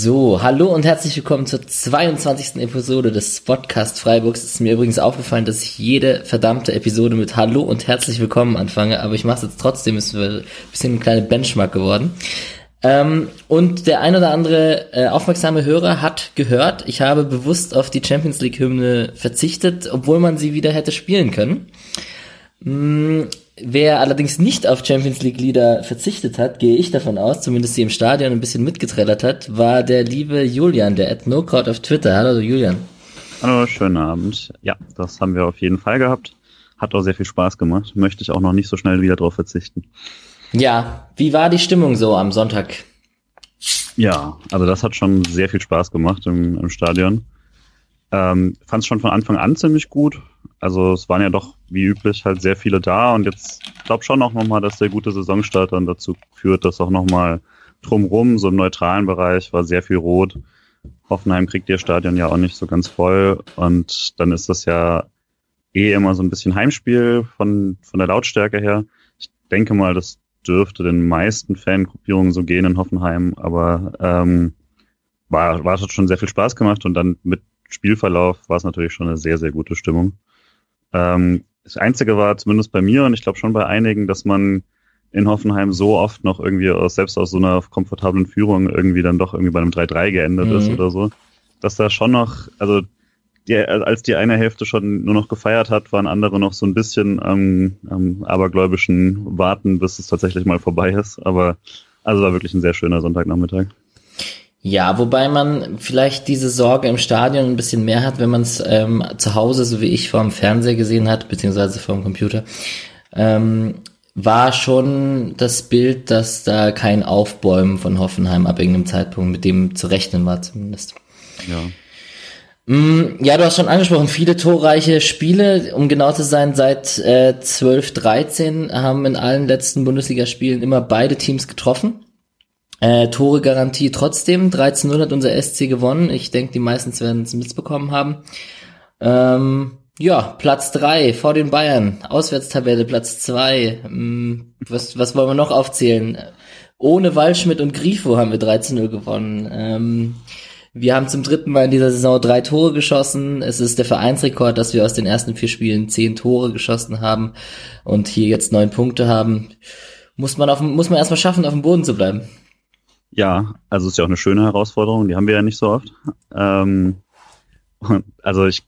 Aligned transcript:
So, 0.00 0.42
hallo 0.44 0.72
und 0.72 0.84
herzlich 0.84 1.16
willkommen 1.16 1.46
zur 1.46 1.60
22. 1.66 2.62
Episode 2.62 3.10
des 3.10 3.40
Podcast 3.40 3.98
Freiburgs. 3.98 4.44
Es 4.44 4.52
ist 4.52 4.60
mir 4.60 4.74
übrigens 4.74 5.00
aufgefallen, 5.00 5.44
dass 5.44 5.64
ich 5.64 5.76
jede 5.76 6.24
verdammte 6.24 6.72
Episode 6.72 7.16
mit 7.16 7.34
Hallo 7.34 7.62
und 7.62 7.88
herzlich 7.88 8.20
willkommen 8.20 8.56
anfange, 8.56 9.02
aber 9.02 9.14
ich 9.14 9.24
mache 9.24 9.38
es 9.38 9.42
jetzt 9.42 9.60
trotzdem, 9.60 9.96
ist 9.96 10.14
ein 10.14 10.44
bisschen 10.70 10.94
ein 10.94 11.00
kleiner 11.00 11.22
Benchmark 11.22 11.72
geworden. 11.72 12.12
Ähm, 12.80 13.26
und 13.48 13.88
der 13.88 14.00
ein 14.00 14.14
oder 14.14 14.30
andere 14.30 14.92
äh, 14.92 15.08
aufmerksame 15.08 15.64
Hörer 15.64 16.00
hat 16.00 16.30
gehört, 16.36 16.84
ich 16.86 17.00
habe 17.00 17.24
bewusst 17.24 17.76
auf 17.76 17.90
die 17.90 18.04
Champions 18.04 18.40
League 18.40 18.60
Hymne 18.60 19.14
verzichtet, 19.16 19.90
obwohl 19.92 20.20
man 20.20 20.38
sie 20.38 20.54
wieder 20.54 20.70
hätte 20.70 20.92
spielen 20.92 21.32
können. 21.32 21.72
Mm, 22.60 23.22
wer 23.64 24.00
allerdings 24.00 24.38
nicht 24.38 24.66
auf 24.66 24.84
Champions 24.84 25.22
League 25.22 25.40
Lieder 25.40 25.82
verzichtet 25.82 26.38
hat, 26.38 26.58
gehe 26.58 26.76
ich 26.76 26.90
davon 26.90 27.18
aus, 27.18 27.42
zumindest 27.42 27.74
sie 27.74 27.82
im 27.82 27.90
Stadion 27.90 28.32
ein 28.32 28.40
bisschen 28.40 28.64
mitgetrellert 28.64 29.24
hat, 29.24 29.56
war 29.56 29.82
der 29.82 30.04
liebe 30.04 30.42
Julian, 30.42 30.96
der 30.96 31.10
at 31.10 31.26
NoCrowd 31.26 31.68
auf 31.68 31.80
Twitter. 31.80 32.16
Hallo 32.16 32.38
Julian. 32.38 32.76
Hallo, 33.42 33.66
schönen 33.66 33.96
Abend. 33.96 34.52
Ja, 34.62 34.76
das 34.96 35.20
haben 35.20 35.34
wir 35.34 35.46
auf 35.46 35.60
jeden 35.60 35.78
Fall 35.78 35.98
gehabt. 35.98 36.34
Hat 36.76 36.94
auch 36.94 37.02
sehr 37.02 37.14
viel 37.14 37.26
Spaß 37.26 37.58
gemacht. 37.58 37.94
Möchte 37.94 38.22
ich 38.22 38.30
auch 38.30 38.40
noch 38.40 38.52
nicht 38.52 38.68
so 38.68 38.76
schnell 38.76 39.00
wieder 39.00 39.16
drauf 39.16 39.34
verzichten. 39.34 39.84
Ja, 40.52 41.08
wie 41.16 41.32
war 41.32 41.50
die 41.50 41.58
Stimmung 41.58 41.96
so 41.96 42.16
am 42.16 42.32
Sonntag? 42.32 42.84
Ja, 43.96 44.38
also 44.50 44.66
das 44.66 44.82
hat 44.82 44.94
schon 44.94 45.24
sehr 45.24 45.48
viel 45.48 45.60
Spaß 45.60 45.90
gemacht 45.90 46.26
im, 46.26 46.58
im 46.58 46.70
Stadion. 46.70 47.24
Ähm, 48.10 48.54
Fand 48.66 48.82
es 48.82 48.86
schon 48.86 49.00
von 49.00 49.10
Anfang 49.10 49.36
an 49.36 49.56
ziemlich 49.56 49.88
gut. 49.90 50.20
Also 50.60 50.92
es 50.92 51.08
waren 51.08 51.22
ja 51.22 51.30
doch 51.30 51.56
wie 51.68 51.84
üblich 51.84 52.24
halt 52.24 52.42
sehr 52.42 52.56
viele 52.56 52.80
da 52.80 53.14
und 53.14 53.24
jetzt 53.24 53.62
glaube 53.84 54.04
schon 54.04 54.22
auch 54.22 54.32
nochmal, 54.32 54.60
dass 54.60 54.78
der 54.78 54.88
gute 54.88 55.12
Saisonstart 55.12 55.72
dann 55.72 55.86
dazu 55.86 56.16
führt, 56.34 56.64
dass 56.64 56.80
auch 56.80 56.90
nochmal 56.90 57.40
drumrum, 57.82 58.38
so 58.38 58.48
im 58.48 58.56
neutralen 58.56 59.06
Bereich, 59.06 59.52
war 59.52 59.64
sehr 59.64 59.82
viel 59.82 59.96
rot. 59.96 60.38
Hoffenheim 61.08 61.46
kriegt 61.46 61.68
ihr 61.68 61.78
Stadion 61.78 62.16
ja 62.16 62.26
auch 62.26 62.36
nicht 62.36 62.56
so 62.56 62.66
ganz 62.66 62.88
voll 62.88 63.42
und 63.56 64.18
dann 64.18 64.32
ist 64.32 64.48
das 64.48 64.64
ja 64.64 65.06
eh 65.74 65.92
immer 65.92 66.14
so 66.14 66.22
ein 66.22 66.30
bisschen 66.30 66.54
Heimspiel 66.54 67.24
von, 67.36 67.78
von 67.82 67.98
der 67.98 68.08
Lautstärke 68.08 68.58
her. 68.58 68.84
Ich 69.18 69.30
denke 69.50 69.74
mal, 69.74 69.94
das 69.94 70.18
dürfte 70.46 70.82
den 70.82 71.06
meisten 71.06 71.56
Fangruppierungen 71.56 72.32
so 72.32 72.42
gehen 72.42 72.64
in 72.64 72.76
Hoffenheim, 72.76 73.34
aber 73.36 73.92
ähm, 74.00 74.54
war, 75.28 75.64
war 75.64 75.80
hat 75.80 75.92
schon 75.92 76.08
sehr 76.08 76.18
viel 76.18 76.28
Spaß 76.28 76.56
gemacht 76.56 76.84
und 76.84 76.94
dann 76.94 77.16
mit 77.22 77.42
Spielverlauf 77.68 78.38
war 78.48 78.56
es 78.56 78.64
natürlich 78.64 78.92
schon 78.92 79.08
eine 79.08 79.16
sehr, 79.16 79.38
sehr 79.38 79.52
gute 79.52 79.76
Stimmung. 79.76 80.14
Ähm, 80.92 81.44
das 81.64 81.76
Einzige 81.76 82.16
war 82.16 82.36
zumindest 82.38 82.72
bei 82.72 82.80
mir 82.80 83.04
und 83.04 83.14
ich 83.14 83.22
glaube 83.22 83.38
schon 83.38 83.52
bei 83.52 83.66
einigen, 83.66 84.06
dass 84.06 84.24
man 84.24 84.62
in 85.10 85.28
Hoffenheim 85.28 85.72
so 85.72 85.96
oft 85.96 86.24
noch 86.24 86.40
irgendwie 86.40 86.70
aus, 86.70 86.94
selbst 86.94 87.16
aus 87.18 87.30
so 87.30 87.38
einer 87.38 87.62
komfortablen 87.62 88.26
Führung 88.26 88.68
irgendwie 88.68 89.02
dann 89.02 89.18
doch 89.18 89.34
irgendwie 89.34 89.52
bei 89.52 89.60
einem 89.60 89.70
3-3 89.70 90.12
geendet 90.12 90.48
mhm. 90.48 90.56
ist 90.56 90.68
oder 90.68 90.90
so. 90.90 91.10
Dass 91.60 91.76
da 91.76 91.90
schon 91.90 92.10
noch, 92.10 92.48
also 92.58 92.82
die, 93.48 93.56
als 93.56 94.02
die 94.02 94.14
eine 94.14 94.36
Hälfte 94.36 94.66
schon 94.66 95.04
nur 95.04 95.14
noch 95.14 95.28
gefeiert 95.28 95.70
hat, 95.70 95.92
waren 95.92 96.06
andere 96.06 96.38
noch 96.38 96.52
so 96.52 96.66
ein 96.66 96.74
bisschen 96.74 97.22
am, 97.22 97.76
am 97.88 98.22
abergläubischen 98.24 99.38
Warten, 99.38 99.78
bis 99.78 99.98
es 99.98 100.06
tatsächlich 100.06 100.44
mal 100.44 100.58
vorbei 100.58 100.90
ist. 100.90 101.18
Aber 101.24 101.56
also 102.04 102.22
war 102.22 102.32
wirklich 102.32 102.54
ein 102.54 102.60
sehr 102.60 102.74
schöner 102.74 103.00
Sonntagnachmittag. 103.00 103.66
Ja, 104.60 104.98
wobei 104.98 105.28
man 105.28 105.78
vielleicht 105.78 106.26
diese 106.26 106.50
Sorge 106.50 106.88
im 106.88 106.98
Stadion 106.98 107.46
ein 107.46 107.56
bisschen 107.56 107.84
mehr 107.84 108.02
hat, 108.02 108.18
wenn 108.18 108.30
man 108.30 108.42
es 108.42 108.62
ähm, 108.66 109.04
zu 109.16 109.34
Hause, 109.34 109.64
so 109.64 109.80
wie 109.80 109.86
ich, 109.86 110.10
vor 110.10 110.20
dem 110.20 110.32
Fernseher 110.32 110.74
gesehen 110.74 111.08
hat, 111.08 111.28
beziehungsweise 111.28 111.78
vor 111.78 111.94
dem 111.94 112.02
Computer. 112.04 112.44
Ähm, 113.14 113.76
war 114.14 114.52
schon 114.52 115.34
das 115.36 115.62
Bild, 115.62 116.10
dass 116.10 116.42
da 116.42 116.72
kein 116.72 117.04
Aufbäumen 117.04 117.78
von 117.78 118.00
Hoffenheim 118.00 118.48
ab 118.48 118.58
irgendeinem 118.58 118.86
Zeitpunkt 118.86 119.30
mit 119.30 119.44
dem 119.44 119.76
zu 119.76 119.86
rechnen 119.86 120.26
war 120.26 120.42
zumindest. 120.42 120.96
Ja. 121.48 122.74
Mm, 122.74 123.24
ja, 123.24 123.36
du 123.36 123.44
hast 123.44 123.56
schon 123.56 123.68
angesprochen, 123.68 124.08
viele 124.08 124.36
torreiche 124.36 125.00
Spiele, 125.00 125.72
um 125.74 125.88
genau 125.88 126.10
zu 126.12 126.24
sein, 126.24 126.56
seit 126.56 126.98
äh, 126.98 127.38
12, 127.40 127.94
13 127.94 128.72
haben 128.72 129.06
in 129.06 129.14
allen 129.14 129.46
letzten 129.46 129.84
Bundesligaspielen 129.84 130.62
immer 130.62 130.80
beide 130.80 131.14
Teams 131.14 131.46
getroffen. 131.46 132.04
Äh, 132.80 133.08
Tore-Garantie 133.08 133.90
trotzdem, 133.90 134.50
13-0 134.50 135.00
hat 135.00 135.12
unser 135.12 135.40
SC 135.40 135.68
gewonnen. 135.68 136.10
Ich 136.10 136.30
denke, 136.30 136.52
die 136.52 136.60
meisten 136.60 136.98
werden 137.00 137.22
es 137.22 137.34
mitbekommen 137.34 137.90
haben. 137.90 138.22
Ähm, 139.00 139.78
ja, 139.98 140.36
Platz 140.38 140.70
drei 140.70 141.12
vor 141.12 141.34
den 141.34 141.50
Bayern. 141.50 141.98
Auswärtstabelle 142.08 142.84
Platz 142.84 143.18
zwei. 143.18 143.80
Ähm, 143.84 144.54
was, 144.60 144.96
was 144.96 145.16
wollen 145.16 145.30
wir 145.30 145.34
noch 145.34 145.50
aufzählen? 145.50 146.18
Ohne 146.78 147.16
Waldschmidt 147.16 147.60
und 147.60 147.74
Grifo 147.74 148.16
haben 148.16 148.30
wir 148.30 148.38
13-0 148.38 148.88
gewonnen. 148.88 149.48
Ähm, 149.50 150.14
wir 150.72 150.94
haben 150.94 151.08
zum 151.08 151.24
dritten 151.24 151.50
Mal 151.50 151.64
in 151.64 151.72
dieser 151.72 151.90
Saison 151.90 152.20
drei 152.20 152.40
Tore 152.40 152.72
geschossen. 152.72 153.42
Es 153.42 153.58
ist 153.58 153.78
der 153.78 153.84
Vereinsrekord, 153.84 154.56
dass 154.56 154.74
wir 154.74 154.84
aus 154.84 154.94
den 154.94 155.06
ersten 155.06 155.34
vier 155.34 155.48
Spielen 155.48 155.88
zehn 155.88 156.14
Tore 156.14 156.52
geschossen 156.52 157.00
haben 157.00 157.32
und 157.82 158.06
hier 158.06 158.28
jetzt 158.28 158.52
neun 158.52 158.70
Punkte 158.70 159.08
haben. 159.08 159.48
Muss 160.14 160.36
man 160.36 160.48
auf, 160.48 160.60
muss 160.60 160.90
man 160.90 160.98
erstmal 160.98 161.16
schaffen, 161.16 161.44
auf 161.44 161.52
dem 161.52 161.62
Boden 161.62 161.82
zu 161.82 161.94
bleiben. 161.94 162.28
Ja, 163.18 163.56
also 163.68 163.88
ist 163.88 163.98
ja 163.98 164.04
auch 164.04 164.08
eine 164.08 164.16
schöne 164.16 164.44
Herausforderung, 164.44 165.08
die 165.08 165.16
haben 165.16 165.26
wir 165.26 165.34
ja 165.34 165.42
nicht 165.42 165.58
so 165.58 165.70
oft. 165.70 165.92
Ähm, 166.32 166.98
also 168.22 168.46
ich 168.46 168.62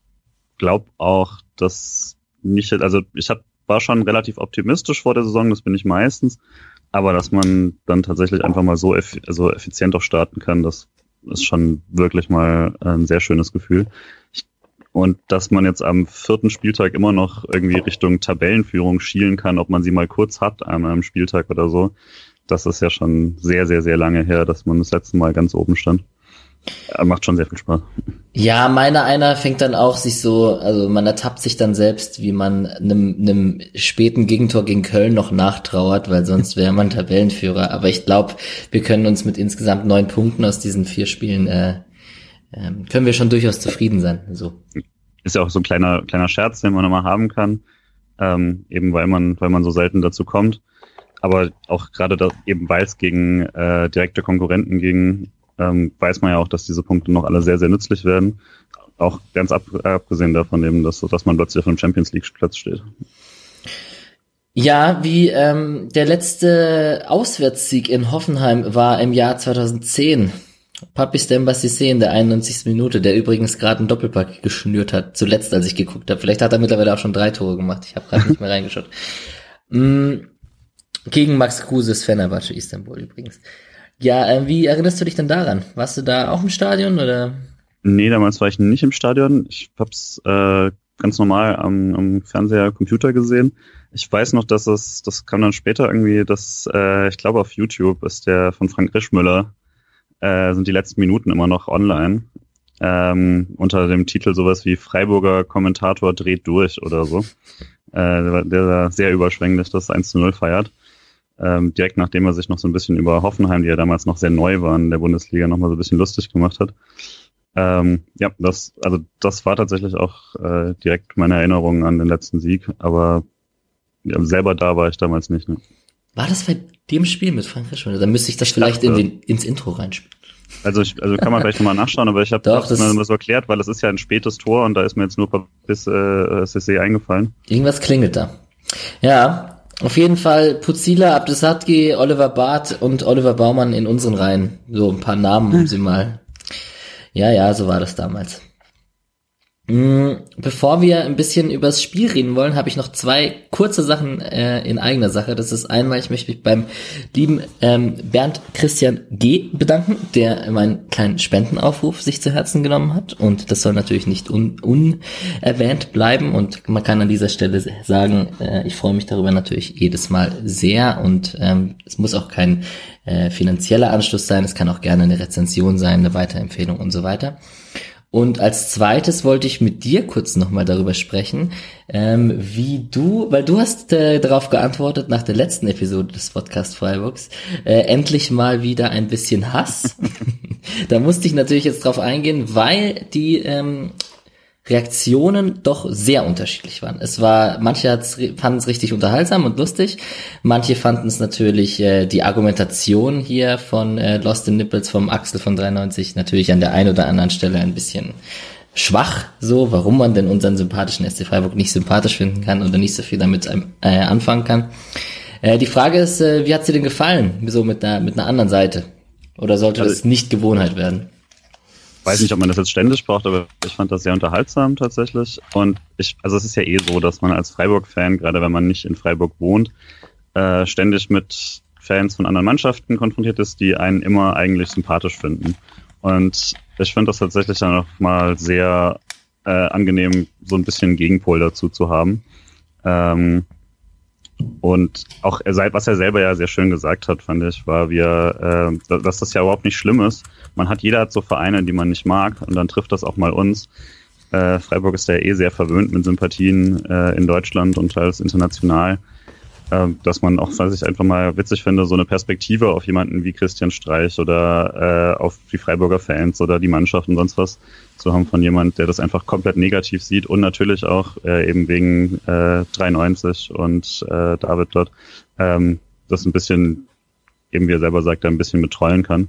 glaube 0.59 0.87
auch, 0.99 1.39
dass 1.55 2.17
nicht, 2.43 2.73
also 2.73 3.03
ich 3.15 3.31
hab, 3.31 3.45
war 3.69 3.81
schon 3.81 4.03
relativ 4.03 4.39
optimistisch 4.39 5.03
vor 5.03 5.15
der 5.15 5.23
Saison, 5.23 5.51
das 5.51 5.63
bin 5.63 5.77
ich 5.77 5.85
meistens, 5.85 6.41
aber 6.91 7.13
dass 7.13 7.31
man 7.31 7.79
dann 7.87 8.03
tatsächlich 8.03 8.43
einfach 8.43 8.65
mal 8.65 8.77
so 8.77 8.97
eff 8.97 9.17
also 9.25 9.53
effizient 9.53 9.95
auch 9.95 10.03
starten 10.03 10.41
kann, 10.41 10.65
das 10.65 10.89
ist 11.23 11.45
schon 11.45 11.83
wirklich 11.87 12.29
mal 12.29 12.75
ein 12.81 13.07
sehr 13.07 13.21
schönes 13.21 13.53
Gefühl. 13.53 13.87
Ich, 14.33 14.49
und 14.91 15.19
dass 15.29 15.53
man 15.53 15.65
jetzt 15.65 15.81
am 15.81 16.09
vierten 16.09 16.51
Spieltag 16.51 16.95
immer 16.95 17.13
noch 17.13 17.45
irgendwie 17.45 17.79
Richtung 17.79 18.19
Tabellenführung 18.19 18.99
schielen 18.99 19.37
kann, 19.37 19.61
ob 19.61 19.71
man 19.71 19.85
sie 19.85 19.93
mal 19.93 20.09
kurz 20.09 20.41
hat 20.41 20.67
an 20.67 20.85
einem 20.85 21.05
Spieltag 21.05 21.51
oder 21.51 21.69
so, 21.69 21.95
das 22.51 22.67
ist 22.67 22.81
ja 22.81 22.91
schon 22.91 23.37
sehr, 23.39 23.67
sehr, 23.67 23.83
sehr 23.83 23.97
lange 23.97 24.25
her, 24.25 24.45
dass 24.45 24.67
man 24.67 24.79
das 24.79 24.91
letzte 24.91 25.17
Mal 25.17 25.33
ganz 25.33 25.55
oben 25.55 25.77
stand. 25.77 26.05
Macht 27.03 27.25
schon 27.25 27.37
sehr 27.37 27.47
viel 27.47 27.59
Spaß. 27.59 27.81
Ja, 28.33 28.69
meiner 28.69 29.05
einer 29.05 29.35
fängt 29.35 29.61
dann 29.61 29.75
auch 29.75 29.97
sich 29.97 30.21
so, 30.21 30.59
also 30.59 30.89
man 30.89 31.07
ertappt 31.07 31.41
sich 31.41 31.57
dann 31.57 31.75
selbst, 31.75 32.21
wie 32.21 32.33
man 32.33 32.67
einem, 32.67 33.17
einem 33.19 33.61
späten 33.75 34.27
Gegentor 34.27 34.65
gegen 34.65 34.83
Köln 34.83 35.15
noch 35.15 35.33
nachtrauert, 35.33 36.11
weil 36.11 36.27
sonst 36.27 36.57
wäre 36.57 36.73
man 36.73 36.91
Tabellenführer. 36.91 37.71
Aber 37.71 37.89
ich 37.89 38.05
glaube, 38.05 38.35
wir 38.71 38.83
können 38.83 39.07
uns 39.07 39.25
mit 39.25 39.39
insgesamt 39.39 39.87
neun 39.87 40.07
Punkten 40.07 40.45
aus 40.45 40.61
diesen 40.61 40.85
vier 40.85 41.07
Spielen, 41.07 41.47
äh, 41.47 41.81
äh, 42.53 42.71
können 42.89 43.07
wir 43.07 43.15
schon 43.15 43.31
durchaus 43.31 43.61
zufrieden 43.61 44.01
sein. 44.01 44.21
So. 44.33 44.63
Ist 45.25 45.35
ja 45.35 45.43
auch 45.43 45.51
so 45.51 45.61
ein 45.61 45.65
kleiner, 45.65 46.03
kleiner 46.03 46.29
Scherz, 46.29 46.61
den 46.61 46.73
man 46.73 46.85
immer 46.85 47.05
haben 47.05 47.29
kann, 47.29 47.61
ähm, 48.19 48.67
eben 48.69 48.93
weil 48.93 49.07
man, 49.07 49.41
weil 49.41 49.51
man 49.51 49.65
so 49.65 49.71
selten 49.71 50.03
dazu 50.03 50.25
kommt. 50.25 50.61
Aber 51.21 51.51
auch 51.69 51.93
gerade 51.93 52.17
da, 52.17 52.29
eben 52.47 52.69
weil 52.69 52.85
es 52.85 52.99
gegen 52.99 53.43
äh, 53.47 53.91
direkte 53.91 54.23
Konkurrenten 54.23 54.79
ging, 54.79 55.31
ähm, 55.59 55.93
weiß 55.99 56.23
man 56.23 56.33
ja 56.33 56.39
auch, 56.39 56.49
dass 56.49 56.65
diese 56.65 56.83
Punkte 56.83 57.13
noch 57.13 57.25
alle 57.25 57.43
sehr, 57.43 57.59
sehr 57.59 57.69
nützlich 57.69 58.05
werden. 58.05 58.41
Auch 58.97 59.21
ganz 59.35 59.53
ab, 59.53 59.63
abgesehen 59.85 60.35
davon 60.35 60.65
eben, 60.65 60.83
dass, 60.83 61.01
dass 61.01 61.27
man 61.27 61.37
plötzlich 61.37 61.63
auf 61.63 61.69
einem 61.69 61.79
Champions 61.79 62.13
League 62.13 62.33
Platz 62.35 62.57
steht. 62.57 62.83
Ja, 64.53 64.99
wie 65.03 65.29
ähm, 65.29 65.89
der 65.95 66.07
letzte 66.07 67.05
Auswärtssieg 67.07 67.89
in 67.89 68.11
Hoffenheim 68.11 68.75
war 68.75 69.01
im 69.01 69.13
Jahr 69.13 69.39
2010. 69.39 70.33
Papi 70.95 71.19
Stemba 71.19 71.53
Cissé 71.53 71.91
in 71.91 72.01
der 72.01 72.11
91. 72.13 72.67
Minute, 72.67 73.01
der 73.01 73.15
übrigens 73.15 73.59
gerade 73.59 73.81
einen 73.81 73.89
Doppelpack 73.89 74.43
geschnürt 74.43 74.93
hat, 74.93 75.17
zuletzt, 75.17 75.53
als 75.53 75.67
ich 75.67 75.77
geguckt 75.77 76.11
habe. 76.11 76.21
Vielleicht 76.21 76.43
hat 76.43 76.53
er 76.53 76.59
mittlerweile 76.59 76.93
auch 76.93 76.99
schon 76.99 77.13
drei 77.13 77.31
Tore 77.31 77.57
gemacht. 77.57 77.85
Ich 77.87 77.97
habe 77.97 78.07
gerade 78.09 78.29
nicht 78.29 78.41
mehr 78.41 78.51
reingeschaut. 78.51 78.87
Mm, 79.69 80.15
gegen 81.07 81.37
Max 81.37 81.63
Kruses 81.63 82.05
Fenerbahce 82.05 82.55
Istanbul 82.55 83.01
übrigens. 83.01 83.41
Ja, 83.99 84.31
äh, 84.31 84.47
wie 84.47 84.67
erinnerst 84.67 85.01
du 85.01 85.05
dich 85.05 85.15
denn 85.15 85.29
daran? 85.29 85.63
Warst 85.75 85.97
du 85.97 86.03
da 86.03 86.31
auch 86.31 86.43
im 86.43 86.49
Stadion 86.49 86.99
oder? 86.99 87.35
Nee, 87.83 88.09
damals 88.11 88.41
war 88.41 88.49
ich 88.49 88.59
nicht 88.59 88.83
im 88.83 88.93
Stadion. 88.93 89.47
Ich 89.49 89.71
hab's 89.79 90.21
äh, 90.25 90.71
ganz 90.99 91.19
normal 91.19 91.57
am, 91.57 91.95
am 91.95 92.23
Fernseher, 92.23 92.73
Computer 92.73 93.13
gesehen. 93.13 93.53
Ich 93.93 94.11
weiß 94.11 94.35
noch, 94.35 94.45
dass 94.45 94.67
es, 94.67 95.03
das 95.03 95.27
kam 95.27 95.41
dann 95.41 95.53
später 95.53 95.87
irgendwie, 95.87 96.25
dass 96.25 96.69
äh, 96.73 97.09
ich 97.09 97.17
glaube 97.17 97.41
auf 97.41 97.53
YouTube 97.53 98.05
ist 98.05 98.27
der 98.27 98.53
von 98.53 98.69
Frank 98.69 98.95
Rischmüller, 98.95 99.55
äh, 100.21 100.55
sind 100.55 100.67
die 100.67 100.73
letzten 100.73 101.01
Minuten 101.01 101.31
immer 101.31 101.47
noch 101.47 101.69
online. 101.69 102.23
Ähm, 102.83 103.49
unter 103.57 103.89
dem 103.89 104.07
Titel 104.07 104.35
sowas 104.35 104.65
wie 104.65 104.77
Freiburger 104.77 105.45
Kommentator 105.45 106.15
dreht 106.15 106.47
durch 106.47 106.81
oder 106.81 107.05
so. 107.05 107.21
Äh, 107.93 108.23
der, 108.23 108.45
der 108.45 108.91
sehr 108.91 109.11
überschwänglich 109.11 109.69
das 109.71 109.91
1 109.91 110.11
zu 110.11 110.19
0 110.19 110.33
feiert 110.33 110.71
ähm, 111.41 111.75
direkt 111.75 111.97
nachdem 111.97 112.27
er 112.27 112.33
sich 112.33 112.49
noch 112.49 112.59
so 112.59 112.69
ein 112.69 112.73
bisschen 112.73 112.97
über 112.97 113.23
Hoffenheim, 113.23 113.63
die 113.63 113.69
ja 113.69 113.77
damals 113.77 114.07
noch 114.07 114.17
sehr 114.17 114.31
neu 114.31 114.61
waren 114.61 114.85
in 114.85 114.91
der 114.91 114.99
Bundesliga, 114.99 115.49
noch 115.49 115.57
mal 115.57 115.69
so 115.69 115.75
ein 115.75 115.79
bisschen 115.79 115.99
lustig 115.99 116.33
gemacht 116.33 116.61
hat. 116.61 116.75
Ähm, 117.57 118.05
ja, 118.19 118.31
das, 118.39 118.75
also 118.83 118.99
das 119.19 119.45
war 119.45 119.57
tatsächlich 119.57 119.95
auch 119.95 120.35
äh, 120.37 120.75
direkt 120.85 121.17
meine 121.17 121.35
Erinnerung 121.35 121.85
an 121.85 121.99
den 121.99 122.09
letzten 122.09 122.41
Sieg, 122.41 122.69
aber 122.79 123.25
ja, 124.05 124.23
selber 124.25 124.55
da 124.55 124.77
war 124.77 124.89
ich 124.89 124.97
damals 124.97 125.31
nicht. 125.31 125.49
Ne? 125.49 125.57
War 126.15 126.29
das 126.29 126.45
bei 126.45 126.59
dem 126.91 127.05
Spiel 127.05 127.33
mit 127.33 127.47
Frankreich 127.47 127.81
schon? 127.81 127.99
Dann 127.99 128.13
müsste 128.13 128.31
ich 128.31 128.37
das 128.37 128.49
ich 128.49 128.55
vielleicht 128.55 128.85
dachte, 128.85 128.87
in 128.87 128.95
den, 128.95 129.21
ins 129.21 129.45
Intro 129.45 129.71
reinspielen. 129.71 130.15
Also, 130.65 130.81
ich, 130.81 131.01
also 131.03 131.17
kann 131.17 131.31
man 131.33 131.41
vielleicht 131.41 131.61
nochmal 131.61 131.77
nachschauen, 131.77 132.09
aber 132.09 132.23
ich 132.23 132.33
habe 132.33 132.43
das, 132.43 132.69
das 132.69 132.79
so 132.79 133.13
erklärt, 133.13 133.49
weil 133.49 133.59
das 133.59 133.69
ist 133.69 133.83
ja 133.83 133.89
ein 133.89 133.99
spätes 133.99 134.37
Tor 134.37 134.65
und 134.65 134.75
da 134.75 134.83
ist 134.83 134.97
mir 134.97 135.05
jetzt 135.05 135.17
nur 135.17 135.49
bis 135.67 135.87
äh, 135.87 136.45
CC 136.45 136.81
eingefallen. 136.81 137.35
Irgendwas 137.49 137.81
klingelt 137.81 138.17
da. 138.17 138.35
Ja, 139.01 139.60
auf 139.83 139.97
jeden 139.97 140.17
Fall 140.17 140.55
Puzila, 140.55 141.17
Abdesatki, 141.17 141.95
Oliver 141.95 142.29
Barth 142.29 142.81
und 142.81 143.03
Oliver 143.03 143.35
Baumann 143.35 143.73
in 143.73 143.87
unseren 143.87 144.15
Reihen. 144.15 144.59
So 144.71 144.91
ein 144.91 145.01
paar 145.01 145.17
Namen, 145.17 145.53
um 145.55 145.67
sie 145.67 145.79
mal. 145.91 146.21
Ja, 147.13 147.31
ja, 147.31 147.53
so 147.55 147.67
war 147.67 147.81
das 147.81 147.95
damals. 147.95 148.41
Mm, 149.71 150.25
bevor 150.37 150.83
wir 150.83 151.05
ein 151.05 151.15
bisschen 151.15 151.53
über 151.53 151.69
das 151.69 151.81
Spiel 151.81 152.11
reden 152.11 152.35
wollen, 152.35 152.57
habe 152.57 152.69
ich 152.69 152.77
noch 152.77 152.91
zwei 152.91 153.37
kurze 153.53 153.85
Sachen 153.85 154.21
äh, 154.21 154.63
in 154.63 154.81
eigener 154.81 155.11
Sache. 155.11 155.37
Das 155.37 155.53
ist 155.53 155.67
einmal, 155.67 156.01
ich 156.01 156.11
möchte 156.11 156.33
mich 156.33 156.43
beim 156.43 156.65
lieben 157.15 157.43
ähm, 157.61 157.95
Bernd 158.03 158.41
Christian 158.53 159.03
G. 159.13 159.49
bedanken, 159.53 159.97
der 160.17 160.51
meinen 160.51 160.89
kleinen 160.89 161.21
Spendenaufruf 161.21 162.03
sich 162.03 162.21
zu 162.21 162.33
Herzen 162.33 162.65
genommen 162.65 162.95
hat. 162.95 163.13
Und 163.13 163.53
das 163.53 163.63
soll 163.63 163.73
natürlich 163.73 164.09
nicht 164.09 164.29
un 164.29 164.59
unerwähnt 164.61 165.93
bleiben. 165.93 166.35
Und 166.35 166.69
man 166.69 166.83
kann 166.83 167.01
an 167.01 167.09
dieser 167.09 167.29
Stelle 167.29 167.63
sagen, 167.85 168.31
äh, 168.41 168.67
ich 168.67 168.75
freue 168.75 168.95
mich 168.95 169.07
darüber 169.07 169.31
natürlich 169.31 169.75
jedes 169.77 170.11
Mal 170.11 170.33
sehr. 170.45 171.01
Und 171.01 171.37
ähm, 171.39 171.77
es 171.87 171.97
muss 171.97 172.15
auch 172.15 172.27
kein 172.27 172.65
äh, 173.05 173.31
finanzieller 173.31 173.93
Anschluss 173.93 174.27
sein. 174.27 174.43
Es 174.43 174.57
kann 174.57 174.69
auch 174.69 174.81
gerne 174.81 175.05
eine 175.05 175.21
Rezension 175.21 175.79
sein, 175.79 176.01
eine 176.01 176.15
Weiterempfehlung 176.15 176.81
und 176.81 176.91
so 176.91 177.05
weiter. 177.05 177.39
Und 178.13 178.41
als 178.41 178.71
zweites 178.71 179.25
wollte 179.25 179.47
ich 179.47 179.61
mit 179.61 179.85
dir 179.85 180.05
kurz 180.05 180.35
nochmal 180.35 180.65
darüber 180.65 180.95
sprechen, 180.95 181.53
ähm, 181.89 182.35
wie 182.37 182.89
du, 182.91 183.31
weil 183.31 183.45
du 183.45 183.61
hast 183.61 183.93
äh, 183.93 184.19
darauf 184.19 184.51
geantwortet 184.51 185.09
nach 185.09 185.23
der 185.23 185.37
letzten 185.37 185.69
Episode 185.69 186.13
des 186.13 186.31
Podcast 186.31 186.75
Freiburgs, 186.75 187.29
äh, 187.65 187.83
endlich 187.83 188.33
mal 188.33 188.63
wieder 188.63 188.91
ein 188.91 189.07
bisschen 189.07 189.53
Hass. 189.53 189.97
da 190.89 190.99
musste 190.99 191.29
ich 191.29 191.35
natürlich 191.35 191.65
jetzt 191.65 191.85
drauf 191.85 192.01
eingehen, 192.01 192.53
weil 192.55 193.07
die 193.15 193.39
ähm, 193.39 193.93
Reaktionen 194.71 195.63
doch 195.63 195.87
sehr 195.91 196.25
unterschiedlich 196.25 196.83
waren. 196.83 197.01
Es 197.01 197.21
war, 197.21 197.59
manche 197.61 198.01
fanden 198.37 198.59
es 198.59 198.67
richtig 198.67 198.93
unterhaltsam 198.93 199.45
und 199.45 199.59
lustig, 199.59 199.99
manche 200.43 200.77
fanden 200.77 201.09
es 201.09 201.21
natürlich 201.21 201.81
äh, 201.81 202.07
die 202.07 202.23
Argumentation 202.23 203.21
hier 203.21 203.59
von 203.59 203.99
äh, 203.99 204.19
Lost 204.19 204.49
in 204.49 204.57
Nipples 204.57 204.89
vom 204.89 205.11
Axel 205.11 205.41
von 205.41 205.57
93 205.57 206.17
natürlich 206.17 206.53
an 206.53 206.61
der 206.61 206.73
einen 206.73 206.91
oder 206.91 207.07
anderen 207.07 207.31
Stelle 207.31 207.59
ein 207.59 207.75
bisschen 207.75 208.15
schwach, 208.75 209.25
so, 209.41 209.73
warum 209.73 209.99
man 209.99 210.15
denn 210.15 210.29
unseren 210.29 210.57
sympathischen 210.57 211.09
SC 211.09 211.27
Freiburg 211.27 211.57
nicht 211.57 211.73
sympathisch 211.73 212.17
finden 212.17 212.41
kann 212.41 212.63
oder 212.63 212.79
nicht 212.79 212.95
so 212.95 213.03
viel 213.03 213.19
damit 213.19 213.47
äh, 213.81 213.89
anfangen 213.89 214.45
kann. 214.45 214.71
Äh, 215.43 215.59
die 215.59 215.67
Frage 215.67 215.99
ist, 215.99 216.21
äh, 216.21 216.47
wie 216.47 216.55
hat 216.55 216.65
sie 216.65 216.73
denn 216.73 216.83
gefallen, 216.83 217.43
so 217.47 217.65
mit 217.65 217.85
einer, 217.85 218.01
mit 218.01 218.15
einer 218.19 218.27
anderen 218.27 218.49
Seite? 218.49 218.85
Oder 219.39 219.59
sollte 219.59 219.83
also, 219.83 219.93
das 219.93 220.05
nicht 220.05 220.31
Gewohnheit 220.31 220.77
werden? 220.77 221.09
Weiß 222.11 222.21
nicht, 222.21 222.33
ob 222.33 222.41
man 222.41 222.49
das 222.49 222.57
jetzt 222.57 222.71
ständig 222.71 223.05
braucht, 223.07 223.27
aber 223.27 223.47
ich 223.65 223.75
fand 223.75 223.93
das 223.93 224.03
sehr 224.03 224.13
unterhaltsam 224.13 224.77
tatsächlich. 224.77 225.41
Und 225.55 225.81
ich, 225.97 226.17
also 226.23 226.37
es 226.37 226.45
ist 226.45 226.57
ja 226.57 226.63
eh 226.63 226.79
so, 226.79 227.01
dass 227.01 227.23
man 227.23 227.33
als 227.33 227.51
Freiburg-Fan, 227.51 228.19
gerade 228.19 228.41
wenn 228.41 228.53
man 228.53 228.67
nicht 228.67 228.85
in 228.85 228.97
Freiburg 228.97 229.33
wohnt, 229.39 229.71
äh, 230.35 230.67
ständig 230.67 231.11
mit 231.11 231.63
Fans 231.79 232.17
von 232.17 232.27
anderen 232.27 232.45
Mannschaften 232.45 232.97
konfrontiert 232.97 233.39
ist, 233.39 233.61
die 233.61 233.77
einen 233.77 234.03
immer 234.03 234.37
eigentlich 234.37 234.71
sympathisch 234.71 235.17
finden. 235.17 235.57
Und 236.01 236.55
ich 236.79 236.95
finde 236.95 237.11
das 237.11 237.19
tatsächlich 237.19 237.59
dann 237.59 237.81
auch 237.81 237.87
mal 237.99 238.39
sehr 238.39 238.99
äh, 239.45 239.51
angenehm, 239.51 240.27
so 240.45 240.57
ein 240.57 240.65
bisschen 240.65 240.97
Gegenpol 240.97 241.39
dazu 241.39 241.69
zu 241.69 241.91
haben. 241.91 242.25
Ähm, 242.85 243.45
und 244.61 245.05
auch 245.23 245.41
was 245.45 245.87
er 245.87 245.97
selber 245.97 246.21
ja 246.21 246.35
sehr 246.35 246.47
schön 246.47 246.71
gesagt 246.71 247.09
hat, 247.09 247.23
fand 247.23 247.43
ich, 247.45 247.67
war, 247.67 247.91
wir, 247.91 248.79
äh, 248.89 248.99
dass 249.03 249.19
das 249.19 249.35
ja 249.35 249.43
überhaupt 249.43 249.65
nicht 249.65 249.77
schlimm 249.77 250.01
ist. 250.01 250.25
Man 250.55 250.69
hat 250.69 250.83
jeder 250.83 251.01
hat 251.01 251.13
so 251.13 251.21
Vereine, 251.21 251.63
die 251.63 251.73
man 251.73 251.89
nicht 251.89 252.07
mag, 252.07 252.41
und 252.43 252.55
dann 252.55 252.69
trifft 252.69 252.93
das 252.93 253.05
auch 253.05 253.17
mal 253.17 253.31
uns. 253.31 253.69
Äh, 254.33 254.59
Freiburg 254.61 254.95
ist 254.95 255.09
ja 255.09 255.17
eh 255.17 255.35
sehr 255.35 255.51
verwöhnt 255.51 255.93
mit 255.93 256.05
Sympathien 256.05 256.85
äh, 256.87 257.17
in 257.17 257.27
Deutschland 257.27 257.79
und 257.79 257.93
teils 257.93 258.21
international. 258.21 258.99
Äh, 259.71 259.89
dass 260.03 260.21
man 260.21 260.39
auch, 260.39 260.51
was 260.57 260.75
ich 260.75 260.87
einfach 260.87 261.05
mal 261.05 261.37
witzig 261.37 261.63
finde, 261.63 261.87
so 261.87 261.95
eine 261.95 262.05
Perspektive 262.05 262.71
auf 262.71 262.87
jemanden 262.87 263.23
wie 263.23 263.33
Christian 263.33 263.71
Streich 263.71 264.19
oder 264.19 265.17
äh, 265.17 265.23
auf 265.23 265.39
die 265.53 265.59
Freiburger 265.59 266.01
Fans 266.01 266.41
oder 266.41 266.59
die 266.59 266.69
Mannschaft 266.69 267.09
und 267.09 267.15
sonst 267.15 267.39
was 267.39 267.59
zu 267.97 268.13
haben 268.13 268.27
von 268.27 268.43
jemand, 268.43 268.79
der 268.79 268.87
das 268.87 268.99
einfach 268.99 269.27
komplett 269.27 269.57
negativ 269.57 270.03
sieht 270.03 270.27
und 270.27 270.41
natürlich 270.41 270.85
auch 270.85 271.17
äh, 271.25 271.49
eben 271.49 271.69
wegen 271.69 272.21
äh, 272.27 272.65
93 272.73 273.53
und 273.55 274.05
äh, 274.09 274.37
David 274.39 274.69
dort 274.73 274.91
ähm, 275.39 275.79
das 276.09 276.27
ein 276.27 276.33
bisschen, 276.33 276.89
eben 277.53 277.69
wie 277.69 277.73
er 277.73 277.79
selber 277.79 278.03
sagt, 278.03 278.25
ein 278.25 278.39
bisschen 278.39 278.61
betrollen 278.61 279.05
kann. 279.05 279.29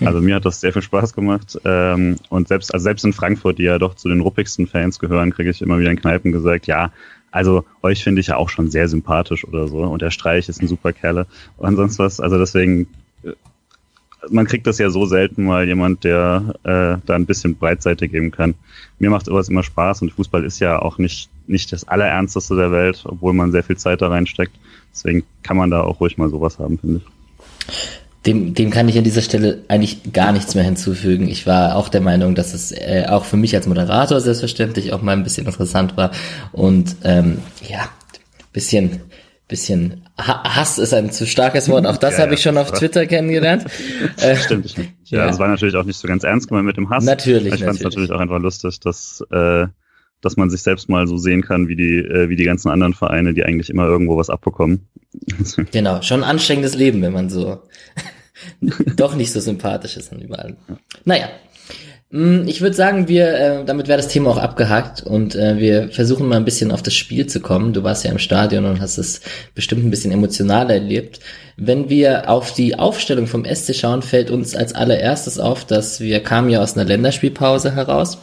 Also 0.04 0.20
mir 0.20 0.36
hat 0.36 0.44
das 0.44 0.60
sehr 0.60 0.72
viel 0.72 0.82
Spaß 0.82 1.14
gemacht. 1.14 1.58
Ähm, 1.64 2.16
und 2.28 2.48
selbst, 2.48 2.72
also 2.72 2.82
selbst 2.82 3.04
in 3.04 3.12
Frankfurt, 3.12 3.58
die 3.58 3.64
ja 3.64 3.78
doch 3.78 3.94
zu 3.94 4.08
den 4.08 4.20
ruppigsten 4.20 4.66
Fans 4.66 4.98
gehören, 4.98 5.32
kriege 5.32 5.50
ich 5.50 5.62
immer 5.62 5.78
wieder 5.78 5.90
in 5.90 6.00
Kneipen 6.00 6.32
gesagt, 6.32 6.66
ja, 6.66 6.92
also 7.30 7.64
euch 7.82 8.04
finde 8.04 8.20
ich 8.20 8.28
ja 8.28 8.36
auch 8.36 8.50
schon 8.50 8.70
sehr 8.70 8.88
sympathisch 8.88 9.44
oder 9.46 9.68
so. 9.68 9.78
Und 9.78 10.02
der 10.02 10.10
Streich 10.10 10.48
ist 10.48 10.62
ein 10.62 10.68
super 10.68 10.92
Kerle 10.92 11.26
und 11.56 11.76
sonst 11.76 11.98
was. 11.98 12.20
Also 12.20 12.38
deswegen, 12.38 12.86
äh, 13.22 13.32
man 14.30 14.46
kriegt 14.46 14.66
das 14.66 14.78
ja 14.78 14.90
so 14.90 15.06
selten 15.06 15.44
mal 15.44 15.66
jemand, 15.66 16.04
der 16.04 16.54
äh, 16.62 16.98
da 17.04 17.14
ein 17.14 17.26
bisschen 17.26 17.56
Breitseite 17.56 18.08
geben 18.08 18.30
kann. 18.30 18.54
Mir 18.98 19.10
macht 19.10 19.26
sowas 19.26 19.48
immer 19.48 19.62
Spaß 19.62 20.02
und 20.02 20.12
Fußball 20.12 20.44
ist 20.44 20.60
ja 20.60 20.78
auch 20.78 20.98
nicht, 20.98 21.30
nicht 21.46 21.72
das 21.72 21.88
Allerernsteste 21.88 22.54
der 22.54 22.70
Welt, 22.70 23.02
obwohl 23.06 23.32
man 23.32 23.50
sehr 23.50 23.64
viel 23.64 23.76
Zeit 23.76 24.02
da 24.02 24.08
reinsteckt. 24.08 24.54
Deswegen 24.92 25.24
kann 25.42 25.56
man 25.56 25.70
da 25.70 25.80
auch 25.80 26.00
ruhig 26.00 26.18
mal 26.18 26.28
sowas 26.28 26.58
haben, 26.58 26.78
finde 26.78 27.00
ich. 27.00 28.01
Dem, 28.26 28.54
dem 28.54 28.70
kann 28.70 28.88
ich 28.88 28.96
an 28.96 29.04
dieser 29.04 29.22
Stelle 29.22 29.64
eigentlich 29.66 30.12
gar 30.12 30.30
nichts 30.32 30.54
mehr 30.54 30.62
hinzufügen. 30.62 31.26
Ich 31.26 31.46
war 31.46 31.74
auch 31.74 31.88
der 31.88 32.00
Meinung, 32.00 32.36
dass 32.36 32.54
es 32.54 32.70
äh, 32.70 33.06
auch 33.08 33.24
für 33.24 33.36
mich 33.36 33.54
als 33.56 33.66
Moderator 33.66 34.20
selbstverständlich 34.20 34.92
auch 34.92 35.02
mal 35.02 35.12
ein 35.12 35.24
bisschen 35.24 35.46
interessant 35.46 35.96
war. 35.96 36.12
Und 36.52 36.96
ähm, 37.02 37.38
ja, 37.68 37.88
bisschen, 38.52 39.00
bisschen 39.48 40.02
Hass 40.16 40.78
ist 40.78 40.94
ein 40.94 41.10
zu 41.10 41.26
starkes 41.26 41.68
Wort. 41.68 41.86
Auch 41.86 41.96
das 41.96 42.18
ja, 42.18 42.24
habe 42.24 42.34
ich 42.34 42.42
schon 42.42 42.56
auf 42.58 42.70
Twitter 42.70 43.06
kennengelernt. 43.06 43.66
Äh, 44.18 44.36
Stimmt. 44.36 44.76
Ja, 45.06 45.18
ja, 45.18 45.26
das 45.26 45.38
war 45.38 45.48
natürlich 45.48 45.74
auch 45.74 45.84
nicht 45.84 45.96
so 45.96 46.06
ganz 46.06 46.22
ernst 46.22 46.48
gemeint 46.48 46.66
mit 46.66 46.76
dem 46.76 46.90
Hass. 46.90 47.04
Natürlich. 47.04 47.54
Ich 47.54 47.64
fand 47.64 47.76
es 47.76 47.82
natürlich 47.82 48.12
auch 48.12 48.20
einfach 48.20 48.38
lustig, 48.38 48.78
dass 48.80 49.22
äh, 49.30 49.66
dass 50.22 50.36
man 50.36 50.48
sich 50.48 50.62
selbst 50.62 50.88
mal 50.88 51.06
so 51.06 51.18
sehen 51.18 51.42
kann, 51.42 51.68
wie 51.68 51.76
die, 51.76 51.98
äh, 51.98 52.30
wie 52.30 52.36
die 52.36 52.44
ganzen 52.44 52.70
anderen 52.70 52.94
Vereine, 52.94 53.34
die 53.34 53.44
eigentlich 53.44 53.68
immer 53.68 53.84
irgendwo 53.84 54.16
was 54.16 54.30
abbekommen. 54.30 54.86
genau, 55.72 56.00
schon 56.00 56.22
ein 56.22 56.30
anstrengendes 56.30 56.74
Leben, 56.74 57.02
wenn 57.02 57.12
man 57.12 57.28
so 57.28 57.58
doch 58.96 59.14
nicht 59.14 59.32
so 59.32 59.40
sympathisch 59.40 59.96
ist 59.96 60.12
dann 60.12 60.22
überall. 60.22 60.56
Naja. 61.04 61.28
Mm, 62.10 62.46
ich 62.46 62.60
würde 62.60 62.76
sagen, 62.76 63.08
wir, 63.08 63.34
äh, 63.34 63.64
damit 63.64 63.88
wäre 63.88 63.96
das 63.96 64.08
Thema 64.08 64.30
auch 64.30 64.36
abgehakt 64.38 65.02
und 65.02 65.34
äh, 65.34 65.58
wir 65.58 65.88
versuchen 65.88 66.28
mal 66.28 66.36
ein 66.36 66.44
bisschen 66.44 66.70
auf 66.70 66.82
das 66.82 66.94
Spiel 66.94 67.26
zu 67.26 67.40
kommen. 67.40 67.72
Du 67.72 67.82
warst 67.82 68.04
ja 68.04 68.10
im 68.10 68.18
Stadion 68.18 68.64
und 68.64 68.80
hast 68.80 68.98
es 68.98 69.22
bestimmt 69.54 69.84
ein 69.84 69.90
bisschen 69.90 70.12
emotionaler 70.12 70.74
erlebt. 70.74 71.20
Wenn 71.56 71.88
wir 71.88 72.30
auf 72.30 72.52
die 72.54 72.78
Aufstellung 72.78 73.26
vom 73.26 73.44
SC 73.44 73.74
schauen, 73.74 74.02
fällt 74.02 74.30
uns 74.30 74.54
als 74.54 74.74
allererstes 74.74 75.38
auf, 75.38 75.64
dass 75.64 76.00
wir 76.00 76.20
kamen 76.20 76.50
ja 76.50 76.62
aus 76.62 76.76
einer 76.76 76.84
Länderspielpause 76.84 77.74
heraus 77.74 78.18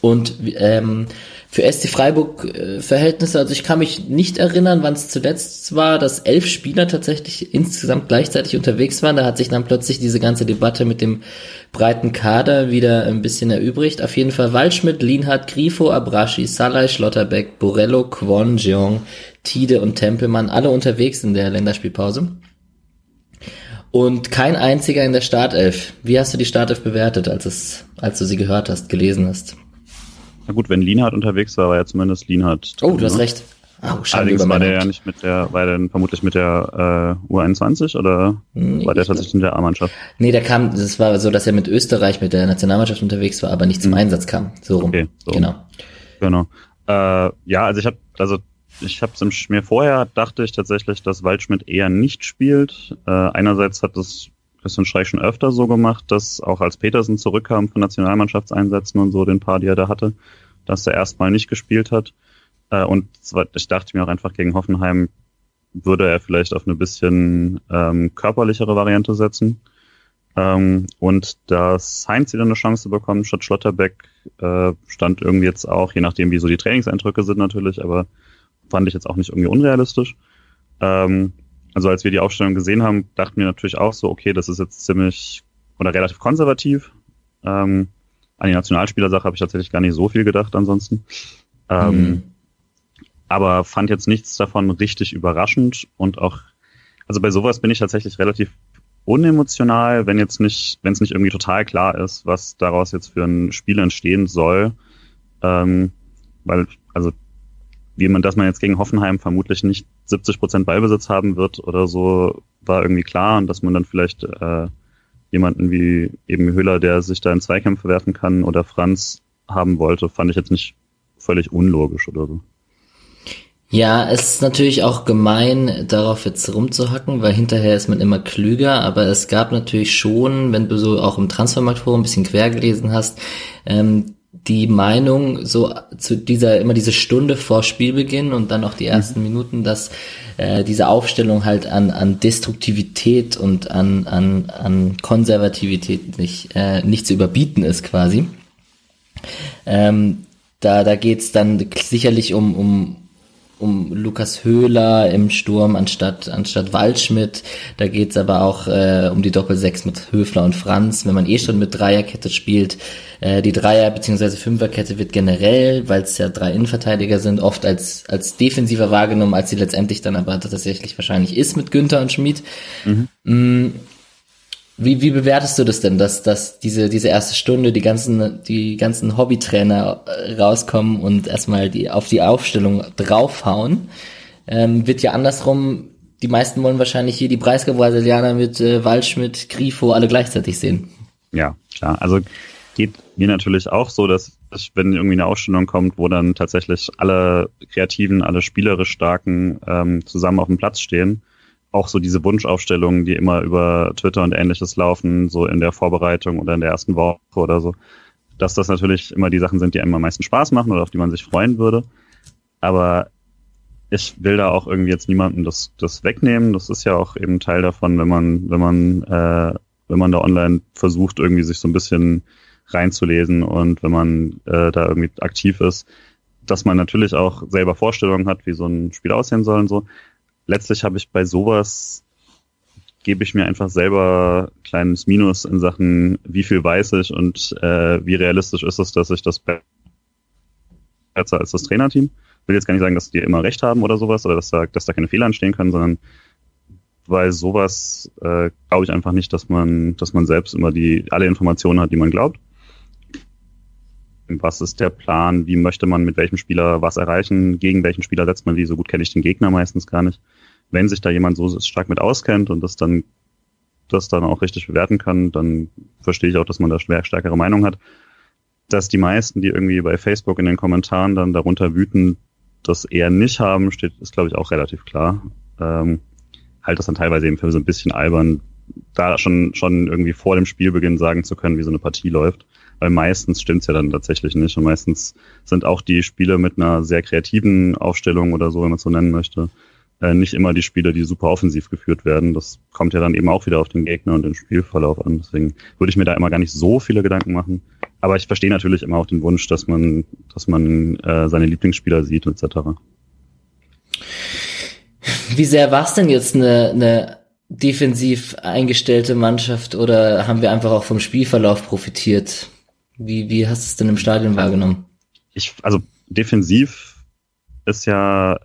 und 0.00 0.34
ähm, 0.56 1.06
für 1.52 1.70
SC 1.70 1.88
Freiburg 1.88 2.44
äh, 2.44 2.80
Verhältnisse, 2.80 3.38
also 3.38 3.52
ich 3.52 3.64
kann 3.64 3.80
mich 3.80 4.08
nicht 4.08 4.38
erinnern, 4.38 4.82
wann 4.82 4.92
es 4.92 5.08
zuletzt 5.08 5.74
war, 5.74 5.98
dass 5.98 6.20
elf 6.20 6.46
Spieler 6.46 6.86
tatsächlich 6.86 7.52
insgesamt 7.52 8.08
gleichzeitig 8.08 8.56
unterwegs 8.56 9.02
waren. 9.02 9.16
Da 9.16 9.24
hat 9.24 9.36
sich 9.36 9.48
dann 9.48 9.64
plötzlich 9.64 9.98
diese 9.98 10.20
ganze 10.20 10.46
Debatte 10.46 10.84
mit 10.84 11.00
dem 11.00 11.22
breiten 11.72 12.12
Kader 12.12 12.70
wieder 12.70 13.04
ein 13.04 13.20
bisschen 13.20 13.50
erübrigt. 13.50 14.00
Auf 14.00 14.16
jeden 14.16 14.30
Fall 14.30 14.52
Waldschmidt, 14.52 15.02
Lienhardt, 15.02 15.52
Grifo, 15.52 15.90
Abrashi, 15.90 16.46
Salai, 16.46 16.86
Schlotterbeck, 16.86 17.58
Borello, 17.58 18.04
Kwon, 18.04 18.56
Jeong, 18.56 19.02
Tide 19.42 19.80
und 19.80 19.96
Tempelmann, 19.96 20.50
alle 20.50 20.70
unterwegs 20.70 21.24
in 21.24 21.34
der 21.34 21.50
Länderspielpause. 21.50 22.28
Und 23.90 24.30
kein 24.30 24.54
einziger 24.54 25.04
in 25.04 25.12
der 25.12 25.20
Startelf. 25.20 25.94
Wie 26.04 26.18
hast 26.18 26.32
du 26.32 26.38
die 26.38 26.44
Startelf 26.44 26.82
bewertet, 26.82 27.28
als 27.28 27.44
es, 27.44 27.84
als 27.96 28.20
du 28.20 28.24
sie 28.24 28.36
gehört 28.36 28.68
hast, 28.68 28.88
gelesen 28.88 29.26
hast? 29.26 29.56
Na 30.50 30.54
gut, 30.54 30.68
wenn 30.68 30.82
Lienhardt 30.82 31.14
unterwegs 31.14 31.56
war, 31.58 31.68
war 31.68 31.76
ja 31.76 31.86
zumindest 31.86 32.26
Lienhardt. 32.26 32.74
Oh, 32.82 32.96
du 32.96 33.04
hast 33.04 33.12
ne? 33.12 33.20
recht. 33.20 33.44
Oh, 33.82 33.98
Allerdings 34.10 34.48
war 34.48 34.58
der 34.58 34.72
ja 34.72 34.84
nicht 34.84 35.06
mit 35.06 35.22
der, 35.22 35.52
war 35.52 35.64
der 35.64 35.88
vermutlich 35.88 36.24
mit 36.24 36.34
der 36.34 37.16
äh, 37.30 37.32
U21 37.32 37.96
oder 37.96 38.42
hm, 38.54 38.84
war 38.84 38.94
der 38.94 39.04
tatsächlich 39.04 39.34
in 39.34 39.42
der 39.42 39.54
A-Mannschaft? 39.54 39.94
Nee, 40.18 40.32
der 40.32 40.42
kam, 40.42 40.72
das 40.72 40.98
war 40.98 41.20
so, 41.20 41.30
dass 41.30 41.46
er 41.46 41.52
mit 41.52 41.68
Österreich, 41.68 42.20
mit 42.20 42.32
der 42.32 42.48
Nationalmannschaft 42.48 43.00
unterwegs 43.00 43.44
war, 43.44 43.52
aber 43.52 43.64
nicht 43.64 43.80
zum 43.80 43.92
hm. 43.92 43.98
Einsatz 43.98 44.26
kam. 44.26 44.50
So 44.60 44.78
rum. 44.78 44.88
Okay, 44.88 45.06
so. 45.24 45.30
Genau. 45.30 45.54
Genau. 46.18 46.48
Äh, 46.88 47.30
ja, 47.46 47.64
also 47.66 47.78
ich 47.78 47.86
habe, 47.86 47.98
also 48.18 48.38
ich 48.80 49.02
habe 49.02 49.12
es 49.14 49.48
mir 49.48 49.62
vorher 49.62 50.04
dachte 50.04 50.42
ich 50.42 50.50
tatsächlich, 50.50 51.04
dass 51.04 51.22
Waldschmidt 51.22 51.68
eher 51.68 51.90
nicht 51.90 52.24
spielt. 52.24 52.96
Äh, 53.06 53.12
einerseits 53.12 53.84
hat 53.84 53.96
das 53.96 54.30
Christian 54.62 54.84
Streich 54.84 55.08
schon 55.08 55.20
öfter 55.20 55.52
so 55.52 55.66
gemacht, 55.66 56.04
dass 56.08 56.40
auch 56.40 56.60
als 56.60 56.76
Petersen 56.76 57.18
zurückkam 57.18 57.68
von 57.68 57.80
Nationalmannschaftseinsätzen 57.80 59.00
und 59.00 59.12
so, 59.12 59.24
den 59.24 59.40
paar, 59.40 59.60
die 59.60 59.66
er 59.66 59.76
da 59.76 59.88
hatte, 59.88 60.14
dass 60.66 60.86
er 60.86 60.94
erstmal 60.94 61.30
nicht 61.30 61.48
gespielt 61.48 61.90
hat. 61.90 62.12
Äh, 62.70 62.84
und 62.84 63.08
ich 63.54 63.68
dachte 63.68 63.96
mir 63.96 64.04
auch 64.04 64.08
einfach, 64.08 64.32
gegen 64.32 64.54
Hoffenheim 64.54 65.08
würde 65.72 66.08
er 66.08 66.20
vielleicht 66.20 66.54
auf 66.54 66.66
eine 66.66 66.76
bisschen 66.76 67.60
ähm, 67.70 68.14
körperlichere 68.14 68.74
Variante 68.74 69.14
setzen. 69.14 69.60
Ähm, 70.36 70.86
und 70.98 71.38
dass 71.50 72.06
Heinz 72.08 72.32
wieder 72.32 72.44
eine 72.44 72.54
Chance 72.54 72.88
bekommt 72.88 73.26
statt 73.26 73.44
Schlotterbeck, 73.44 74.04
äh, 74.38 74.72
stand 74.86 75.22
irgendwie 75.22 75.46
jetzt 75.46 75.68
auch, 75.68 75.92
je 75.92 76.00
nachdem 76.00 76.30
wie 76.30 76.38
so 76.38 76.48
die 76.48 76.56
Trainingseindrücke 76.56 77.24
sind 77.24 77.38
natürlich, 77.38 77.82
aber 77.82 78.06
fand 78.68 78.86
ich 78.86 78.94
jetzt 78.94 79.08
auch 79.08 79.16
nicht 79.16 79.30
irgendwie 79.30 79.48
unrealistisch. 79.48 80.16
Ähm, 80.80 81.32
also 81.74 81.88
als 81.88 82.04
wir 82.04 82.10
die 82.10 82.18
Aufstellung 82.18 82.54
gesehen 82.54 82.82
haben, 82.82 83.08
dachten 83.14 83.36
wir 83.36 83.46
natürlich 83.46 83.78
auch 83.78 83.92
so, 83.92 84.08
okay, 84.08 84.32
das 84.32 84.48
ist 84.48 84.58
jetzt 84.58 84.84
ziemlich 84.84 85.42
oder 85.78 85.94
relativ 85.94 86.18
konservativ. 86.18 86.92
Ähm, 87.44 87.88
an 88.38 88.48
die 88.48 88.54
Nationalspielersache 88.54 89.24
habe 89.24 89.36
ich 89.36 89.40
tatsächlich 89.40 89.70
gar 89.70 89.80
nicht 89.80 89.94
so 89.94 90.08
viel 90.08 90.24
gedacht 90.24 90.54
ansonsten. 90.54 91.04
Ähm, 91.68 92.00
mhm. 92.00 92.22
Aber 93.28 93.64
fand 93.64 93.90
jetzt 93.90 94.08
nichts 94.08 94.36
davon 94.36 94.70
richtig 94.70 95.12
überraschend 95.12 95.86
und 95.96 96.18
auch, 96.18 96.40
also 97.06 97.20
bei 97.20 97.30
sowas 97.30 97.60
bin 97.60 97.70
ich 97.70 97.78
tatsächlich 97.78 98.18
relativ 98.18 98.50
unemotional, 99.04 100.06
wenn 100.06 100.18
jetzt 100.18 100.40
nicht, 100.40 100.78
wenn 100.82 100.92
es 100.92 101.00
nicht 101.00 101.12
irgendwie 101.12 101.30
total 101.30 101.64
klar 101.64 101.96
ist, 101.96 102.26
was 102.26 102.56
daraus 102.56 102.92
jetzt 102.92 103.08
für 103.08 103.24
ein 103.24 103.52
Spiel 103.52 103.78
entstehen 103.78 104.26
soll. 104.26 104.72
Ähm, 105.42 105.92
weil, 106.44 106.66
also 106.92 107.12
wie 107.96 108.08
man, 108.08 108.22
dass 108.22 108.36
man 108.36 108.46
jetzt 108.46 108.60
gegen 108.60 108.78
Hoffenheim 108.78 109.18
vermutlich 109.18 109.62
nicht 109.62 109.86
70 110.06 110.38
Prozent 110.38 110.66
Ballbesitz 110.66 111.08
haben 111.08 111.36
wird 111.36 111.58
oder 111.60 111.86
so, 111.86 112.42
war 112.60 112.82
irgendwie 112.82 113.02
klar 113.02 113.38
und 113.38 113.46
dass 113.46 113.62
man 113.62 113.74
dann 113.74 113.84
vielleicht 113.84 114.24
äh, 114.24 114.68
jemanden 115.30 115.70
wie 115.70 116.10
eben 116.26 116.52
Höhler, 116.52 116.80
der 116.80 117.02
sich 117.02 117.20
da 117.20 117.32
in 117.32 117.40
Zweikämpfe 117.40 117.88
werfen 117.88 118.12
kann 118.12 118.42
oder 118.42 118.64
Franz 118.64 119.22
haben 119.48 119.78
wollte, 119.78 120.08
fand 120.08 120.30
ich 120.30 120.36
jetzt 120.36 120.50
nicht 120.50 120.74
völlig 121.18 121.52
unlogisch 121.52 122.08
oder 122.08 122.26
so. 122.26 122.40
Ja, 123.72 124.10
es 124.10 124.34
ist 124.34 124.42
natürlich 124.42 124.82
auch 124.82 125.04
gemein, 125.04 125.84
darauf 125.86 126.24
jetzt 126.24 126.52
rumzuhacken, 126.52 127.22
weil 127.22 127.32
hinterher 127.32 127.76
ist 127.76 127.88
man 127.88 128.00
immer 128.00 128.18
klüger, 128.18 128.80
aber 128.82 129.06
es 129.06 129.28
gab 129.28 129.52
natürlich 129.52 129.96
schon, 129.96 130.52
wenn 130.52 130.68
du 130.68 130.76
so 130.76 131.00
auch 131.00 131.18
im 131.18 131.28
Transfermarktforum 131.28 132.00
ein 132.00 132.02
bisschen 132.02 132.24
quer 132.24 132.50
gelesen 132.50 132.92
hast, 132.92 133.20
ähm, 133.66 134.16
die 134.48 134.66
Meinung 134.66 135.44
so 135.44 135.74
zu 135.98 136.16
dieser 136.16 136.60
immer 136.60 136.74
diese 136.74 136.92
Stunde 136.92 137.36
vor 137.36 137.62
Spielbeginn 137.62 138.32
und 138.32 138.50
dann 138.50 138.64
auch 138.64 138.74
die 138.74 138.86
ersten 138.86 139.20
mhm. 139.20 139.26
Minuten, 139.26 139.64
dass 139.64 139.90
äh, 140.38 140.64
diese 140.64 140.88
Aufstellung 140.88 141.44
halt 141.44 141.66
an 141.66 141.90
an 141.90 142.20
Destruktivität 142.20 143.36
und 143.36 143.70
an 143.70 144.06
an 144.06 144.50
an 144.50 144.96
Konservativität 145.02 146.18
nicht 146.18 146.50
äh, 146.54 146.82
nicht 146.82 147.06
zu 147.06 147.14
überbieten 147.14 147.62
ist 147.62 147.82
quasi. 147.82 148.26
Ähm, 149.66 150.24
da 150.60 150.84
da 150.84 150.96
geht's 150.96 151.32
dann 151.32 151.66
sicherlich 151.76 152.32
um 152.32 152.54
um 152.54 152.96
um 153.60 153.92
Lukas 153.92 154.44
Höhler 154.44 155.10
im 155.10 155.30
Sturm 155.30 155.76
anstatt 155.76 156.28
anstatt 156.28 156.72
Waldschmidt. 156.72 157.42
Da 157.76 157.88
geht's 157.88 158.16
aber 158.16 158.42
auch 158.42 158.66
äh, 158.66 159.10
um 159.12 159.22
die 159.22 159.30
Doppelsechs 159.30 159.84
mit 159.84 160.12
Höfler 160.12 160.44
und 160.44 160.54
Franz. 160.54 161.06
Wenn 161.06 161.14
man 161.14 161.26
eh 161.26 161.38
schon 161.38 161.58
mit 161.58 161.78
Dreierkette 161.78 162.30
spielt, 162.30 162.78
äh, 163.20 163.42
die 163.42 163.52
Dreier- 163.52 163.90
bzw. 163.90 164.30
Fünferkette 164.30 164.98
wird 164.98 165.12
generell, 165.12 165.88
weil 165.88 166.02
es 166.02 166.18
ja 166.18 166.28
drei 166.28 166.52
Innenverteidiger 166.52 167.18
sind, 167.18 167.40
oft 167.40 167.64
als 167.66 168.04
als 168.08 168.36
defensiver 168.36 168.90
wahrgenommen, 168.90 169.34
als 169.34 169.50
sie 169.50 169.56
letztendlich 169.56 170.00
dann 170.00 170.16
aber 170.16 170.40
tatsächlich 170.40 170.96
wahrscheinlich 170.96 171.36
ist 171.36 171.56
mit 171.56 171.70
Günther 171.70 172.00
und 172.00 172.12
Schmid. 172.12 172.42
Mhm. 172.84 173.08
Mm, 173.24 173.66
wie, 174.82 175.02
wie 175.02 175.10
bewertest 175.10 175.58
du 175.58 175.64
das 175.64 175.80
denn, 175.80 175.98
dass, 175.98 176.22
dass 176.22 176.58
diese, 176.58 176.88
diese 176.88 177.08
erste 177.08 177.34
Stunde 177.34 177.70
die 177.70 177.82
ganzen, 177.82 178.42
die 178.44 178.76
ganzen 178.76 179.16
Hobbytrainer 179.16 180.04
äh, 180.06 180.40
rauskommen 180.40 181.00
und 181.00 181.26
erstmal 181.26 181.68
die, 181.68 181.90
auf 181.90 182.08
die 182.08 182.22
Aufstellung 182.22 182.84
draufhauen? 182.96 183.88
Ähm, 184.46 184.86
wird 184.86 185.02
ja 185.02 185.12
andersrum, 185.12 185.90
die 186.22 186.28
meisten 186.28 186.62
wollen 186.62 186.78
wahrscheinlich 186.78 187.16
hier 187.16 187.28
die 187.28 187.36
Breisgau-Brasilianer 187.36 188.34
mit 188.34 188.60
äh, 188.60 188.84
Waldschmidt, 188.84 189.48
Grifo 189.50 189.92
alle 189.92 190.08
gleichzeitig 190.08 190.58
sehen. 190.58 190.88
Ja, 191.30 191.56
klar. 191.76 192.00
Also 192.00 192.20
geht 192.74 192.94
mir 193.16 193.28
natürlich 193.28 193.68
auch 193.68 193.90
so, 193.90 194.06
dass 194.06 194.32
ich, 194.54 194.72
wenn 194.74 194.94
irgendwie 194.94 195.12
eine 195.12 195.26
Ausstellung 195.26 195.66
kommt, 195.66 195.98
wo 195.98 196.08
dann 196.08 196.34
tatsächlich 196.34 196.88
alle 196.96 197.50
Kreativen, 197.72 198.22
alle 198.22 198.40
spielerisch 198.40 198.90
Starken 198.90 199.60
ähm, 199.66 200.06
zusammen 200.06 200.40
auf 200.40 200.46
dem 200.46 200.56
Platz 200.56 200.80
stehen, 200.80 201.22
auch 201.72 201.88
so 201.88 201.98
diese 201.98 202.24
Wunschaufstellungen, 202.24 203.04
die 203.04 203.14
immer 203.14 203.42
über 203.42 203.92
Twitter 203.96 204.22
und 204.22 204.32
ähnliches 204.32 204.76
laufen, 204.76 205.28
so 205.28 205.46
in 205.46 205.60
der 205.60 205.72
Vorbereitung 205.72 206.38
oder 206.38 206.54
in 206.54 206.60
der 206.60 206.70
ersten 206.70 206.96
Woche 206.96 207.20
oder 207.34 207.60
so, 207.60 207.74
dass 208.38 208.54
das 208.54 208.68
natürlich 208.68 209.12
immer 209.12 209.30
die 209.30 209.38
Sachen 209.38 209.58
sind, 209.58 209.74
die 209.74 209.80
einem 209.80 209.94
am 209.94 210.02
meisten 210.02 210.22
Spaß 210.22 210.52
machen 210.52 210.72
oder 210.72 210.82
auf 210.82 210.90
die 210.90 210.98
man 210.98 211.10
sich 211.10 211.24
freuen 211.24 211.58
würde. 211.58 211.84
Aber 212.60 213.10
ich 213.90 214.16
will 214.18 214.36
da 214.36 214.48
auch 214.48 214.66
irgendwie 214.66 214.90
jetzt 214.90 215.08
niemandem 215.08 215.44
das, 215.44 215.72
das 215.76 216.02
wegnehmen. 216.04 216.52
Das 216.52 216.70
ist 216.70 216.84
ja 216.84 216.96
auch 216.96 217.16
eben 217.16 217.40
Teil 217.40 217.62
davon, 217.62 217.98
wenn 217.98 218.08
man, 218.08 218.50
wenn 218.50 218.60
man, 218.60 219.02
äh, 219.02 219.54
wenn 219.88 219.98
man 219.98 220.12
da 220.12 220.18
online 220.18 220.60
versucht, 220.74 221.18
irgendwie 221.18 221.42
sich 221.42 221.58
so 221.58 221.68
ein 221.68 221.72
bisschen 221.72 222.22
reinzulesen 222.68 223.42
und 223.42 223.82
wenn 223.82 223.90
man 223.90 224.40
äh, 224.46 224.70
da 224.70 224.86
irgendwie 224.86 225.10
aktiv 225.20 225.60
ist, 225.60 225.88
dass 226.46 226.64
man 226.64 226.76
natürlich 226.76 227.14
auch 227.14 227.42
selber 227.48 227.74
Vorstellungen 227.74 228.28
hat, 228.28 228.46
wie 228.46 228.52
so 228.52 228.66
ein 228.66 228.92
Spiel 228.92 229.12
aussehen 229.12 229.44
soll 229.44 229.60
und 229.60 229.68
so 229.68 229.86
letztlich 230.50 230.84
habe 230.84 230.98
ich 230.98 231.10
bei 231.10 231.24
sowas 231.24 232.04
gebe 233.02 233.24
ich 233.24 233.34
mir 233.34 233.46
einfach 233.46 233.70
selber 233.70 234.50
kleines 234.62 235.06
Minus 235.06 235.46
in 235.46 235.58
Sachen, 235.58 236.18
wie 236.24 236.42
viel 236.42 236.62
weiß 236.62 236.92
ich 236.94 237.10
und 237.12 237.54
äh, 237.62 238.04
wie 238.04 238.14
realistisch 238.14 238.62
ist 238.62 238.78
es, 238.78 238.92
dass 238.92 239.10
ich 239.10 239.22
das 239.22 239.38
besser 239.38 239.62
als 241.14 241.50
das 241.52 241.62
Trainerteam. 241.62 242.10
Ich 242.42 242.48
will 242.48 242.56
jetzt 242.56 242.66
gar 242.66 242.74
nicht 242.74 242.82
sagen, 242.82 242.94
dass 242.94 243.10
die 243.10 243.18
immer 243.18 243.42
recht 243.42 243.62
haben 243.62 243.82
oder 243.82 243.96
sowas 243.96 244.26
oder 244.26 244.34
dass 244.34 244.50
da, 244.50 244.66
dass 244.66 244.84
da 244.84 244.92
keine 244.92 245.08
Fehler 245.08 245.26
entstehen 245.26 245.52
können, 245.52 245.70
sondern 245.70 245.98
bei 247.06 247.30
sowas 247.30 248.10
äh, 248.20 248.50
glaube 248.68 248.84
ich 248.84 248.90
einfach 248.90 249.12
nicht, 249.12 249.32
dass 249.32 249.48
man, 249.48 249.96
dass 249.96 250.12
man 250.12 250.26
selbst 250.26 250.54
immer 250.54 250.70
die 250.70 251.06
alle 251.10 251.26
Informationen 251.26 251.80
hat, 251.80 251.92
die 251.92 251.96
man 251.96 252.10
glaubt. 252.10 252.38
Was 254.28 254.60
ist 254.60 254.78
der 254.78 254.90
Plan? 254.90 255.46
Wie 255.46 255.56
möchte 255.56 255.86
man 255.86 256.04
mit 256.04 256.16
welchem 256.16 256.36
Spieler 256.36 256.82
was 256.82 256.98
erreichen? 256.98 257.58
Gegen 257.58 257.82
welchen 257.82 258.02
Spieler 258.02 258.26
setzt 258.26 258.46
man 258.46 258.56
wie? 258.56 258.66
So 258.66 258.76
gut 258.76 258.88
kenne 258.88 259.02
ich 259.02 259.12
den 259.12 259.22
Gegner 259.22 259.50
meistens 259.50 259.86
gar 259.86 260.02
nicht 260.02 260.20
wenn 260.70 260.88
sich 260.88 261.00
da 261.00 261.10
jemand 261.10 261.36
so 261.36 261.58
stark 261.60 261.88
mit 261.88 262.00
auskennt 262.00 262.50
und 262.50 262.60
das 262.60 262.76
dann 262.76 263.04
das 263.92 264.08
dann 264.08 264.24
auch 264.24 264.42
richtig 264.42 264.66
bewerten 264.66 264.98
kann, 264.98 265.32
dann 265.32 265.68
verstehe 266.00 266.30
ich 266.30 266.36
auch, 266.36 266.44
dass 266.44 266.60
man 266.60 266.70
da 266.70 266.78
stärkere 266.78 267.36
Meinung 267.36 267.64
hat. 267.64 267.78
Dass 268.68 268.88
die 268.88 268.98
meisten, 268.98 269.40
die 269.40 269.48
irgendwie 269.48 269.80
bei 269.80 269.98
Facebook 269.98 270.38
in 270.38 270.44
den 270.44 270.56
Kommentaren 270.56 271.14
dann 271.14 271.32
darunter 271.32 271.74
wüten, 271.74 272.16
das 272.62 272.84
eher 272.84 273.10
nicht 273.10 273.40
haben, 273.40 273.72
steht, 273.72 273.94
ist 274.00 274.12
glaube 274.12 274.28
ich 274.28 274.34
auch 274.34 274.50
relativ 274.50 274.84
klar. 274.84 275.22
Ähm, 275.58 276.00
halt 276.62 276.78
das 276.78 276.86
dann 276.86 276.94
teilweise 276.94 277.26
eben 277.26 277.38
für 277.38 277.50
so 277.50 277.58
ein 277.58 277.64
bisschen 277.64 277.92
albern, 277.92 278.40
da 278.94 279.18
schon, 279.18 279.54
schon 279.54 279.88
irgendwie 279.88 280.12
vor 280.12 280.36
dem 280.36 280.46
Spielbeginn 280.46 280.98
sagen 280.98 281.24
zu 281.24 281.34
können, 281.34 281.58
wie 281.58 281.64
so 281.64 281.70
eine 281.70 281.80
Partie 281.80 282.10
läuft. 282.10 282.46
Weil 282.78 282.90
meistens 282.90 283.42
stimmt's 283.42 283.66
ja 283.66 283.74
dann 283.74 283.90
tatsächlich 283.90 284.34
nicht. 284.34 284.56
Und 284.56 284.64
meistens 284.64 285.14
sind 285.44 285.64
auch 285.64 285.82
die 285.82 286.02
Spiele 286.02 286.38
mit 286.38 286.56
einer 286.56 286.84
sehr 286.84 287.02
kreativen 287.02 287.76
Aufstellung 287.76 288.32
oder 288.32 288.50
so, 288.50 288.62
wenn 288.62 288.70
man 288.70 288.76
es 288.76 288.82
so 288.82 288.90
nennen 288.90 289.10
möchte, 289.10 289.50
äh, 290.00 290.14
nicht 290.14 290.34
immer 290.34 290.54
die 290.54 290.62
Spiele, 290.62 290.92
die 290.92 291.04
super 291.04 291.28
offensiv 291.28 291.68
geführt 291.70 292.04
werden. 292.04 292.34
Das 292.34 292.58
kommt 292.72 292.94
ja 292.94 293.00
dann 293.00 293.14
eben 293.14 293.28
auch 293.28 293.46
wieder 293.46 293.60
auf 293.60 293.68
den 293.68 293.84
Gegner 293.84 294.14
und 294.14 294.22
den 294.22 294.34
Spielverlauf 294.34 295.04
an. 295.04 295.18
Deswegen 295.18 295.54
würde 295.78 295.90
ich 295.90 295.96
mir 295.96 296.04
da 296.04 296.14
immer 296.14 296.30
gar 296.30 296.38
nicht 296.38 296.52
so 296.52 296.80
viele 296.80 297.02
Gedanken 297.02 297.32
machen. 297.32 297.62
Aber 298.00 298.16
ich 298.16 298.26
verstehe 298.26 298.50
natürlich 298.50 298.82
immer 298.82 298.96
auch 298.96 299.06
den 299.06 299.22
Wunsch, 299.22 299.46
dass 299.46 299.66
man, 299.66 300.04
dass 300.32 300.48
man 300.48 300.96
äh, 301.00 301.28
seine 301.28 301.46
Lieblingsspieler 301.46 302.04
sieht 302.04 302.26
etc. 302.26 302.44
Wie 305.34 305.44
sehr 305.44 305.70
war 305.70 305.84
es 305.84 305.94
denn 305.94 306.08
jetzt 306.08 306.34
eine, 306.34 306.70
eine 306.70 307.18
defensiv 307.50 308.36
eingestellte 308.36 309.14
Mannschaft 309.14 309.74
oder 309.74 310.26
haben 310.26 310.40
wir 310.40 310.50
einfach 310.50 310.70
auch 310.70 310.84
vom 310.84 311.00
Spielverlauf 311.00 311.66
profitiert? 311.66 312.48
Wie, 312.96 313.28
wie 313.28 313.46
hast 313.46 313.62
du 313.62 313.66
es 313.66 313.76
denn 313.76 313.88
im 313.88 313.96
Stadion 313.96 314.36
wahrgenommen? 314.36 314.86
Ich, 315.34 315.54
also 315.62 315.80
defensiv 316.08 316.96
ist 317.66 317.86
ja, 317.86 318.38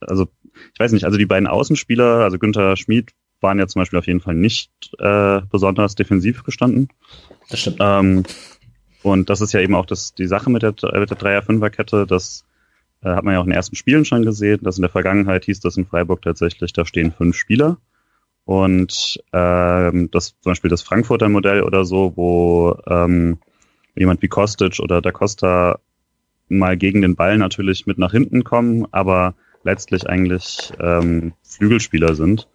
also 0.00 0.28
ich 0.72 0.80
weiß 0.80 0.92
nicht, 0.92 1.04
also 1.04 1.18
die 1.18 1.26
beiden 1.26 1.46
Außenspieler, 1.46 2.20
also 2.20 2.38
Günther 2.38 2.76
Schmid, 2.76 3.12
waren 3.40 3.58
ja 3.58 3.66
zum 3.66 3.80
Beispiel 3.80 3.98
auf 3.98 4.06
jeden 4.06 4.20
Fall 4.20 4.34
nicht 4.34 4.70
äh, 4.98 5.40
besonders 5.50 5.94
defensiv 5.94 6.44
gestanden. 6.44 6.88
Das 7.48 7.60
stimmt. 7.60 7.78
Ähm, 7.80 8.24
und 9.02 9.30
das 9.30 9.40
ist 9.40 9.52
ja 9.52 9.60
eben 9.60 9.74
auch 9.74 9.86
das, 9.86 10.14
die 10.14 10.26
Sache 10.26 10.50
mit 10.50 10.62
der, 10.62 10.72
mit 10.72 11.10
der 11.10 11.16
Dreier-Fünfer-Kette. 11.16 12.06
Das 12.06 12.44
äh, 13.02 13.08
hat 13.08 13.24
man 13.24 13.34
ja 13.34 13.40
auch 13.40 13.44
in 13.44 13.50
den 13.50 13.56
ersten 13.56 13.76
Spielen 13.76 14.04
schon 14.04 14.24
gesehen. 14.24 14.60
Dass 14.62 14.76
in 14.76 14.82
der 14.82 14.90
Vergangenheit 14.90 15.46
hieß 15.46 15.60
das 15.60 15.76
in 15.76 15.86
Freiburg 15.86 16.22
tatsächlich, 16.22 16.72
da 16.72 16.84
stehen 16.84 17.12
fünf 17.12 17.36
Spieler. 17.36 17.78
Und 18.44 19.22
ähm, 19.32 20.10
das 20.10 20.38
zum 20.40 20.50
Beispiel 20.50 20.70
das 20.70 20.82
Frankfurter 20.82 21.28
Modell 21.28 21.62
oder 21.62 21.84
so, 21.84 22.12
wo 22.16 22.76
ähm, 22.86 23.38
jemand 23.94 24.22
wie 24.22 24.28
Kostic 24.28 24.80
oder 24.80 25.00
Da 25.00 25.12
Costa 25.12 25.78
mal 26.48 26.76
gegen 26.76 27.02
den 27.02 27.16
Ball 27.16 27.38
natürlich 27.38 27.86
mit 27.86 27.98
nach 27.98 28.10
hinten 28.10 28.44
kommen, 28.44 28.86
aber 28.90 29.34
letztlich 29.62 30.08
eigentlich 30.08 30.72
ähm, 30.80 31.32
Flügelspieler 31.42 32.14
sind. 32.14 32.48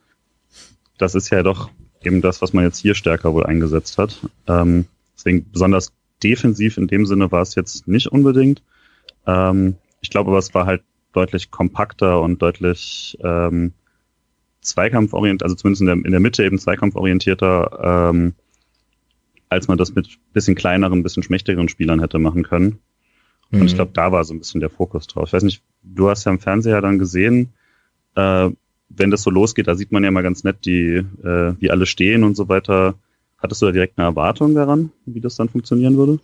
Das 0.97 1.15
ist 1.15 1.29
ja 1.29 1.43
doch 1.43 1.69
eben 2.03 2.21
das, 2.21 2.41
was 2.41 2.53
man 2.53 2.63
jetzt 2.63 2.79
hier 2.79 2.95
stärker 2.95 3.33
wohl 3.33 3.45
eingesetzt 3.45 3.97
hat. 3.97 4.19
Ähm, 4.47 4.85
deswegen 5.15 5.49
besonders 5.51 5.93
defensiv 6.23 6.77
in 6.77 6.87
dem 6.87 7.05
Sinne 7.05 7.31
war 7.31 7.41
es 7.41 7.55
jetzt 7.55 7.87
nicht 7.87 8.07
unbedingt. 8.07 8.63
Ähm, 9.25 9.75
ich 10.01 10.09
glaube 10.09 10.29
aber, 10.29 10.39
es 10.39 10.53
war 10.53 10.65
halt 10.65 10.83
deutlich 11.13 11.51
kompakter 11.51 12.21
und 12.21 12.41
deutlich 12.41 13.17
ähm, 13.23 13.73
zweikampforientiert, 14.61 15.43
also 15.43 15.55
zumindest 15.55 15.81
in 15.81 15.87
der, 15.87 15.95
in 15.95 16.11
der 16.11 16.19
Mitte 16.19 16.43
eben 16.43 16.59
zweikampforientierter, 16.59 18.09
ähm, 18.11 18.33
als 19.49 19.67
man 19.67 19.77
das 19.77 19.95
mit 19.95 20.17
bisschen 20.33 20.55
kleineren, 20.55 21.03
bisschen 21.03 21.23
schmächtigeren 21.23 21.69
Spielern 21.69 22.01
hätte 22.01 22.19
machen 22.19 22.43
können. 22.43 22.79
Und 23.55 23.61
mhm. 23.61 23.67
ich 23.67 23.75
glaube, 23.75 23.91
da 23.93 24.11
war 24.11 24.23
so 24.23 24.33
ein 24.33 24.39
bisschen 24.39 24.59
der 24.59 24.69
Fokus 24.69 25.07
drauf. 25.07 25.27
Ich 25.27 25.33
weiß 25.33 25.43
nicht, 25.43 25.63
du 25.81 26.09
hast 26.09 26.25
ja 26.25 26.31
im 26.31 26.39
Fernseher 26.39 26.81
dann 26.81 26.99
gesehen, 26.99 27.53
äh, 28.15 28.49
wenn 28.89 29.11
das 29.11 29.23
so 29.23 29.29
losgeht, 29.29 29.67
da 29.67 29.75
sieht 29.75 29.91
man 29.91 30.03
ja 30.03 30.11
mal 30.11 30.23
ganz 30.23 30.43
nett, 30.43 30.65
die, 30.65 30.95
äh, 31.23 31.53
wie 31.59 31.71
alle 31.71 31.85
stehen 31.85 32.23
und 32.23 32.35
so 32.35 32.49
weiter. 32.49 32.95
Hattest 33.37 33.61
du 33.61 33.67
da 33.67 33.71
direkt 33.71 33.97
eine 33.97 34.07
Erwartung 34.07 34.55
daran, 34.55 34.91
wie 35.05 35.21
das 35.21 35.35
dann 35.35 35.49
funktionieren 35.49 35.97
würde? 35.97 36.19